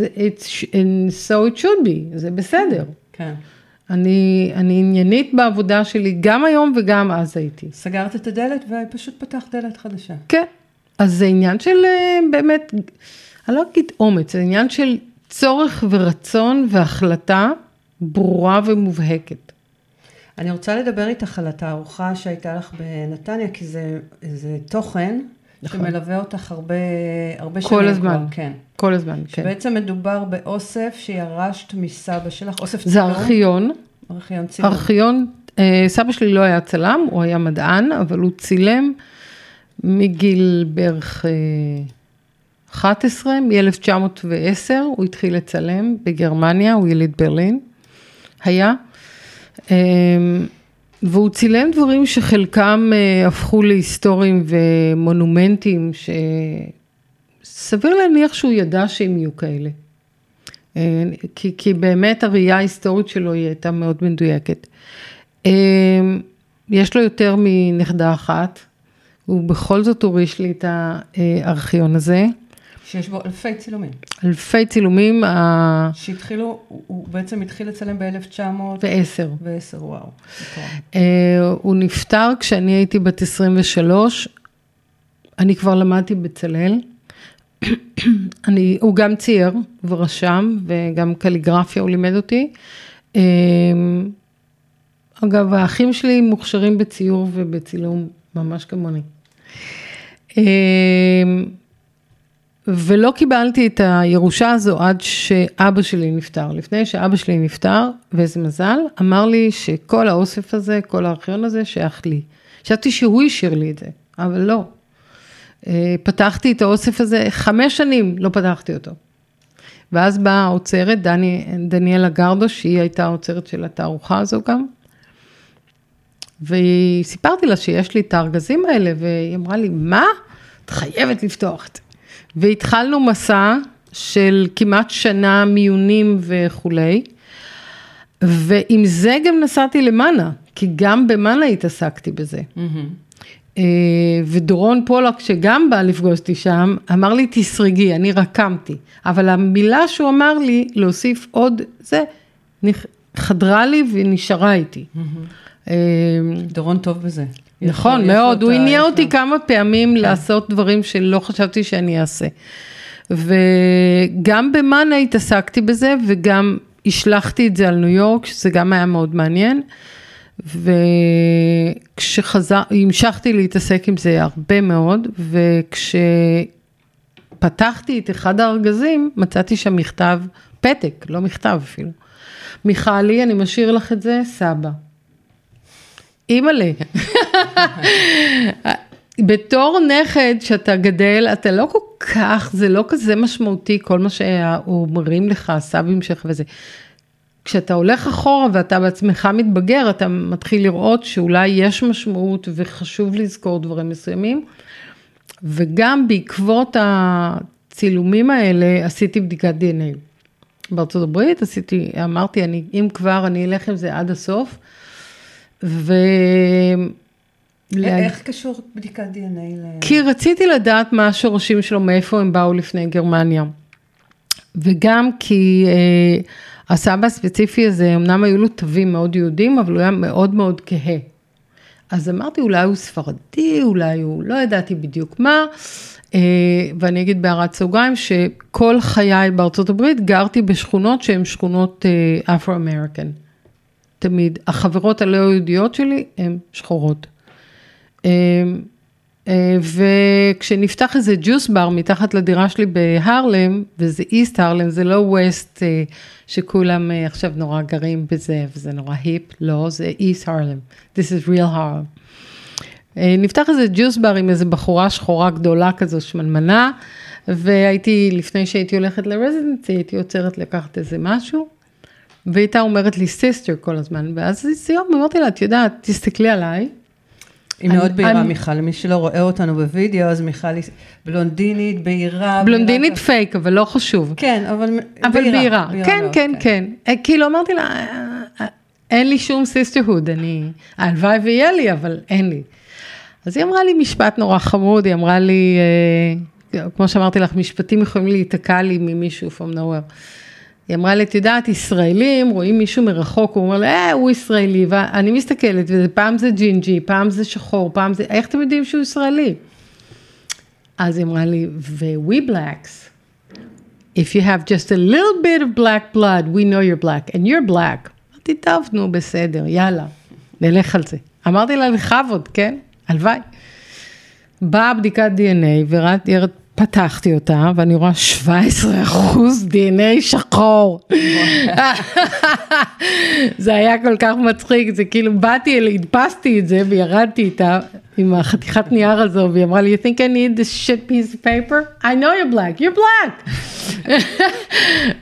and 0.64 1.10
so 1.28 1.54
it 1.54 1.58
should 1.58 1.86
be, 1.86 2.16
זה 2.16 2.30
בסדר. 2.30 2.84
כן. 3.12 3.34
אני, 3.90 4.52
אני 4.54 4.78
עניינית 4.78 5.30
בעבודה 5.34 5.84
שלי, 5.84 6.16
גם 6.20 6.44
היום 6.44 6.72
וגם 6.76 7.10
אז 7.10 7.36
הייתי. 7.36 7.68
סגרת 7.72 8.16
את 8.16 8.26
הדלת 8.26 8.64
ופשוט 8.68 9.14
פתחת 9.18 9.54
דלת 9.54 9.76
חדשה. 9.76 10.14
כן, 10.28 10.44
אז 10.98 11.14
זה 11.14 11.26
עניין 11.26 11.60
של 11.60 11.84
אה, 11.84 12.18
באמת, 12.30 12.74
אני 13.48 13.56
לא 13.56 13.64
אגיד 13.72 13.92
אומץ, 14.00 14.32
זה 14.32 14.40
עניין 14.40 14.70
של 14.70 14.98
צורך 15.28 15.84
ורצון 15.90 16.66
והחלטה 16.70 17.50
ברורה 18.00 18.60
ומובהקת. 18.64 19.47
אני 20.38 20.50
רוצה 20.50 20.76
לדבר 20.76 21.08
איתך 21.08 21.38
על 21.38 21.46
התערוכה 21.46 22.14
שהייתה 22.14 22.54
לך 22.54 22.72
בנתניה, 22.78 23.48
כי 23.48 23.66
זה, 23.66 23.98
זה 24.22 24.58
תוכן 24.70 25.20
נכון. 25.62 25.80
שמלווה 25.80 26.18
אותך 26.18 26.52
הרבה, 26.52 26.74
הרבה 27.38 27.60
שנים. 27.60 27.78
כל 27.78 27.88
הזמן, 27.88 28.10
כבר, 28.10 28.26
כן. 28.30 28.52
כל 28.76 28.94
הזמן, 28.94 29.20
כן. 29.28 29.42
שבעצם 29.42 29.74
מדובר 29.74 30.24
באוסף 30.24 30.94
שירשת 30.98 31.74
מסבא 31.74 32.30
שלך, 32.30 32.54
אוסף 32.60 32.82
צילום. 32.82 32.92
זה 32.92 33.02
ארכיון. 33.02 33.70
ארכיון 34.10 34.46
צילום. 34.46 34.72
ארכיון, 34.72 35.26
אה, 35.58 35.84
סבא 35.88 36.12
שלי 36.12 36.32
לא 36.32 36.40
היה 36.40 36.60
צלם, 36.60 37.00
הוא 37.10 37.22
היה 37.22 37.38
מדען, 37.38 37.92
אבל 37.92 38.18
הוא 38.18 38.30
צילם 38.38 38.92
מגיל 39.84 40.64
בערך 40.68 41.24
11, 42.70 43.40
מ-1910, 43.40 44.72
הוא 44.96 45.04
התחיל 45.04 45.36
לצלם 45.36 45.96
בגרמניה, 46.02 46.74
הוא 46.74 46.88
יליד 46.88 47.12
ברלין, 47.18 47.60
היה. 48.44 48.74
אה, 49.70 49.76
והוא 51.02 51.30
צילם 51.30 51.70
דברים 51.70 52.06
שחלקם 52.06 52.90
אה, 52.92 53.26
הפכו 53.26 53.62
להיסטוריים 53.62 54.44
ומונומנטים, 54.46 55.90
שסביר 57.42 57.94
להניח 57.94 58.34
שהוא 58.34 58.52
ידע 58.52 58.88
שהם 58.88 59.18
יהיו 59.18 59.36
כאלה. 59.36 59.70
אה, 60.76 61.02
כי, 61.34 61.54
כי 61.58 61.74
באמת 61.74 62.24
הראייה 62.24 62.56
ההיסטורית 62.56 63.08
שלו 63.08 63.32
היא 63.32 63.46
הייתה 63.46 63.70
מאוד 63.70 63.96
מדויקת. 64.02 64.66
אה, 65.46 65.50
יש 66.68 66.96
לו 66.96 67.02
יותר 67.02 67.36
מנכדה 67.38 68.14
אחת, 68.14 68.58
הוא 69.26 69.48
בכל 69.48 69.84
זאת 69.84 70.02
הוריש 70.02 70.38
לי 70.38 70.50
את 70.50 70.64
הארכיון 70.68 71.96
הזה. 71.96 72.26
שיש 72.90 73.08
בו 73.08 73.20
אלפי 73.26 73.54
צילומים. 73.54 73.90
אלפי 74.24 74.66
צילומים. 74.66 75.24
שהתחילו, 75.94 76.60
הוא 76.68 77.08
בעצם 77.08 77.42
התחיל 77.42 77.68
לצלם 77.68 77.98
ב-1910. 77.98 78.84
ו-10, 79.42 79.82
וואו. 79.82 80.10
Uh, 80.92 80.96
הוא 81.62 81.76
נפטר 81.76 82.30
כשאני 82.40 82.72
הייתי 82.72 82.98
בת 82.98 83.22
23, 83.22 84.28
אני 85.38 85.56
כבר 85.56 85.74
למדתי 85.74 86.14
בצלאל. 86.14 86.80
אני, 88.48 88.78
הוא 88.80 88.96
גם 88.96 89.16
צייר 89.16 89.52
ורשם, 89.84 90.58
וגם 90.66 91.14
קליגרפיה 91.14 91.82
הוא 91.82 91.90
לימד 91.90 92.14
אותי. 92.14 92.52
Uh, 93.14 93.18
אגב, 95.24 95.52
האחים 95.52 95.92
שלי 95.92 96.20
מוכשרים 96.20 96.78
בציור 96.78 97.28
ובצילום, 97.32 98.08
ממש 98.34 98.64
כמוני. 98.64 99.02
Uh, 100.30 100.34
ולא 102.68 103.12
קיבלתי 103.16 103.66
את 103.66 103.80
הירושה 103.84 104.50
הזו 104.50 104.78
עד 104.78 105.00
שאבא 105.00 105.82
שלי 105.82 106.10
נפטר. 106.10 106.52
לפני 106.52 106.86
שאבא 106.86 107.16
שלי 107.16 107.38
נפטר, 107.38 107.90
ואיזה 108.12 108.40
מזל, 108.40 108.78
אמר 109.00 109.26
לי 109.26 109.50
שכל 109.50 110.08
האוסף 110.08 110.54
הזה, 110.54 110.80
כל 110.88 111.06
הארכיון 111.06 111.44
הזה 111.44 111.64
שייך 111.64 112.06
לי. 112.06 112.20
חשבתי 112.64 112.90
שהוא 112.90 113.22
השאיר 113.22 113.54
לי 113.54 113.70
את 113.70 113.78
זה, 113.78 113.86
אבל 114.18 114.40
לא. 114.40 114.64
אה, 115.66 115.94
פתחתי 116.02 116.52
את 116.52 116.62
האוסף 116.62 117.00
הזה, 117.00 117.26
חמש 117.30 117.76
שנים 117.76 118.14
לא 118.18 118.28
פתחתי 118.28 118.74
אותו. 118.74 118.90
ואז 119.92 120.18
באה 120.18 120.44
האוצרת, 120.44 121.02
דני, 121.02 121.46
דניאלה 121.68 122.08
גרדו, 122.08 122.48
שהיא 122.48 122.80
הייתה 122.80 123.04
האוצרת 123.04 123.46
של 123.46 123.64
התערוכה 123.64 124.18
הזו 124.18 124.40
גם. 124.46 124.66
וסיפרתי 126.42 127.46
לה 127.46 127.56
שיש 127.56 127.94
לי 127.94 128.00
את 128.00 128.14
הארגזים 128.14 128.64
האלה, 128.64 128.92
והיא 128.96 129.36
אמרה 129.36 129.56
לי, 129.56 129.68
מה? 129.68 130.04
את 130.64 130.70
חייבת 130.70 131.22
לפתוח 131.22 131.66
את 131.66 131.76
זה. 131.76 131.87
והתחלנו 132.40 133.00
מסע 133.00 133.56
של 133.92 134.46
כמעט 134.56 134.90
שנה 134.90 135.44
מיונים 135.44 136.18
וכולי, 136.20 137.02
ועם 138.22 138.84
זה 138.84 139.16
גם 139.24 139.40
נסעתי 139.42 139.82
למאנה, 139.82 140.30
כי 140.54 140.68
גם 140.76 141.06
במאנה 141.06 141.46
התעסקתי 141.46 142.12
בזה. 142.12 142.40
Mm-hmm. 142.56 143.60
ודורון 144.26 144.82
פולק, 144.86 145.20
שגם 145.20 145.70
בא 145.70 145.82
לפגוש 145.82 146.18
אותי 146.18 146.34
שם, 146.34 146.76
אמר 146.92 147.14
לי, 147.14 147.26
תסרגי, 147.30 147.94
אני 147.94 148.12
רקמתי. 148.12 148.76
אבל 149.06 149.28
המילה 149.28 149.88
שהוא 149.88 150.08
אמר 150.08 150.38
לי, 150.38 150.68
להוסיף 150.74 151.26
עוד, 151.30 151.62
זה, 151.80 152.04
חדרה 153.16 153.66
לי 153.66 153.82
ונשארה 153.92 154.54
איתי. 154.54 154.84
Mm-hmm. 154.96 155.47
דורון 156.46 156.78
טוב 156.78 157.02
בזה. 157.02 157.24
נכון, 157.62 158.06
מאוד, 158.06 158.42
הוא 158.42 158.52
הניע 158.52 158.82
אותי 158.82 159.08
כמה 159.08 159.38
פעמים 159.38 159.94
כן. 159.94 160.00
לעשות 160.00 160.50
דברים 160.50 160.82
שלא 160.82 161.18
חשבתי 161.18 161.64
שאני 161.64 162.00
אעשה. 162.00 162.26
וגם 163.10 164.52
במאנה 164.52 164.96
התעסקתי 164.96 165.60
בזה, 165.60 165.94
וגם 166.08 166.58
השלכתי 166.86 167.46
את 167.46 167.56
זה 167.56 167.68
על 167.68 167.74
ניו 167.74 167.88
יורק, 167.88 168.26
שזה 168.26 168.50
גם 168.50 168.72
היה 168.72 168.86
מאוד 168.86 169.14
מעניין. 169.14 169.62
וכשחזר, 171.96 172.62
המשכתי 172.70 173.32
להתעסק 173.32 173.88
עם 173.88 173.96
זה 173.96 174.22
הרבה 174.22 174.60
מאוד, 174.60 175.08
וכשפתחתי 177.38 177.98
את 177.98 178.10
אחד 178.10 178.40
הארגזים, 178.40 179.10
מצאתי 179.16 179.56
שם 179.56 179.76
מכתב, 179.76 180.20
פתק, 180.60 181.06
לא 181.08 181.20
מכתב 181.20 181.60
אפילו. 181.62 181.90
מיכלי, 182.64 183.22
אני 183.22 183.34
משאיר 183.34 183.72
לך 183.72 183.92
את 183.92 184.02
זה, 184.02 184.20
סבא. 184.24 184.70
אימא'לה. 186.30 186.70
בתור 189.20 189.78
נכד 189.88 190.34
שאתה 190.40 190.76
גדל, 190.76 191.28
אתה 191.32 191.50
לא 191.50 191.68
כל 191.72 191.78
כך, 192.00 192.50
זה 192.52 192.68
לא 192.68 192.84
כזה 192.88 193.16
משמעותי, 193.16 193.78
כל 193.82 193.98
מה 193.98 194.10
שאומרים 194.10 195.28
לך, 195.28 195.50
הסבים 195.50 196.02
שלך 196.02 196.26
וזה. 196.28 196.44
כשאתה 197.44 197.74
הולך 197.74 198.06
אחורה 198.06 198.46
ואתה 198.52 198.80
בעצמך 198.80 199.28
מתבגר, 199.34 199.90
אתה 199.90 200.08
מתחיל 200.08 200.62
לראות 200.62 201.04
שאולי 201.04 201.48
יש 201.48 201.82
משמעות 201.82 202.48
וחשוב 202.54 203.14
לזכור 203.14 203.60
דברים 203.60 203.88
מסוימים. 203.88 204.44
וגם 205.42 206.08
בעקבות 206.08 206.76
הצילומים 206.80 208.30
האלה 208.30 208.86
עשיתי 208.86 209.20
בדיקת 209.20 209.54
דנ"א. 209.54 209.90
בארצות 210.70 211.02
הברית 211.02 211.42
עשיתי, 211.42 211.90
אמרתי, 212.04 212.44
אני, 212.44 212.64
אם 212.74 212.88
כבר, 212.94 213.26
אני 213.26 213.44
אלך 213.44 213.68
עם 213.68 213.76
זה 213.76 213.96
עד 213.96 214.10
הסוף. 214.10 214.58
ו... 215.62 215.92
איך 217.76 218.22
קשור 218.22 218.60
בדיקת 218.74 219.04
דנ"א 219.12 219.40
ל... 219.40 219.80
כי 219.80 220.00
רציתי 220.00 220.46
לדעת 220.46 220.92
מה 220.92 221.06
השורשים 221.06 221.62
שלו, 221.62 221.80
מאיפה 221.80 222.20
הם 222.20 222.32
באו 222.32 222.52
לפני 222.52 222.86
גרמניה. 222.86 223.44
וגם 224.56 225.10
כי 225.20 225.64
אה, 225.66 226.20
הסבא 226.68 227.06
הספציפי 227.06 227.66
הזה, 227.66 227.96
אמנם 227.96 228.24
היו 228.24 228.38
לו 228.38 228.48
תווים 228.48 228.92
מאוד 228.92 229.16
יהודים, 229.16 229.58
אבל 229.58 229.72
הוא 229.72 229.80
היה 229.80 229.90
מאוד 229.90 230.34
מאוד 230.34 230.60
כהה. 230.66 230.96
אז 231.90 232.08
אמרתי, 232.08 232.40
אולי 232.40 232.62
הוא 232.62 232.74
ספרדי, 232.74 233.62
אולי 233.62 234.02
הוא, 234.02 234.22
לא 234.22 234.34
ידעתי 234.34 234.74
בדיוק 234.74 235.20
מה. 235.20 235.44
אה, 236.14 236.20
ואני 236.80 237.00
אגיד 237.00 237.22
בהערת 237.22 237.54
סוגריים, 237.54 237.96
שכל 237.96 238.80
חיי 238.80 239.30
בארצות 239.30 239.70
הברית 239.70 240.00
גרתי 240.00 240.42
בשכונות 240.42 241.02
שהן 241.02 241.24
שכונות 241.24 241.86
אפרו-אמריקן. 242.24 243.08
אה, 244.04 244.08
תמיד. 244.08 244.38
החברות 244.46 245.02
הלא 245.02 245.16
יהודיות 245.16 245.74
שלי 245.74 246.04
הן 246.18 246.38
שחורות. 246.52 247.06
אה, 248.04 248.42
וכשנפתח 249.60 250.96
איזה 250.96 251.14
ג'וס 251.20 251.48
בר 251.48 251.68
מתחת 251.68 252.14
לדירה 252.14 252.48
שלי 252.48 252.66
בהרלם, 252.66 253.64
וזה 253.78 254.02
איסט 254.12 254.40
הרלם, 254.40 254.70
זה 254.70 254.84
לא 254.84 254.94
ווסט 254.94 255.62
שכולם 256.26 256.90
עכשיו 257.06 257.32
נורא 257.36 257.62
גרים 257.62 258.06
בזה, 258.10 258.46
וזה 258.56 258.72
נורא 258.72 258.94
היפ, 259.04 259.22
לא, 259.40 259.70
זה 259.70 259.92
איסט 260.00 260.28
הרלם. 260.28 260.58
This 260.96 261.00
is 261.00 261.28
real 261.28 261.42
Harlem. 261.42 261.84
נפתח 262.96 263.48
איזה 263.48 263.66
juice 263.72 263.96
bar 263.96 264.14
עם 264.14 264.30
איזה 264.30 264.44
בחורה 264.44 264.90
שחורה 264.90 265.30
גדולה 265.30 265.72
כזו, 265.72 266.00
שמנמנה, 266.00 266.70
והייתי, 267.28 268.10
לפני 268.12 268.46
שהייתי 268.46 268.76
הולכת 268.76 269.06
ל 269.06 269.12
residency, 269.12 269.72
הייתי 269.72 269.96
עוצרת 269.96 270.38
לקחת 270.38 270.78
איזה 270.78 270.96
משהו, 270.98 271.48
והיא 272.32 272.42
הייתה 272.42 272.60
אומרת 272.60 272.98
לי 272.98 273.06
sister 273.06 273.54
כל 273.60 273.76
הזמן, 273.76 274.12
ואז 274.14 274.46
יום 274.68 274.86
אמרתי 274.94 275.18
לה, 275.18 275.28
את 275.28 275.42
יודעת, 275.42 275.72
תסתכלי 275.80 276.28
עליי. 276.28 276.68
היא 277.60 277.70
מאוד 277.70 277.96
בהירה, 277.96 278.22
מיכל, 278.22 278.54
מי 278.54 278.72
שלא 278.72 278.96
רואה 278.96 279.20
אותנו 279.20 279.54
בווידאו, 279.54 280.06
אז 280.06 280.20
מיכל 280.20 280.48
היא 280.48 280.62
בלונדינית, 281.06 281.82
בהירה. 281.82 282.42
בלונדינית 282.44 282.98
פייק, 282.98 283.36
אבל 283.36 283.52
לא 283.52 283.64
חשוב. 283.64 284.14
כן, 284.16 284.44
אבל 284.46 284.78
בהירה. 285.12 285.68
כן, 285.84 286.04
כן, 286.12 286.30
כן. 286.40 286.64
כאילו 287.04 287.26
אמרתי 287.26 287.54
לה, 287.54 287.86
אין 288.90 289.08
לי 289.08 289.18
שום 289.18 289.44
sisterhood, 289.44 290.10
אני, 290.10 290.42
הלוואי 290.78 291.18
ויהיה 291.18 291.52
לי, 291.52 291.72
אבל 291.72 292.00
אין 292.10 292.28
לי. 292.28 292.42
אז 293.26 293.36
היא 293.36 293.44
אמרה 293.44 293.64
לי 293.64 293.74
משפט 293.74 294.18
נורא 294.18 294.38
חמוד, 294.38 294.86
היא 294.86 294.94
אמרה 294.94 295.18
לי, 295.18 295.58
אה, 296.54 296.70
כמו 296.76 296.88
שאמרתי 296.88 297.18
לך, 297.18 297.34
משפטים 297.34 297.82
יכולים 297.82 298.08
להיתקע 298.08 298.62
לי 298.62 298.78
ממישהו 298.78 299.28
from 299.28 299.54
nowhere. 299.54 299.92
היא 300.68 300.76
אמרה 300.76 300.94
לי, 300.94 301.02
את 301.02 301.14
יודעת, 301.14 301.48
ישראלים 301.48 302.30
רואים 302.30 302.58
מישהו 302.58 302.82
מרחוק, 302.82 303.34
הוא 303.34 303.44
אומר 303.44 303.58
לי, 303.58 303.66
אה, 303.66 303.92
הוא 303.92 304.10
ישראלי, 304.10 304.66
ואני 304.68 305.10
מסתכלת, 305.10 305.66
ופעם 305.68 306.18
זה 306.18 306.30
ג'ינג'י, 306.30 306.80
פעם 306.80 307.10
זה 307.10 307.24
שחור, 307.24 307.70
פעם 307.74 307.94
זה, 307.94 308.04
איך 308.08 308.26
אתם 308.26 308.40
יודעים 308.40 308.64
שהוא 308.64 308.82
ישראלי? 308.82 309.34
אז 310.78 310.96
היא 310.96 311.04
אמרה 311.04 311.24
לי, 311.24 311.46
ו-we 311.58 312.30
blacks, 312.30 312.88
if 313.98 314.14
you 314.14 314.20
have 314.20 314.44
just 314.44 314.70
a 314.70 314.76
little 314.76 315.22
bit 315.22 315.42
of 315.42 315.54
black 315.56 315.92
blood, 315.96 316.24
we 316.34 316.44
know 316.44 316.60
you're 316.60 316.84
black, 316.84 317.14
and 317.14 317.26
you're 317.26 317.50
black. 317.50 317.90
אמרתי, 318.12 318.34
טוב, 318.34 318.68
נו, 318.72 318.92
בסדר, 318.92 319.46
יאללה, 319.46 319.86
נלך 320.40 320.74
על 320.74 320.82
זה. 320.86 320.96
אמרתי 321.26 321.56
לה, 321.56 321.68
לכבוד, 321.68 322.28
כן? 322.34 322.58
הלוואי. 322.88 323.18
באה 324.42 324.74
בדיקת 324.74 325.10
דנ"א, 325.16 326.26
פתחתי 326.58 327.14
אותה, 327.14 327.52
ואני 327.56 327.74
רואה 327.74 327.94
17 327.94 328.82
אחוז 328.82 329.46
דנ"א 329.46 330.00
שחור. 330.00 330.80
זה 333.38 333.54
היה 333.54 333.82
כל 333.82 333.96
כך 333.98 334.14
מצחיק, 334.26 334.74
זה 334.74 334.84
כאילו 334.84 335.20
באתי, 335.20 335.74
הדפסתי 335.74 336.38
את 336.38 336.48
זה 336.48 336.62
וירדתי 336.68 337.22
איתה 337.22 337.60
עם 337.96 338.14
החתיכת 338.14 338.72
נייר 338.72 339.00
הזו, 339.00 339.30
והיא 339.32 339.44
אמרה 339.44 339.60
לי, 339.60 339.74
you 339.74 339.84
think 339.84 339.98
I 339.98 340.08
need 340.08 340.40
this 340.40 340.66
shit 340.66 340.90
piece 340.90 341.14
of 341.14 341.26
paper? 341.26 341.84
I 341.84 341.86
know 341.86 342.10
you're 342.12 342.34
black, 342.34 342.60
you're 342.60 342.78
black. 342.78 343.30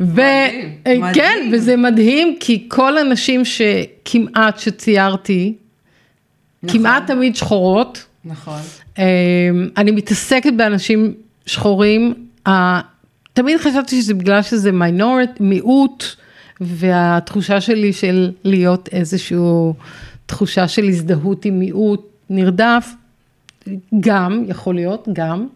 וכן, 0.01 1.51
וזה 1.53 1.77
מדהים, 1.77 2.37
כי 2.41 2.65
כל 2.69 2.99
הנשים 2.99 3.43
שכמעט 3.45 4.59
שציירתי, 4.59 5.55
נכון. 6.63 6.79
כמעט 6.79 7.07
תמיד 7.07 7.37
שחורות. 7.37 8.05
נכון. 8.25 8.61
אמ, 8.99 9.05
אני 9.77 9.91
מתעסקת 9.91 10.53
באנשים 10.53 11.15
שחורים, 11.47 12.15
תמיד 13.33 13.59
חשבתי 13.59 14.03
שזה 14.03 14.15
בגלל 14.15 14.43
שזה 14.43 14.73
מיינורט, 14.73 15.41
מיעוט, 15.41 16.05
והתחושה 16.61 17.61
שלי 17.61 17.93
של 17.93 18.33
להיות 18.45 18.89
איזושהי 18.93 19.39
תחושה 20.27 20.69
של 20.69 20.85
הזדהות 20.85 21.45
עם 21.45 21.59
מיעוט 21.59 22.07
נרדף, 22.31 22.95
גם, 24.01 24.45
יכול 24.49 24.75
להיות, 24.75 25.09
גם. 25.13 25.47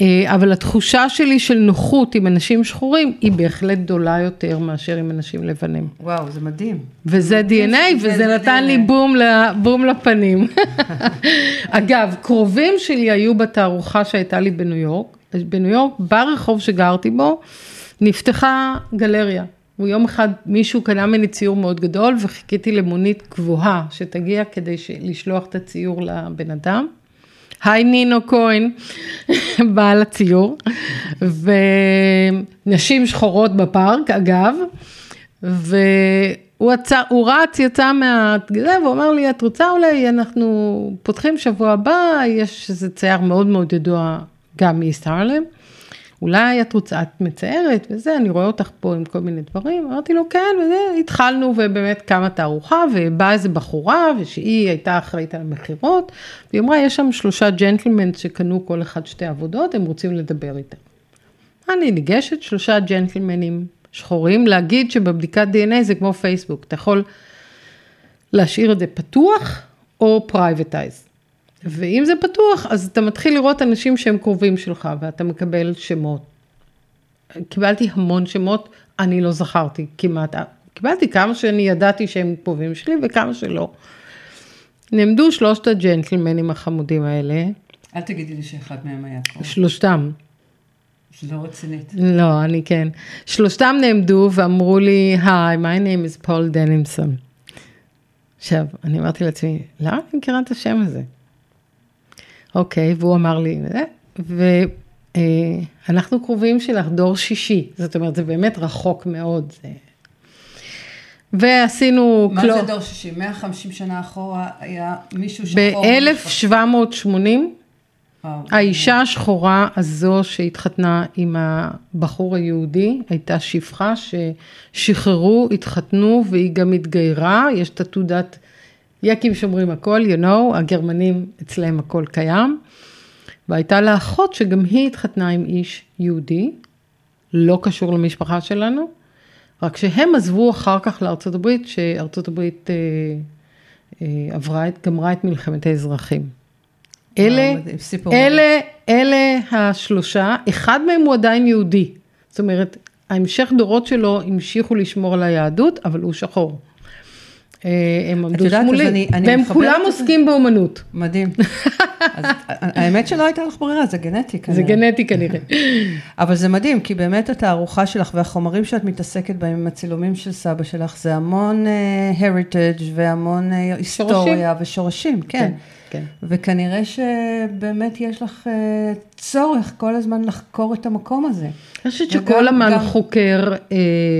אה, 0.00 0.34
אבל 0.34 0.52
התחושה 0.52 1.08
שלי 1.08 1.38
של 1.38 1.58
נוחות 1.58 2.14
עם 2.14 2.26
אנשים 2.26 2.64
שחורים 2.64 3.12
היא 3.20 3.32
בהחלט 3.32 3.78
גדולה 3.78 4.20
יותר 4.20 4.58
מאשר 4.58 4.96
עם 4.96 5.10
אנשים 5.10 5.44
לבנים. 5.44 5.88
וואו, 6.00 6.30
זה 6.30 6.40
מדהים. 6.40 6.78
וזה 7.06 7.42
DNA, 7.48 7.96
וזה 7.96 8.16
זה 8.16 8.26
נתן 8.26 8.58
DNA. 8.58 8.66
לי 8.66 8.78
בום, 8.78 9.14
בום 9.62 9.84
לפנים. 9.84 10.48
אגב, 11.70 12.14
קרובים 12.22 12.74
שלי 12.78 13.10
היו 13.10 13.34
בתערוכה 13.34 14.04
שהייתה 14.04 14.40
לי 14.40 14.50
בניו 14.50 14.76
יורק. 14.76 15.16
בניו 15.34 15.70
יורק, 15.70 15.92
ברחוב 15.98 16.60
שגרתי 16.60 17.10
בו, 17.10 17.40
נפתחה 18.00 18.74
גלריה. 18.94 19.44
ויום 19.78 20.04
אחד 20.04 20.28
מישהו 20.46 20.82
קנה 20.82 21.06
ממני 21.06 21.26
ציור 21.26 21.56
מאוד 21.56 21.80
גדול 21.80 22.16
וחיכיתי 22.20 22.72
למונית 22.72 23.22
גבוהה 23.34 23.86
שתגיע 23.90 24.44
כדי 24.44 24.76
לשלוח 25.00 25.46
את 25.46 25.54
הציור 25.54 26.02
לבן 26.02 26.50
אדם. 26.50 26.86
היי 27.64 27.84
נינו 27.84 28.26
כהן, 28.26 28.70
בעל 29.74 30.02
הציור, 30.02 30.58
ונשים 32.66 33.06
שחורות 33.06 33.56
בפארק 33.56 34.10
אגב, 34.10 34.54
והוא 35.42 36.72
עצר, 36.72 37.02
הוא 37.08 37.30
רץ, 37.30 37.58
יצא 37.58 37.92
מהזה, 37.92 38.76
והוא 38.82 38.92
אמר 38.92 39.12
לי, 39.12 39.30
את 39.30 39.42
רוצה 39.42 39.70
אולי, 39.70 40.08
אנחנו 40.08 40.96
פותחים 41.02 41.38
שבוע 41.38 41.70
הבא, 41.70 42.20
יש 42.26 42.70
איזה 42.70 42.90
צייר 42.90 43.20
מאוד 43.20 43.46
מאוד 43.46 43.72
ידוע 43.72 44.18
גם 44.58 44.78
מאיסט 44.78 45.06
הרלם. 45.06 45.42
אולי 46.22 46.60
את 46.60 46.72
רוצה, 46.72 47.02
את 47.02 47.20
מציירת 47.20 47.86
וזה, 47.90 48.16
אני 48.16 48.30
רואה 48.30 48.46
אותך 48.46 48.70
פה 48.80 48.94
עם 48.94 49.04
כל 49.04 49.18
מיני 49.18 49.42
דברים, 49.42 49.86
אמרתי 49.86 50.14
לו 50.14 50.28
כן, 50.30 50.56
וזה, 50.64 51.00
התחלנו 51.00 51.46
ובאמת 51.56 52.02
קמה 52.02 52.30
תערוכה, 52.30 52.84
ובאה 52.94 53.32
איזה 53.32 53.48
בחורה, 53.48 54.06
ושהיא 54.20 54.68
הייתה 54.68 54.98
אחראית 54.98 55.34
על 55.34 55.40
המכירות, 55.40 56.12
והיא 56.50 56.60
אמרה, 56.60 56.78
יש 56.78 56.96
שם 56.96 57.12
שלושה 57.12 57.50
ג'נטלמנים 57.50 58.18
שקנו 58.18 58.66
כל 58.66 58.82
אחד 58.82 59.06
שתי 59.06 59.26
עבודות, 59.26 59.74
הם 59.74 59.84
רוצים 59.84 60.12
לדבר 60.12 60.56
איתם. 60.56 60.76
אני 61.74 61.90
ניגשת, 61.90 62.42
שלושה 62.42 62.80
ג'נטלמנים 62.80 63.66
שחורים, 63.92 64.46
להגיד 64.46 64.90
שבבדיקת 64.90 65.46
DNA 65.52 65.82
זה 65.82 65.94
כמו 65.94 66.12
פייסבוק, 66.12 66.64
אתה 66.64 66.74
יכול 66.74 67.04
להשאיר 68.32 68.72
את 68.72 68.78
זה 68.78 68.86
פתוח 68.86 69.62
או 70.00 70.26
privatize. 70.28 71.09
ואם 71.64 72.02
זה 72.04 72.12
פתוח, 72.20 72.66
אז 72.70 72.86
אתה 72.86 73.00
מתחיל 73.00 73.34
לראות 73.34 73.62
אנשים 73.62 73.96
שהם 73.96 74.18
קרובים 74.18 74.56
שלך, 74.56 74.88
ואתה 75.00 75.24
מקבל 75.24 75.74
שמות. 75.74 76.22
קיבלתי 77.48 77.88
המון 77.92 78.26
שמות, 78.26 78.68
אני 78.98 79.20
לא 79.20 79.32
זכרתי 79.32 79.86
כמעט, 79.98 80.34
קיבלתי 80.74 81.08
כמה 81.08 81.34
שאני 81.34 81.68
ידעתי 81.68 82.06
שהם 82.06 82.34
קרובים 82.44 82.74
שלי 82.74 82.94
וכמה 83.02 83.34
שלא. 83.34 83.70
נעמדו 84.92 85.32
שלושת 85.32 85.66
הג'נטלמנים 85.66 86.50
החמודים 86.50 87.02
האלה. 87.02 87.44
אל 87.96 88.00
תגידי 88.00 88.34
לי 88.34 88.42
שאחד 88.42 88.76
מהם 88.84 89.04
היה 89.04 89.20
קרוב. 89.28 89.44
שלושתם. 89.44 90.10
לא 91.30 91.36
רצינית. 91.36 91.92
לא, 91.94 92.44
אני 92.44 92.62
כן. 92.64 92.88
שלושתם 93.26 93.76
נעמדו 93.80 94.30
ואמרו 94.32 94.78
לי, 94.78 95.16
היי, 95.22 95.56
my 95.56 95.80
name 95.80 96.22
is 96.22 96.26
Paul 96.26 96.54
Denimson. 96.54 97.10
עכשיו, 98.38 98.64
אני 98.84 98.98
אמרתי 99.00 99.24
לעצמי, 99.24 99.62
למה 99.80 99.96
אני 99.96 100.18
מכירה 100.18 100.40
את 100.40 100.50
השם 100.50 100.82
הזה? 100.86 101.02
אוקיי, 102.54 102.94
והוא 102.98 103.14
אמר 103.14 103.38
לי, 103.38 103.58
ואנחנו 105.88 106.18
אה, 106.18 106.22
קרובים 106.24 106.60
שלך, 106.60 106.86
דור 106.86 107.16
שישי, 107.16 107.68
זאת 107.78 107.96
אומרת, 107.96 108.16
זה 108.16 108.22
באמת 108.22 108.58
רחוק 108.58 109.06
מאוד. 109.06 109.52
זה... 109.62 109.68
ועשינו... 111.32 112.30
מה 112.32 112.42
קלו... 112.42 112.54
זה 112.54 112.62
דור 112.62 112.80
שישי? 112.80 113.10
150 113.16 113.72
שנה 113.72 114.00
אחורה 114.00 114.48
היה 114.60 114.96
מישהו 115.14 115.46
שחור? 115.46 115.84
ב-1780, 115.84 117.28
האישה 118.24 119.00
השחורה 119.00 119.68
הזו 119.76 120.20
שהתחתנה 120.22 121.04
עם 121.16 121.36
הבחור 121.38 122.36
היהודי, 122.36 123.00
הייתה 123.08 123.40
שפחה 123.40 123.94
ששחררו, 123.96 125.48
התחתנו 125.50 126.24
והיא 126.30 126.52
גם 126.52 126.72
התגיירה, 126.72 127.46
יש 127.54 127.70
את 127.70 127.80
התעודת 127.80 128.38
יקים 129.02 129.34
שומרים 129.34 129.70
הכל, 129.70 130.00
you 130.04 130.20
know, 130.20 130.56
הגרמנים 130.56 131.26
אצלהם 131.42 131.78
הכל 131.78 132.04
קיים. 132.12 132.60
והייתה 133.48 133.80
לה 133.80 133.96
אחות 133.96 134.34
שגם 134.34 134.64
היא 134.64 134.86
התחתנה 134.86 135.28
עם 135.28 135.44
איש 135.44 135.84
יהודי, 135.98 136.50
לא 137.32 137.58
קשור 137.62 137.92
למשפחה 137.92 138.40
שלנו, 138.40 138.90
רק 139.62 139.76
שהם 139.76 140.14
עזבו 140.14 140.50
אחר 140.50 140.78
כך 140.82 141.02
לארצות 141.02 141.34
הברית, 141.34 141.68
שארצות 141.68 142.28
הברית 142.28 142.70
אה, 142.70 142.74
אה, 144.02 144.34
עברה, 144.34 144.64
גמרה 144.86 145.12
את 145.12 145.24
מלחמת 145.24 145.66
האזרחים. 145.66 146.22
אלה, 147.18 147.54
אלה, 148.12 148.58
אלה 148.88 149.38
השלושה, 149.52 150.36
אחד 150.48 150.80
מהם 150.86 151.00
הוא 151.00 151.14
עדיין 151.14 151.46
יהודי. 151.46 151.90
זאת 152.30 152.40
אומרת, 152.40 152.76
ההמשך 153.10 153.52
דורות 153.58 153.86
שלו 153.86 154.20
המשיכו 154.20 154.74
לשמור 154.74 155.14
על 155.14 155.22
היהדות, 155.22 155.78
אבל 155.84 156.00
הוא 156.00 156.12
שחור. 156.12 156.58
אה, 157.64 157.70
הם 158.12 158.24
עמדו 158.24 158.50
שמאלי, 158.50 159.08
והם 159.24 159.44
כולם 159.44 159.80
עוסקים 159.84 160.26
באומנות. 160.26 160.82
מדהים. 160.94 161.28
אז, 162.14 162.26
האמת 162.60 163.08
שלא 163.08 163.24
הייתה 163.24 163.44
לך 163.44 163.56
ברירה, 163.58 163.86
זה 163.86 163.98
גנטי 163.98 164.38
כנראה. 164.38 164.56
זה 164.56 164.62
גנטי 164.62 165.06
כנראה. 165.06 165.38
אבל 166.18 166.34
זה 166.34 166.48
מדהים, 166.48 166.80
כי 166.80 166.94
באמת 166.94 167.30
התערוכה 167.30 167.86
שלך 167.86 168.10
והחומרים 168.14 168.64
שאת 168.64 168.84
מתעסקת 168.84 169.36
בהם 169.36 169.52
עם 169.52 169.66
הצילומים 169.66 170.14
של 170.14 170.32
סבא 170.32 170.64
שלך, 170.64 170.96
זה 170.98 171.14
המון 171.14 171.66
uh, 171.66 172.20
heritage 172.20 172.82
והמון 172.94 173.52
היסטוריה 173.52 174.54
ושורשים, 174.60 175.22
כן. 175.22 175.38
כן. 175.38 175.52
כן. 175.90 176.02
וכנראה 176.22 176.80
שבאמת 176.84 178.00
יש 178.00 178.22
לך 178.22 178.48
צורך 179.16 179.72
כל 179.76 179.96
הזמן 179.96 180.24
לחקור 180.24 180.74
את 180.74 180.86
המקום 180.86 181.24
הזה. 181.24 181.48
אני 181.84 181.90
חושבת 181.90 182.10
שכל 182.10 182.48
אמן 182.48 182.70
גם... 182.72 182.80
חוקר 182.80 183.52
uh, 183.54 183.72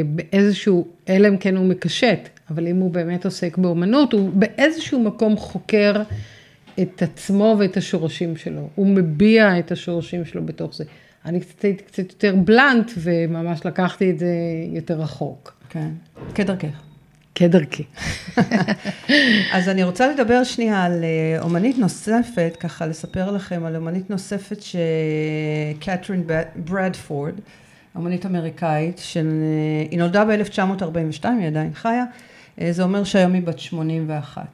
באיזשהו, 0.05 0.87
אלא 1.09 1.29
אם 1.29 1.37
כן 1.37 1.57
הוא 1.57 1.67
מקשט, 1.67 2.29
אבל 2.51 2.69
אם 2.69 2.77
הוא 2.77 2.91
באמת 2.91 3.25
עוסק 3.25 3.59
באומנות, 3.59 4.13
הוא 4.13 4.31
באיזשהו 4.35 5.03
מקום 5.03 5.37
חוקר 5.37 6.03
את 6.83 7.03
עצמו 7.03 7.57
ואת 7.59 7.77
השורשים 7.77 8.37
שלו. 8.37 8.69
הוא 8.75 8.87
מביע 8.87 9.59
את 9.59 9.73
השורשים 9.73 10.25
שלו 10.25 10.47
בתוך 10.47 10.75
זה. 10.75 10.85
אני 11.25 11.41
קצת 11.41 11.63
הייתי 11.63 11.85
קצת 11.85 11.99
יותר 11.99 12.35
בלנט, 12.37 12.91
וממש 12.97 13.67
לקחתי 13.67 14.11
את 14.11 14.19
זה 14.19 14.35
יותר 14.73 15.01
רחוק. 15.01 15.55
כן, 15.69 15.91
כדרכך. 16.35 16.83
כדרכי. 17.35 17.85
אז 19.55 19.69
אני 19.69 19.83
רוצה 19.83 20.09
לדבר 20.13 20.45
שנייה 20.45 20.85
על 20.85 21.05
אה, 21.05 21.43
אומנית 21.43 21.79
נוספת, 21.79 22.57
ככה 22.61 22.87
לספר 22.87 23.31
לכם 23.31 23.65
על 23.65 23.77
אומנית 23.77 24.11
נוספת 24.11 24.59
שקתרין 24.63 26.25
ברדפורד, 26.57 27.35
אומנית 27.95 28.27
אמריקאית, 28.27 28.99
שהיא 28.99 29.25
אה, 29.93 29.97
נולדה 29.99 30.25
ב-1942, 30.25 31.25
היא 31.39 31.47
עדיין 31.47 31.75
חיה, 31.75 32.05
זה 32.71 32.83
אומר 32.83 33.05
שהיום 33.05 33.33
היא 33.33 33.43
בת 33.43 33.59
81. 33.59 34.47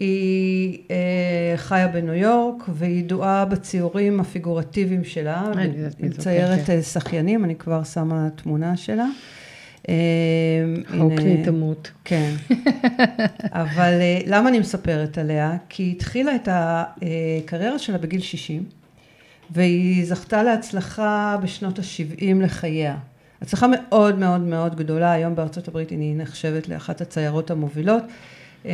היא 0.00 0.78
אה, 0.90 1.56
חיה 1.56 1.88
בניו 1.88 2.14
יורק 2.14 2.64
והיא 2.68 2.98
ידועה 2.98 3.44
בציורים 3.44 4.20
הפיגורטיביים 4.20 5.04
שלה, 5.04 5.52
היא 5.58 5.70
מציירת 6.00 6.58
כן, 6.58 6.64
כן. 6.64 6.82
שחיינים, 6.82 7.44
אני 7.44 7.54
כבר 7.56 7.84
שמה 7.84 8.28
תמונה 8.36 8.76
שלה. 8.76 9.06
חוקני 10.98 11.44
תמות. 11.44 11.90
כן. 12.04 12.34
אבל 13.62 13.92
למה 14.26 14.48
אני 14.48 14.58
מספרת 14.58 15.18
עליה? 15.18 15.56
כי 15.68 15.82
היא 15.82 15.92
התחילה 15.92 16.34
את 16.34 16.48
הקריירה 16.52 17.78
שלה 17.78 17.98
בגיל 17.98 18.20
60, 18.20 18.64
והיא 19.50 20.06
זכתה 20.06 20.42
להצלחה 20.42 21.36
בשנות 21.42 21.78
ה-70 21.78 22.42
לחייה. 22.42 22.96
הצלחה 23.42 23.66
מאוד 23.66 24.18
מאוד 24.18 24.40
מאוד 24.40 24.74
גדולה, 24.74 25.12
היום 25.12 25.34
בארצות 25.34 25.68
הברית 25.68 25.90
היא 25.90 26.16
נחשבת 26.16 26.68
לאחת 26.68 27.00
הציירות 27.00 27.50
המובילות. 27.50 28.02
אמ, 28.64 28.70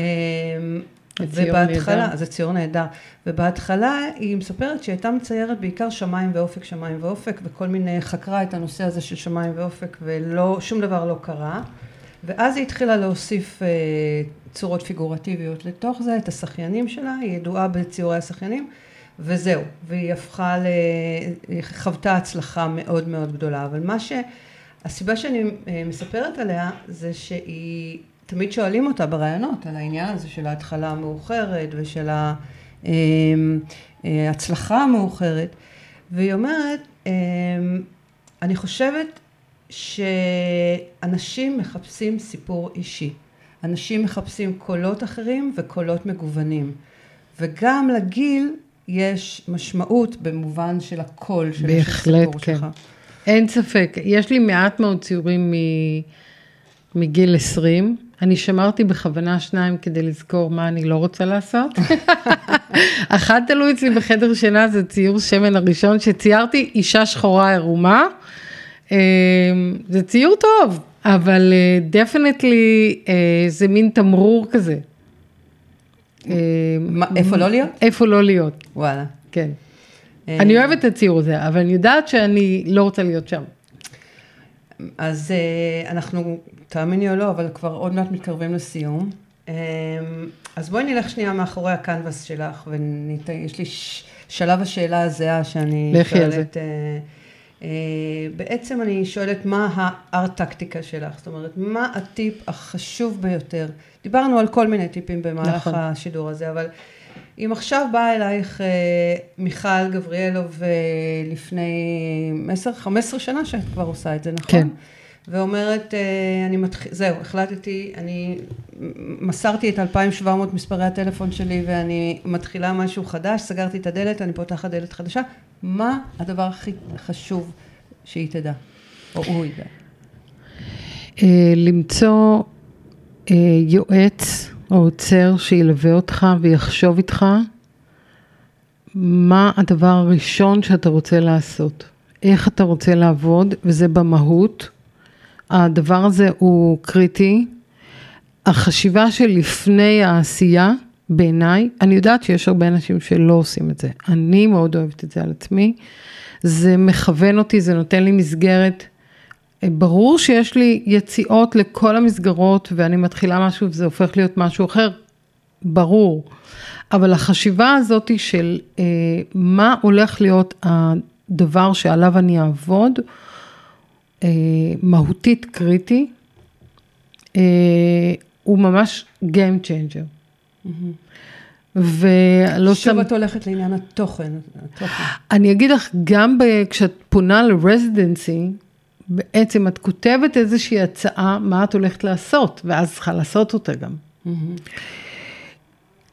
ובהתחלה, 1.21 2.17
זה 2.17 2.27
ציור 2.27 2.53
נהדר, 2.53 2.85
ובהתחלה 3.27 4.01
היא 4.17 4.37
מספרת 4.37 4.83
שהיא 4.83 4.93
הייתה 4.93 5.11
מציירת 5.11 5.61
בעיקר 5.61 5.91
שמיים 5.91 6.31
ואופק, 6.35 6.65
שמיים 6.65 6.99
ואופק, 7.01 7.41
וכל 7.45 7.67
מיני, 7.67 8.01
חקרה 8.01 8.43
את 8.43 8.55
הנושא 8.55 8.85
הזה 8.85 9.01
של 9.01 9.17
שמיים 9.17 9.53
ואופק, 9.57 9.97
ולא, 10.03 10.57
שום 10.61 10.81
דבר 10.81 11.05
לא 11.05 11.19
קרה. 11.21 11.63
ואז 12.25 12.57
היא 12.57 12.63
התחילה 12.63 12.97
להוסיף 12.97 13.63
אה, 13.63 13.69
צורות 14.53 14.83
פיגורטיביות 14.83 15.65
לתוך 15.65 16.03
זה, 16.03 16.17
את 16.17 16.29
השחיינים 16.29 16.89
שלה, 16.89 17.15
היא 17.21 17.37
ידועה 17.37 17.69
בציורי 17.69 18.17
השחיינים, 18.17 18.71
וזהו. 19.19 19.63
והיא 19.89 20.13
הפכה 20.13 20.59
ל... 20.59 20.67
חוותה 21.63 22.17
הצלחה 22.17 22.69
מאוד 22.69 23.09
מאוד 23.09 23.33
גדולה. 23.33 23.65
אבל 23.65 23.81
מה 23.81 24.01
ש... 24.01 24.13
הסיבה 24.87 25.17
שאני 25.17 25.43
אה, 25.69 25.83
מספרת 25.87 26.39
עליה 26.39 26.71
זה 26.89 27.15
שהיא, 27.15 27.99
תמיד 28.27 28.53
שואלים 28.53 28.87
אותה 28.87 29.07
ברעיונות 29.07 29.67
על 29.67 29.77
העניין 29.77 30.09
הזה 30.09 30.29
של 30.29 30.47
ההתחלה 30.47 30.91
המאוחרת 30.91 31.69
ושל 31.77 32.09
ההצלחה 34.05 34.75
אה, 34.75 34.81
אה, 34.81 34.85
המאוחרת, 34.85 35.57
והיא 36.11 36.35
אומרת, 36.35 36.81
אני 38.43 38.57
חושבת 38.57 39.21
שאנשים 39.71 41.59
מחפשים 41.59 42.19
סיפור 42.19 42.71
אישי, 42.75 43.13
אנשים 43.65 44.05
מחפשים 44.05 44.59
קולות 44.59 45.05
אחרים 45.05 45.55
וקולות 45.57 46.07
מגוונים, 46.07 46.73
וגם 47.41 47.89
לגיל 47.97 48.53
יש 48.89 49.43
משמעות 49.49 50.17
במובן 50.17 50.81
של 50.81 51.01
הקול 51.01 51.53
של 51.53 51.67
הסיפור 51.71 52.33
כן. 52.33 52.55
שלך. 52.57 52.67
אין 53.27 53.49
ספק. 53.49 53.97
יש 54.05 54.31
לי 54.31 54.39
מעט 54.39 54.81
מאוד 54.81 55.03
ציורים 55.03 55.55
מגיל 56.95 57.35
20. 57.35 57.97
אני 58.23 58.37
שמרתי 58.37 58.85
בכוונה 58.85 59.41
שניים 59.41 59.77
כדי 59.79 60.03
לזכור 60.03 60.51
מה 60.51 60.69
אני 60.69 60.85
לא 60.85 60.97
רוצה 60.97 61.25
לעשות. 61.25 61.71
אחד 63.09 63.41
תלוי 63.47 63.73
אצלי 63.73 63.91
בחדר 63.91 64.35
שינה, 64.35 64.69
זה 64.69 64.85
ציור 64.85 65.21
שמן 65.21 65.57
הראשון 65.57 66.01
שציירתי 66.01 66.71
אישה 66.75 67.07
שחורה 67.07 67.53
עירומה. 67.53 68.07
אמ, 68.93 68.97
זה 69.89 70.03
ציור 70.03 70.35
טוב, 70.41 70.81
אבל 71.05 71.53
definitely 71.91 72.99
אה, 73.09 73.13
אה, 73.15 73.45
זה 73.49 73.69
מין 73.69 73.91
תמרור 73.95 74.47
כזה. 74.51 74.79
איפה 77.17 77.37
לא 77.37 77.49
להיות? 77.49 77.69
איפה 77.83 78.07
לא 78.07 78.23
להיות. 78.23 78.65
וואלה. 78.77 79.05
כן. 79.33 79.49
אני 80.29 80.59
אוהבת 80.59 80.79
את 80.79 80.85
הציור 80.85 81.19
הזה, 81.19 81.47
אבל 81.49 81.61
אני 81.61 81.73
יודעת 81.73 82.09
שאני 82.09 82.65
לא 82.67 82.83
רוצה 82.83 83.03
להיות 83.03 83.29
שם. 83.29 83.43
אז 84.99 85.31
אה, 85.31 85.91
אנחנו, 85.91 86.39
תאמיני 86.69 87.11
או 87.11 87.17
לא, 87.17 87.31
אבל 87.31 87.49
כבר 87.55 87.73
עוד 87.73 87.95
מעט 87.95 88.11
מתקרבים 88.11 88.55
לסיום. 88.55 89.11
אה, 89.49 89.55
אז 90.57 90.71
בואי 90.71 90.85
נלך 90.85 91.11
שנייה 91.11 91.33
מאחורי 91.33 91.73
הקנבס 91.73 92.23
שלך, 92.23 92.69
ויש 93.27 93.59
לי 93.59 93.65
שלב 94.29 94.61
השאלה 94.61 95.01
הזהה 95.01 95.45
שאני 95.45 95.93
שואלת. 96.05 96.57
אה, 97.63 97.69
בעצם 98.37 98.83
אני 98.83 99.05
שואלת 99.05 99.45
מה 99.45 99.91
הארט-טקטיקה 100.13 100.83
שלך, 100.83 101.19
זאת 101.19 101.27
אומרת, 101.27 101.53
מה 101.57 101.93
הטיפ 101.95 102.49
החשוב 102.49 103.19
ביותר? 103.21 103.67
דיברנו 104.03 104.39
על 104.39 104.49
כל 104.49 104.67
מיני 104.67 104.89
טיפים 104.89 105.23
במהלך 105.23 105.49
נכון. 105.49 105.75
השידור 105.75 106.29
הזה, 106.29 106.51
אבל 106.51 106.67
אם 107.39 107.53
עכשיו 107.53 107.89
באה 107.93 108.17
אלייך 108.17 108.61
אה, 108.61 108.67
מיכל 109.39 109.91
גבריאלוב 109.93 110.63
אה, 110.63 110.69
לפני 111.33 112.33
10-15 112.85 113.19
שנה 113.19 113.45
שאת 113.45 113.61
כבר 113.73 113.83
עושה 113.83 114.17
את 114.17 114.25
זה, 114.25 114.33
נכון? 114.33 114.51
כן. 114.51 114.69
ואומרת, 115.29 115.95
אה, 115.95 116.47
אני 116.47 116.57
מתחיל, 116.57 116.95
זהו, 116.95 117.17
החלטתי, 117.21 117.93
אני 117.97 118.39
מסרתי 119.21 119.71
את 119.71 119.79
2,700 119.79 120.55
מספרי 120.55 120.85
הטלפון 120.85 121.33
שלי 121.33 121.63
ואני 121.67 122.21
מתחילה 122.25 122.73
משהו 122.73 123.05
חדש, 123.05 123.41
סגרתי 123.41 123.79
את 123.79 123.87
הדלת, 123.87 124.23
אני 124.23 124.33
פותחת 124.33 124.71
דלת 124.71 124.93
חדשה, 124.93 125.21
מה 125.63 125.99
הדבר 126.19 126.43
הכי 126.43 126.73
חשוב 126.97 127.53
שהיא 128.05 128.29
תדע, 128.31 128.53
או 129.17 129.25
הוא 129.25 129.47
ידע? 129.47 129.65
למצוא 131.57 132.43
יועץ 133.67 134.51
או 134.71 134.77
עוצר 134.77 135.37
שילווה 135.37 135.93
אותך 135.93 136.27
ויחשוב 136.41 136.97
איתך 136.97 137.27
מה 138.95 139.53
הדבר 139.57 139.87
הראשון 139.87 140.63
שאתה 140.63 140.89
רוצה 140.89 141.21
לעשות, 141.21 141.85
איך 142.23 142.49
אתה 142.49 142.63
רוצה 142.63 142.95
לעבוד, 142.95 143.55
וזה 143.65 143.89
במהות. 143.89 144.69
הדבר 145.51 146.05
הזה 146.05 146.29
הוא 146.39 146.79
קריטי. 146.83 147.47
החשיבה 148.47 149.11
של 149.11 149.27
לפני 149.27 150.05
העשייה, 150.05 150.73
בעיניי, 151.09 151.69
אני 151.81 151.95
יודעת 151.95 152.23
שיש 152.23 152.49
הרבה 152.49 152.69
אנשים 152.69 153.01
שלא 153.01 153.33
עושים 153.33 153.71
את 153.71 153.79
זה. 153.79 153.89
אני 154.09 154.47
מאוד 154.47 154.77
אוהבת 154.77 155.05
את 155.05 155.13
זה 155.13 155.23
על 155.23 155.31
עצמי. 155.31 155.75
זה 156.43 156.77
מכוון 156.77 157.39
אותי, 157.39 157.61
זה 157.61 157.75
נותן 157.75 158.03
לי 158.03 158.13
מסגרת. 158.13 158.85
ברור 159.65 160.19
שיש 160.19 160.55
לי 160.55 160.83
יציאות 160.87 161.57
לכל 161.57 161.97
המסגרות 161.97 162.73
ואני 162.77 162.97
מתחילה 162.97 163.47
משהו 163.47 163.69
וזה 163.71 163.85
הופך 163.85 164.17
להיות 164.17 164.37
משהו 164.37 164.67
אחר, 164.67 164.91
ברור. 165.63 166.25
אבל 166.93 167.13
החשיבה 167.13 167.75
הזאת 167.75 168.11
של 168.17 168.61
אה, 168.79 168.85
מה 169.35 169.75
הולך 169.83 170.21
להיות 170.21 170.55
הדבר 170.63 171.73
שעליו 171.73 172.19
אני 172.19 172.41
אעבוד, 172.41 172.99
אה, 174.23 174.29
מהותית 174.83 175.45
קריטי, 175.45 176.07
אה, 177.37 177.43
הוא 178.43 178.59
ממש 178.59 179.05
Game 179.25 179.65
Changer. 179.65 180.05
Mm-hmm. 180.67 180.71
ולא 181.77 182.75
שם... 182.75 182.91
שוב 182.91 182.99
את 182.99 183.13
הולכת 183.13 183.47
לעניין 183.47 183.73
התוכן. 183.73 184.33
התוכן. 184.65 185.03
אני 185.31 185.53
אגיד 185.53 185.71
לך, 185.71 185.89
גם 186.05 186.39
ב... 186.39 186.45
כשאת 186.71 186.93
פונה 187.09 187.43
לרזידנסי, 187.43 188.51
בעצם 189.09 189.69
את 189.69 189.79
כותבת 189.79 190.37
איזושהי 190.37 190.81
הצעה, 190.81 191.39
מה 191.39 191.65
את 191.65 191.75
הולכת 191.75 192.05
לעשות, 192.05 192.61
ואז 192.65 192.93
צריכה 192.95 193.13
לעשות 193.13 193.55
אותה 193.55 193.75
גם. 193.75 193.91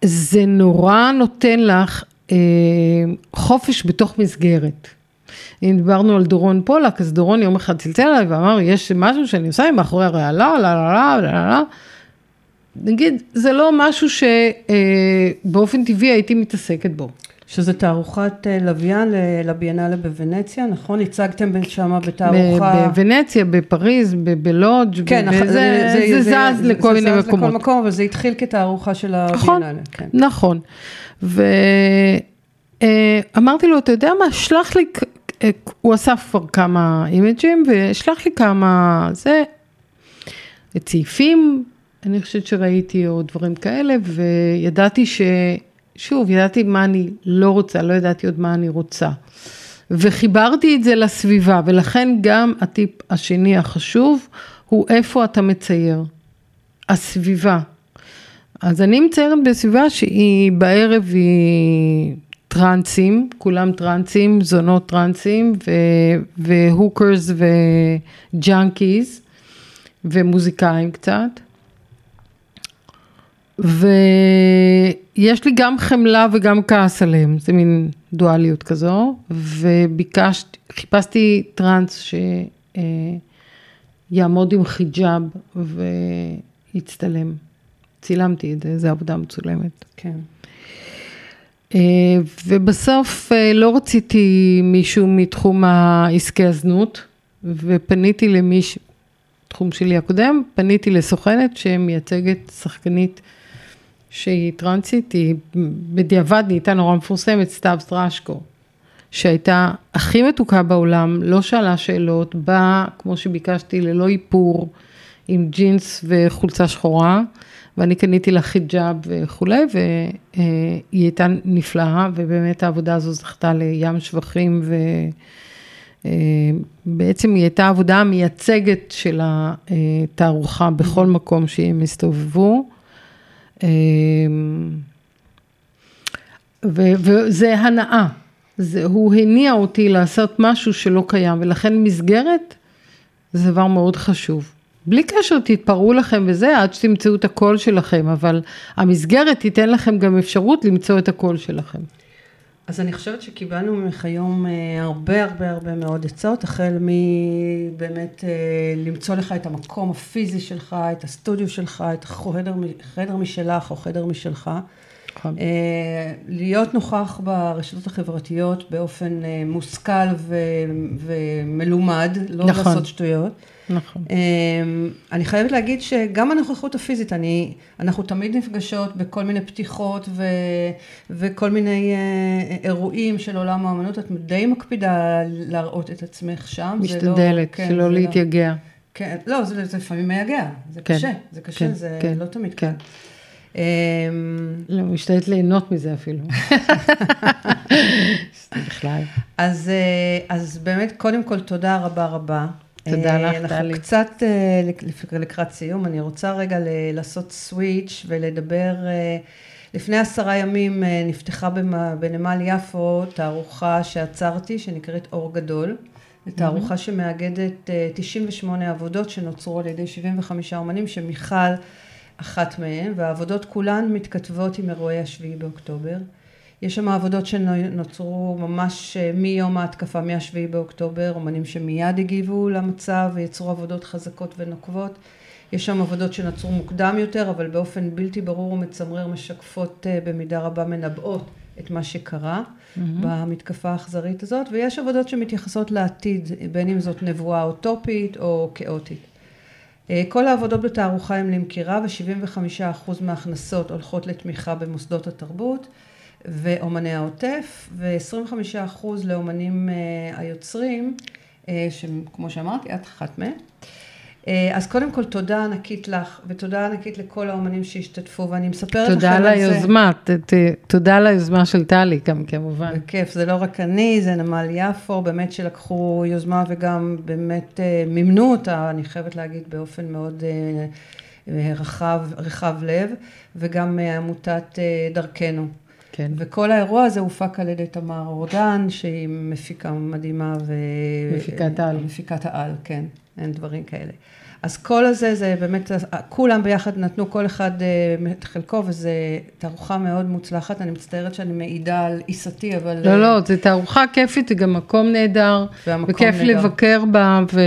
זה 0.05 0.45
נורא 0.45 1.11
נותן 1.11 1.59
לך 1.59 2.03
אה, 2.31 2.37
חופש 3.35 3.85
בתוך 3.85 4.17
מסגרת. 4.17 4.87
אם 5.63 5.77
דיברנו 5.77 6.15
על 6.15 6.23
דורון 6.23 6.61
פולק, 6.65 7.01
אז 7.01 7.13
דורון 7.13 7.41
יום 7.41 7.55
אחד 7.55 7.77
צלצל 7.77 8.07
אליי 8.07 8.25
ואמר, 8.25 8.59
יש 8.61 8.91
משהו 8.91 9.27
שאני 9.27 9.47
עושה 9.47 9.67
עם 9.67 9.75
מאחורי 9.75 10.05
הרעלה, 10.05 10.31
לא, 10.31 10.59
לא, 10.61 10.73
לא, 10.73 11.21
לא, 11.21 11.49
לא. 11.49 11.61
נגיד, 12.75 13.23
זה 13.33 13.53
לא 13.53 13.71
משהו 13.73 14.07
שבאופן 14.09 15.83
טבעי 15.83 16.09
הייתי 16.09 16.33
מתעסקת 16.33 16.91
בו. 16.91 17.09
שזה 17.55 17.73
תערוכת 17.73 18.47
אה, 18.47 18.57
לוויין 18.61 19.13
לביאנלה 19.45 19.95
בוונציה, 19.95 20.67
נכון? 20.67 20.99
הצגתם 20.99 21.63
שם 21.63 21.99
בתערוכה... 22.07 22.87
בוונציה, 22.87 23.45
בפריז, 23.45 24.15
בלודג', 24.41 25.09
כן, 25.09 25.25
זה, 25.31 25.45
זה, 25.45 25.91
זה, 26.09 26.21
זה 26.21 26.31
זז 26.31 26.61
לכל 26.65 26.93
מיני 26.93 27.09
מקומות. 27.09 27.25
זה 27.25 27.31
זז 27.31 27.37
לכל 27.37 27.51
מקום, 27.51 27.79
אבל 27.79 27.89
זה 27.89 28.03
התחיל 28.03 28.33
כתערוכה 28.37 28.93
של 28.93 29.25
נכון, 29.33 29.63
הביאנלה. 29.63 29.81
כן. 29.91 30.07
נכון, 30.13 30.59
ואמרתי 32.81 33.67
לו, 33.67 33.77
אתה 33.77 33.91
יודע 33.91 34.11
מה, 34.19 34.31
שלח 34.31 34.75
לי, 34.75 34.85
אה, 35.43 35.49
הוא 35.81 35.95
אסף 35.95 36.27
כבר 36.29 36.47
כמה 36.47 37.05
אימג'ים, 37.07 37.63
ושלח 37.67 38.25
לי 38.25 38.31
כמה, 38.35 39.09
זה, 39.11 39.43
צעיפים, 40.79 41.63
אני 42.05 42.21
חושבת 42.21 42.47
שראיתי 42.47 43.07
או 43.07 43.21
דברים 43.21 43.55
כאלה, 43.55 43.95
וידעתי 44.03 45.05
ש... 45.05 45.21
שוב, 45.95 46.29
ידעתי 46.29 46.63
מה 46.63 46.83
אני 46.83 47.09
לא 47.25 47.49
רוצה, 47.49 47.81
לא 47.81 47.93
ידעתי 47.93 48.25
עוד 48.25 48.39
מה 48.39 48.53
אני 48.53 48.69
רוצה. 48.69 49.09
וחיברתי 49.91 50.75
את 50.75 50.83
זה 50.83 50.95
לסביבה, 50.95 51.61
ולכן 51.65 52.17
גם 52.21 52.53
הטיפ 52.61 52.89
השני 53.09 53.57
החשוב 53.57 54.27
הוא 54.69 54.85
איפה 54.89 55.25
אתה 55.25 55.41
מצייר. 55.41 56.03
הסביבה. 56.89 57.59
אז 58.61 58.81
אני 58.81 58.99
מציירת 58.99 59.37
בסביבה 59.45 59.89
שהיא 59.89 60.51
בערב 60.51 61.09
היא 61.13 62.15
טרנסים, 62.47 63.29
כולם 63.37 63.71
טרנסים, 63.71 64.41
זונות 64.41 64.85
טרנסים 64.89 65.53
ו 66.37 66.49
hookers 66.49 67.31
ו 68.33 68.44
junkies 68.44 69.21
ומוזיקאים 70.05 70.91
קצת. 70.91 71.39
ויש 75.17 75.45
לי 75.45 75.51
גם 75.55 75.77
חמלה 75.77 76.27
וגם 76.33 76.63
כעס 76.63 77.01
עליהם, 77.01 77.39
זה 77.39 77.53
מין 77.53 77.89
דואליות 78.13 78.63
כזו, 78.63 79.15
וביקשתי, 79.29 80.57
חיפשתי 80.71 81.43
טראנס 81.55 82.03
שיעמוד 84.11 84.53
עם 84.53 84.65
חיג'אב 84.65 85.23
ויצטלם. 85.55 87.33
צילמתי 88.01 88.53
את 88.53 88.63
זה, 88.63 88.77
זו 88.79 88.87
עבודה 88.87 89.17
מצולמת. 89.17 89.85
כן. 89.97 90.17
אה, 91.75 92.17
ובסוף 92.47 93.31
אה, 93.31 93.53
לא 93.53 93.75
רציתי 93.75 94.59
מישהו 94.63 95.07
מתחום 95.07 95.63
העסקי 95.63 96.45
הזנות, 96.45 97.01
ופניתי 97.43 98.27
למישהו, 98.27 98.81
תחום 99.47 99.71
שלי 99.71 99.97
הקודם, 99.97 100.41
פניתי 100.55 100.89
לסוכנת 100.89 101.57
שמייצגת 101.57 102.51
שחקנית 102.61 103.21
שהיא 104.15 104.51
טרנסית, 104.55 105.11
היא 105.11 105.35
בדיעבד 105.93 106.43
נהייתה 106.47 106.73
נורא 106.73 106.95
מפורסמת, 106.95 107.49
סתיו 107.49 107.77
סטרשקו, 107.79 108.41
שהייתה 109.11 109.71
הכי 109.93 110.23
מתוקה 110.23 110.63
בעולם, 110.63 111.23
לא 111.23 111.41
שאלה 111.41 111.77
שאלות, 111.77 112.35
באה, 112.35 112.85
כמו 112.99 113.17
שביקשתי, 113.17 113.81
ללא 113.81 114.07
איפור, 114.07 114.69
עם 115.27 115.47
ג'ינס 115.49 116.05
וחולצה 116.07 116.67
שחורה, 116.67 117.21
ואני 117.77 117.95
קניתי 117.95 118.31
לה 118.31 118.41
חיג'אב 118.41 118.95
וכולי, 119.07 119.61
והיא 119.73 120.43
הייתה 120.91 121.27
נפלאה, 121.45 122.09
ובאמת 122.15 122.63
העבודה 122.63 122.95
הזו 122.95 123.13
זכתה 123.13 123.53
לים 123.53 123.99
שבחים, 123.99 124.61
ובעצם 126.85 127.35
היא 127.35 127.43
הייתה 127.43 127.65
העבודה 127.65 127.97
המייצגת 127.97 128.91
של 128.91 129.21
התערוכה 129.23 130.69
בכל 130.71 131.05
מקום 131.05 131.47
שהם 131.47 131.81
הסתובבו. 131.81 132.69
אמ, 133.63 134.69
ו, 136.65 136.81
וזה 136.97 137.55
הנאה, 137.55 138.07
זה, 138.57 138.85
הוא 138.85 139.15
הניע 139.15 139.53
אותי 139.53 139.89
לעשות 139.89 140.35
משהו 140.39 140.73
שלא 140.73 141.03
קיים, 141.07 141.41
ולכן 141.41 141.83
מסגרת 141.83 142.55
זה 143.33 143.51
דבר 143.51 143.67
מאוד 143.67 143.95
חשוב. 143.95 144.51
בלי 144.85 145.03
קשר 145.03 145.39
תתפרעו 145.39 145.93
לכם 145.93 146.23
וזה 146.27 146.57
עד 146.57 146.73
שתמצאו 146.73 147.15
את 147.15 147.25
הקול 147.25 147.57
שלכם, 147.57 148.07
אבל 148.07 148.41
המסגרת 148.75 149.39
תיתן 149.39 149.69
לכם 149.69 149.97
גם 149.97 150.17
אפשרות 150.17 150.65
למצוא 150.65 150.99
את 150.99 151.07
הקול 151.07 151.37
שלכם. 151.37 151.79
אז 152.67 152.79
אני 152.79 152.93
חושבת 152.93 153.21
שקיבלנו 153.21 153.75
ממך 153.75 154.05
היום 154.05 154.45
אה, 154.45 154.83
הרבה 154.83 155.23
הרבה 155.23 155.51
הרבה 155.51 155.75
מאוד 155.75 156.05
עצות, 156.05 156.43
החל 156.43 156.77
מבאמת 156.81 158.23
אה, 158.23 158.29
למצוא 158.77 159.15
לך 159.15 159.31
את 159.31 159.45
המקום 159.45 159.89
הפיזי 159.91 160.39
שלך, 160.39 160.75
את 160.91 161.03
הסטודיו 161.03 161.49
שלך, 161.49 161.83
את 161.93 162.03
החדר 162.03 162.53
חדר 162.95 163.15
משלך 163.15 163.71
או 163.71 163.75
חדר 163.75 164.05
משלך. 164.05 164.51
נכון. 165.17 165.35
אה, 165.39 166.13
להיות 166.27 166.73
נוכח 166.73 167.19
ברשתות 167.23 167.87
החברתיות 167.87 168.71
באופן 168.71 169.21
מושכל 169.45 170.07
ומלומד, 170.97 172.17
לא 172.29 172.45
נכון. 172.45 172.65
לעשות 172.65 172.85
שטויות. 172.85 173.31
נכון. 173.75 174.03
אמ, 174.09 174.89
אני 175.11 175.25
חייבת 175.25 175.51
להגיד 175.51 175.81
שגם 175.81 176.31
הנוכחות 176.31 176.75
הפיזית, 176.75 177.13
אני, 177.13 177.53
אנחנו 177.79 178.03
תמיד 178.03 178.35
נפגשות 178.35 178.97
בכל 178.97 179.23
מיני 179.23 179.41
פתיחות 179.41 180.09
ו, 180.09 180.23
וכל 181.09 181.49
מיני 181.51 181.93
אה, 181.93 182.55
אירועים 182.63 183.19
של 183.19 183.37
עולם 183.37 183.67
האמנות, 183.67 183.99
את 183.99 184.11
די 184.11 184.45
מקפידה 184.45 185.21
להראות 185.27 185.91
את 185.91 186.03
עצמך 186.03 186.47
שם. 186.47 186.77
משתדלת, 186.81 187.49
לא, 187.49 187.55
כן, 187.55 187.67
שלא 187.69 187.77
לא- 187.77 187.93
להתייגע. 187.93 188.49
לא, 188.49 188.55
כן, 188.93 189.17
לא, 189.27 189.43
זה, 189.43 189.65
זה 189.65 189.77
לפעמים 189.77 190.07
מייגע, 190.07 190.49
זה 190.71 190.81
כן, 190.81 190.95
קשה, 190.95 191.11
זה 191.31 191.41
קשה, 191.41 191.67
כן, 191.67 191.73
זה 191.73 191.97
כן, 192.01 192.13
לא 192.17 192.25
תמיד 192.25 192.53
כן. 192.53 192.71
כן. 193.53 193.63
לא, 194.69 194.83
משתדלת 194.83 195.27
ליהנות 195.27 195.71
מזה 195.71 195.93
אפילו. 195.93 196.19
בכלל. 198.67 199.01
אז, 199.37 199.69
אה, 199.69 200.35
אז 200.35 200.57
באמת, 200.57 200.93
קודם 200.97 201.23
כל, 201.23 201.39
תודה 201.39 201.77
רבה 201.77 202.05
רבה. 202.05 202.47
תודה 202.83 203.17
לך, 203.17 203.35
טלי. 203.35 203.37
אנחנו 203.37 203.73
קצת 203.73 204.09
אה, 204.21 205.19
לקראת 205.19 205.51
סיום, 205.51 205.85
אני 205.85 205.99
רוצה 205.99 206.33
רגע 206.33 206.57
לעשות 206.93 207.31
סוויץ' 207.31 208.05
ולדבר, 208.07 208.75
אה, 208.85 209.17
לפני 209.73 209.97
עשרה 209.97 210.37
ימים 210.37 210.83
אה, 210.83 211.03
נפתחה 211.07 211.49
בנמל 211.99 212.37
יפו 212.41 213.05
תערוכה 213.05 213.83
שעצרתי, 213.83 214.59
שנקראת 214.59 215.07
אור 215.13 215.33
גדול. 215.33 215.77
זו 216.25 216.31
תערוכה 216.35 216.77
שמאגדת 216.77 217.69
98 217.93 218.69
עבודות 218.69 219.09
שנוצרו 219.09 219.59
על 219.59 219.67
ידי 219.67 219.87
75 219.87 220.53
אומנים, 220.53 220.87
שמיכל 220.87 221.53
אחת 222.17 222.59
מהן, 222.59 222.93
והעבודות 222.95 223.45
כולן 223.45 223.93
מתכתבות 223.93 224.57
עם 224.57 224.69
אירועי 224.69 224.99
השביעי 224.99 225.35
באוקטובר. 225.35 225.97
יש 226.63 226.75
שם 226.75 226.89
עבודות 226.89 227.25
שנוצרו 227.25 228.37
ממש 228.39 228.97
אה, 228.97 229.11
מיום 229.13 229.57
ההתקפה, 229.57 230.01
מהשביעי 230.01 230.47
באוקטובר, 230.47 231.11
אומנים 231.15 231.45
שמיד 231.45 231.99
הגיבו 231.99 232.49
למצב 232.49 233.11
ויצרו 233.13 233.49
עבודות 233.49 233.83
חזקות 233.83 234.33
ונוקבות. 234.37 234.97
יש 235.51 235.65
שם 235.65 235.81
עבודות 235.81 236.13
שנוצרו 236.13 236.51
מוקדם 236.51 236.95
יותר, 236.99 237.29
אבל 237.29 237.47
באופן 237.47 237.95
בלתי 237.95 238.21
ברור 238.21 238.53
ומצמרר 238.53 239.07
משקפות 239.07 239.87
אה, 239.89 239.99
במידה 240.03 240.39
רבה 240.39 240.65
מנבאות 240.65 241.29
את 241.59 241.71
מה 241.71 241.83
שקרה 241.83 242.43
mm-hmm. 242.43 242.79
במתקפה 243.01 243.69
האכזרית 243.69 244.23
הזאת, 244.23 244.47
ויש 244.51 244.79
עבודות 244.79 245.09
שמתייחסות 245.09 245.71
לעתיד, 245.71 246.31
בין 246.51 246.69
אם 246.69 246.79
זאת 246.79 247.03
נבואה 247.03 247.43
אוטופית 247.43 248.17
או 248.17 248.51
כאוטית. 248.55 249.05
אה, 249.89 250.03
כל 250.09 250.27
העבודות 250.27 250.61
בתערוכה 250.61 251.15
הן 251.15 251.33
למכירה 251.33 251.81
ו-75% 251.83 252.91
מההכנסות 253.01 253.71
הולכות 253.71 254.07
לתמיכה 254.07 254.55
במוסדות 254.55 255.07
התרבות 255.07 255.67
ואומני 256.25 256.93
העוטף 256.93 257.69
ו-25% 257.75 258.87
לאומנים 259.03 259.69
אה, 259.69 260.19
היוצרים, 260.19 260.97
שכמו 261.69 262.29
שאמרתי, 262.29 262.73
את 262.75 262.83
אחת 262.83 263.17
מהם. 263.17 263.31
אז 264.53 264.67
קודם 264.67 264.91
כל 264.91 265.03
תודה 265.03 265.43
ענקית 265.43 265.87
לך, 265.87 266.21
ותודה 266.27 266.65
ענקית 266.65 266.97
לכל 266.97 267.29
האומנים 267.29 267.63
שהשתתפו, 267.63 268.29
ואני 268.29 268.49
מספרת 268.49 268.71
לכם 268.71 268.81
על 268.81 268.87
זה. 268.87 268.95
תודה 268.95 269.15
על 269.15 269.25
היוזמה, 269.25 269.91
תודה 270.67 270.95
על 270.95 271.07
היוזמה 271.07 271.45
של 271.45 271.65
טלי 271.65 271.99
גם 272.05 272.23
כמובן. 272.25 272.73
בכיף, 272.73 273.13
זה 273.13 273.25
לא 273.25 273.33
רק 273.33 273.59
אני, 273.59 274.01
זה 274.01 274.15
נמל 274.15 274.47
יפו, 274.51 275.01
באמת 275.01 275.31
שלקחו 275.31 276.03
יוזמה 276.07 276.43
וגם 276.47 276.97
באמת 277.05 277.59
מימנו 277.87 278.31
אותה, 278.31 278.69
אני 278.69 278.83
חייבת 278.83 279.15
להגיד, 279.15 279.43
באופן 279.49 279.85
מאוד 279.85 280.23
רחב, 281.27 282.01
רחב 282.17 282.55
לב, 282.61 282.89
וגם 283.35 283.79
עמותת 283.79 284.59
דרכנו. 284.93 285.47
כן. 285.95 286.11
וכל 286.17 286.51
האירוע 286.51 286.83
הזה 286.83 286.99
הופק 286.99 287.39
על 287.39 287.49
ידי 287.49 287.67
תמר 287.67 288.03
אורדן, 288.07 288.65
שהיא 288.69 289.07
מפיקה 289.09 289.71
מדהימה 289.71 290.33
ו... 290.45 290.53
מפיקת 291.17 291.59
העל. 291.59 291.77
מפיקת 291.77 292.25
העל, 292.25 292.51
כן, 292.63 292.85
אין 293.17 293.31
דברים 293.31 293.63
כאלה. 293.63 293.91
אז 294.43 294.57
כל 294.57 294.85
הזה, 294.85 295.15
זה 295.15 295.35
באמת, 295.39 295.71
כולם 296.09 296.43
ביחד 296.43 296.77
נתנו 296.77 297.09
כל 297.09 297.25
אחד 297.25 297.51
את 298.11 298.23
חלקו, 298.23 298.63
וזו 298.65 298.89
תערוכה 299.37 299.77
מאוד 299.77 300.05
מוצלחת. 300.05 300.61
אני 300.61 300.71
מצטערת 300.71 301.13
שאני 301.13 301.33
מעידה 301.33 301.85
על 301.85 302.01
עיסתי, 302.07 302.57
אבל... 302.57 302.77
לא, 302.85 303.01
לא, 303.01 303.21
זו 303.25 303.33
תערוכה 303.41 303.83
כיפית, 303.93 304.27
זה 304.27 304.35
גם 304.35 304.53
מקום 304.53 304.87
נהדר. 304.87 305.45
וכיף 305.87 306.15
נהדר. 306.15 306.23
לבקר 306.23 306.83
בה, 306.91 307.21
ו... 307.33 307.39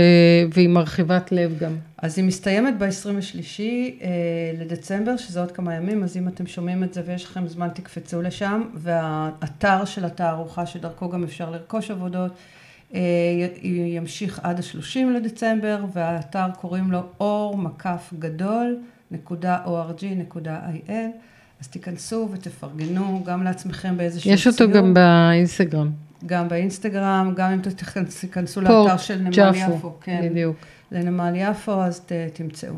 והיא 0.53 0.69
מרחיבת 0.69 1.31
לב 1.31 1.57
גם. 1.59 1.75
אז 1.97 2.17
היא 2.17 2.25
מסתיימת 2.25 2.73
ב-23 2.77 3.61
לדצמבר, 4.59 5.17
שזה 5.17 5.39
עוד 5.39 5.51
כמה 5.51 5.75
ימים, 5.75 6.03
אז 6.03 6.17
אם 6.17 6.27
אתם 6.27 6.47
שומעים 6.47 6.83
את 6.83 6.93
זה 6.93 7.01
ויש 7.05 7.25
לכם 7.25 7.47
זמן, 7.47 7.67
תקפצו 7.73 8.21
לשם. 8.21 8.61
והאתר 8.75 9.85
של 9.85 10.05
התערוכה, 10.05 10.65
שדרכו 10.65 11.09
גם 11.09 11.23
אפשר 11.23 11.49
לרכוש 11.49 11.91
עבודות, 11.91 12.31
ימשיך 13.63 14.39
עד 14.43 14.59
ה-30 14.59 14.99
לדצמבר, 15.15 15.85
והאתר 15.93 16.47
קוראים 16.59 16.91
לו 16.91 16.99
אור 17.19 17.57
מקף 17.57 18.13
גדול 18.19 18.77
נקודה 19.11 19.57
org.il, 19.65 20.91
אז 21.61 21.67
תיכנסו 21.67 22.29
ותפרגנו 22.31 23.23
גם 23.25 23.43
לעצמכם 23.43 23.97
באיזשהו 23.97 24.23
ציור. 24.23 24.33
יש 24.33 24.47
אותו 24.47 24.71
גם 24.71 24.93
באינסטגרם. 24.93 25.91
גם 26.25 26.47
באינסטגרם, 26.47 27.33
גם 27.35 27.51
אם 27.51 27.61
תיכנסו 28.21 28.61
לאתר 28.61 28.97
של 28.97 29.19
נמל 29.21 29.51
יפו. 29.55 29.93
כן, 30.01 30.27
בדיוק. 30.29 30.55
לנמל 30.91 31.33
יפו, 31.35 31.81
אז 31.81 31.99
ת, 31.99 32.11
תמצאו. 32.33 32.73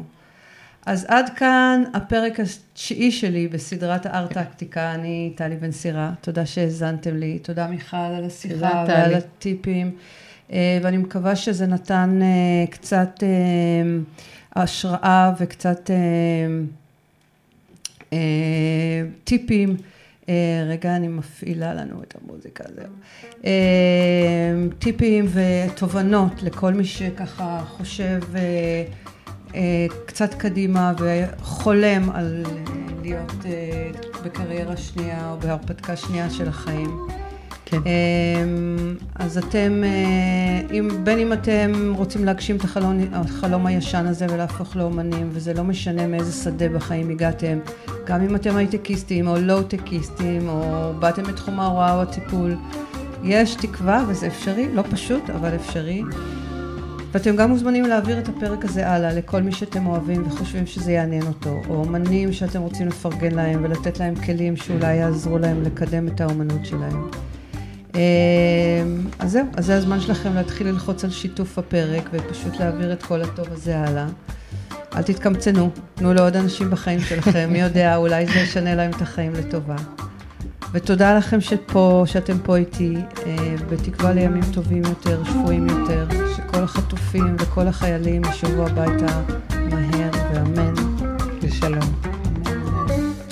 אז 0.85 1.05
עד 1.09 1.29
כאן 1.35 1.83
הפרק 1.93 2.39
התשיעי 2.39 3.11
שלי 3.11 3.47
בסדרת 3.47 4.05
הארט-טקטיקה, 4.05 4.93
אני 4.95 5.33
טלי 5.35 5.55
בן 5.55 5.71
סירה, 5.71 6.11
תודה 6.21 6.45
שהאזנתם 6.45 7.17
לי, 7.17 7.39
תודה 7.39 7.67
מיכל 7.67 7.97
על 7.97 8.25
השיחה 8.25 8.85
ועל 8.87 9.13
הטיפים, 9.13 9.91
ואני 10.53 10.97
מקווה 10.97 11.35
שזה 11.35 11.67
נתן 11.67 12.19
קצת 12.69 13.23
השראה 14.55 15.33
וקצת 15.39 15.89
טיפים. 19.23 19.77
רגע, 20.67 20.95
אני 20.95 21.07
מפעילה 21.07 21.73
לנו 21.73 22.03
את 22.03 22.13
המוזיקה, 22.21 22.63
זהו. 22.75 23.51
טיפים 24.79 25.25
ותובנות 25.33 26.43
לכל 26.43 26.73
מי 26.73 26.85
שככה 26.85 27.63
חושב 27.67 28.19
קצת 30.05 30.33
קדימה 30.33 30.93
וחולם 30.97 32.09
על 32.09 32.43
להיות 33.01 33.33
בקריירה 34.25 34.77
שנייה 34.77 35.31
או 35.31 35.39
בהרפתקה 35.39 35.95
שנייה 35.95 36.29
של 36.29 36.47
החיים. 36.47 37.07
כן. 37.65 37.79
אז 39.15 39.37
אתם, 39.37 39.83
בין 41.03 41.19
אם 41.19 41.33
אתם 41.33 41.93
רוצים 41.95 42.25
להגשים 42.25 42.55
את 42.55 42.63
החלום, 42.63 42.99
החלום 43.13 43.65
הישן 43.65 44.05
הזה 44.05 44.25
ולהפוך 44.29 44.75
לאומנים, 44.75 45.29
וזה 45.31 45.53
לא 45.53 45.63
משנה 45.63 46.07
מאיזה 46.07 46.43
שדה 46.43 46.69
בחיים 46.69 47.09
הגעתם, 47.09 47.59
גם 48.05 48.21
אם 48.21 48.35
אתם 48.35 48.55
הייטקיסטים 48.55 49.27
או 49.27 49.35
לואו-טקיסטים, 49.35 50.49
או 50.49 50.91
באתם 50.99 51.23
מתחום 51.23 51.59
ההוראה 51.59 51.95
או 51.95 52.01
הטיפול, 52.01 52.55
יש 53.23 53.55
תקווה 53.55 54.05
וזה 54.07 54.27
אפשרי, 54.27 54.67
לא 54.73 54.83
פשוט, 54.91 55.29
אבל 55.29 55.55
אפשרי. 55.55 56.03
ואתם 57.11 57.35
גם 57.35 57.49
מוזמנים 57.49 57.85
להעביר 57.85 58.19
את 58.19 58.29
הפרק 58.29 58.65
הזה 58.65 58.87
הלאה 58.87 59.13
לכל 59.13 59.41
מי 59.41 59.51
שאתם 59.51 59.87
אוהבים 59.87 60.27
וחושבים 60.27 60.65
שזה 60.65 60.91
יעניין 60.91 61.23
אותו, 61.27 61.61
או 61.69 61.75
אומנים 61.75 62.33
שאתם 62.33 62.61
רוצים 62.61 62.87
לפרגן 62.87 63.35
להם 63.35 63.63
ולתת 63.63 63.99
להם 63.99 64.15
כלים 64.15 64.55
שאולי 64.55 64.95
יעזרו 64.95 65.37
להם 65.37 65.63
לקדם 65.63 66.07
את 66.07 66.21
האומנות 66.21 66.65
שלהם. 66.65 67.09
אז 69.19 69.31
זהו, 69.31 69.45
אז 69.57 69.65
זה 69.65 69.75
הזמן 69.75 69.99
שלכם 69.99 70.33
להתחיל 70.33 70.67
ללחוץ 70.67 71.03
על 71.03 71.09
שיתוף 71.09 71.59
הפרק 71.59 72.09
ופשוט 72.13 72.59
להעביר 72.59 72.93
את 72.93 73.03
כל 73.03 73.21
הטוב 73.21 73.47
הזה 73.51 73.79
הלאה. 73.79 74.07
אל 74.95 75.01
תתקמצנו, 75.01 75.69
תנו 75.95 76.13
לעוד 76.13 76.35
אנשים 76.35 76.69
בחיים 76.69 76.99
שלכם, 76.99 77.49
מי 77.51 77.61
יודע, 77.61 77.95
אולי 77.95 78.25
זה 78.25 78.39
ישנה 78.39 78.75
להם 78.75 78.91
את 78.91 79.01
החיים 79.01 79.33
לטובה. 79.33 79.75
ותודה 80.71 81.17
לכם 81.17 81.41
שפה, 81.41 82.03
שאתם 82.05 82.37
פה 82.43 82.55
איתי, 82.57 82.95
בתקווה 83.69 84.13
לימים 84.13 84.43
טובים 84.53 84.83
יותר, 84.83 85.23
שפויים 85.23 85.67
יותר, 85.67 86.07
שכל 86.35 86.63
החטופים 86.63 87.35
וכל 87.39 87.67
החיילים 87.67 88.21
ישובו 88.29 88.67
הביתה 88.67 89.21
מהר 89.49 90.11
ואמן. 90.33 90.73
בשלום. 91.43 91.93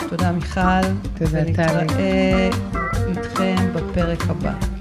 תודה 0.09 0.31
מיכל. 0.31 0.61
תודה. 1.17 1.29
ונתראה 1.31 2.49
איתכם 3.07 3.55
בפרק 3.75 4.23
הבא. 4.29 4.76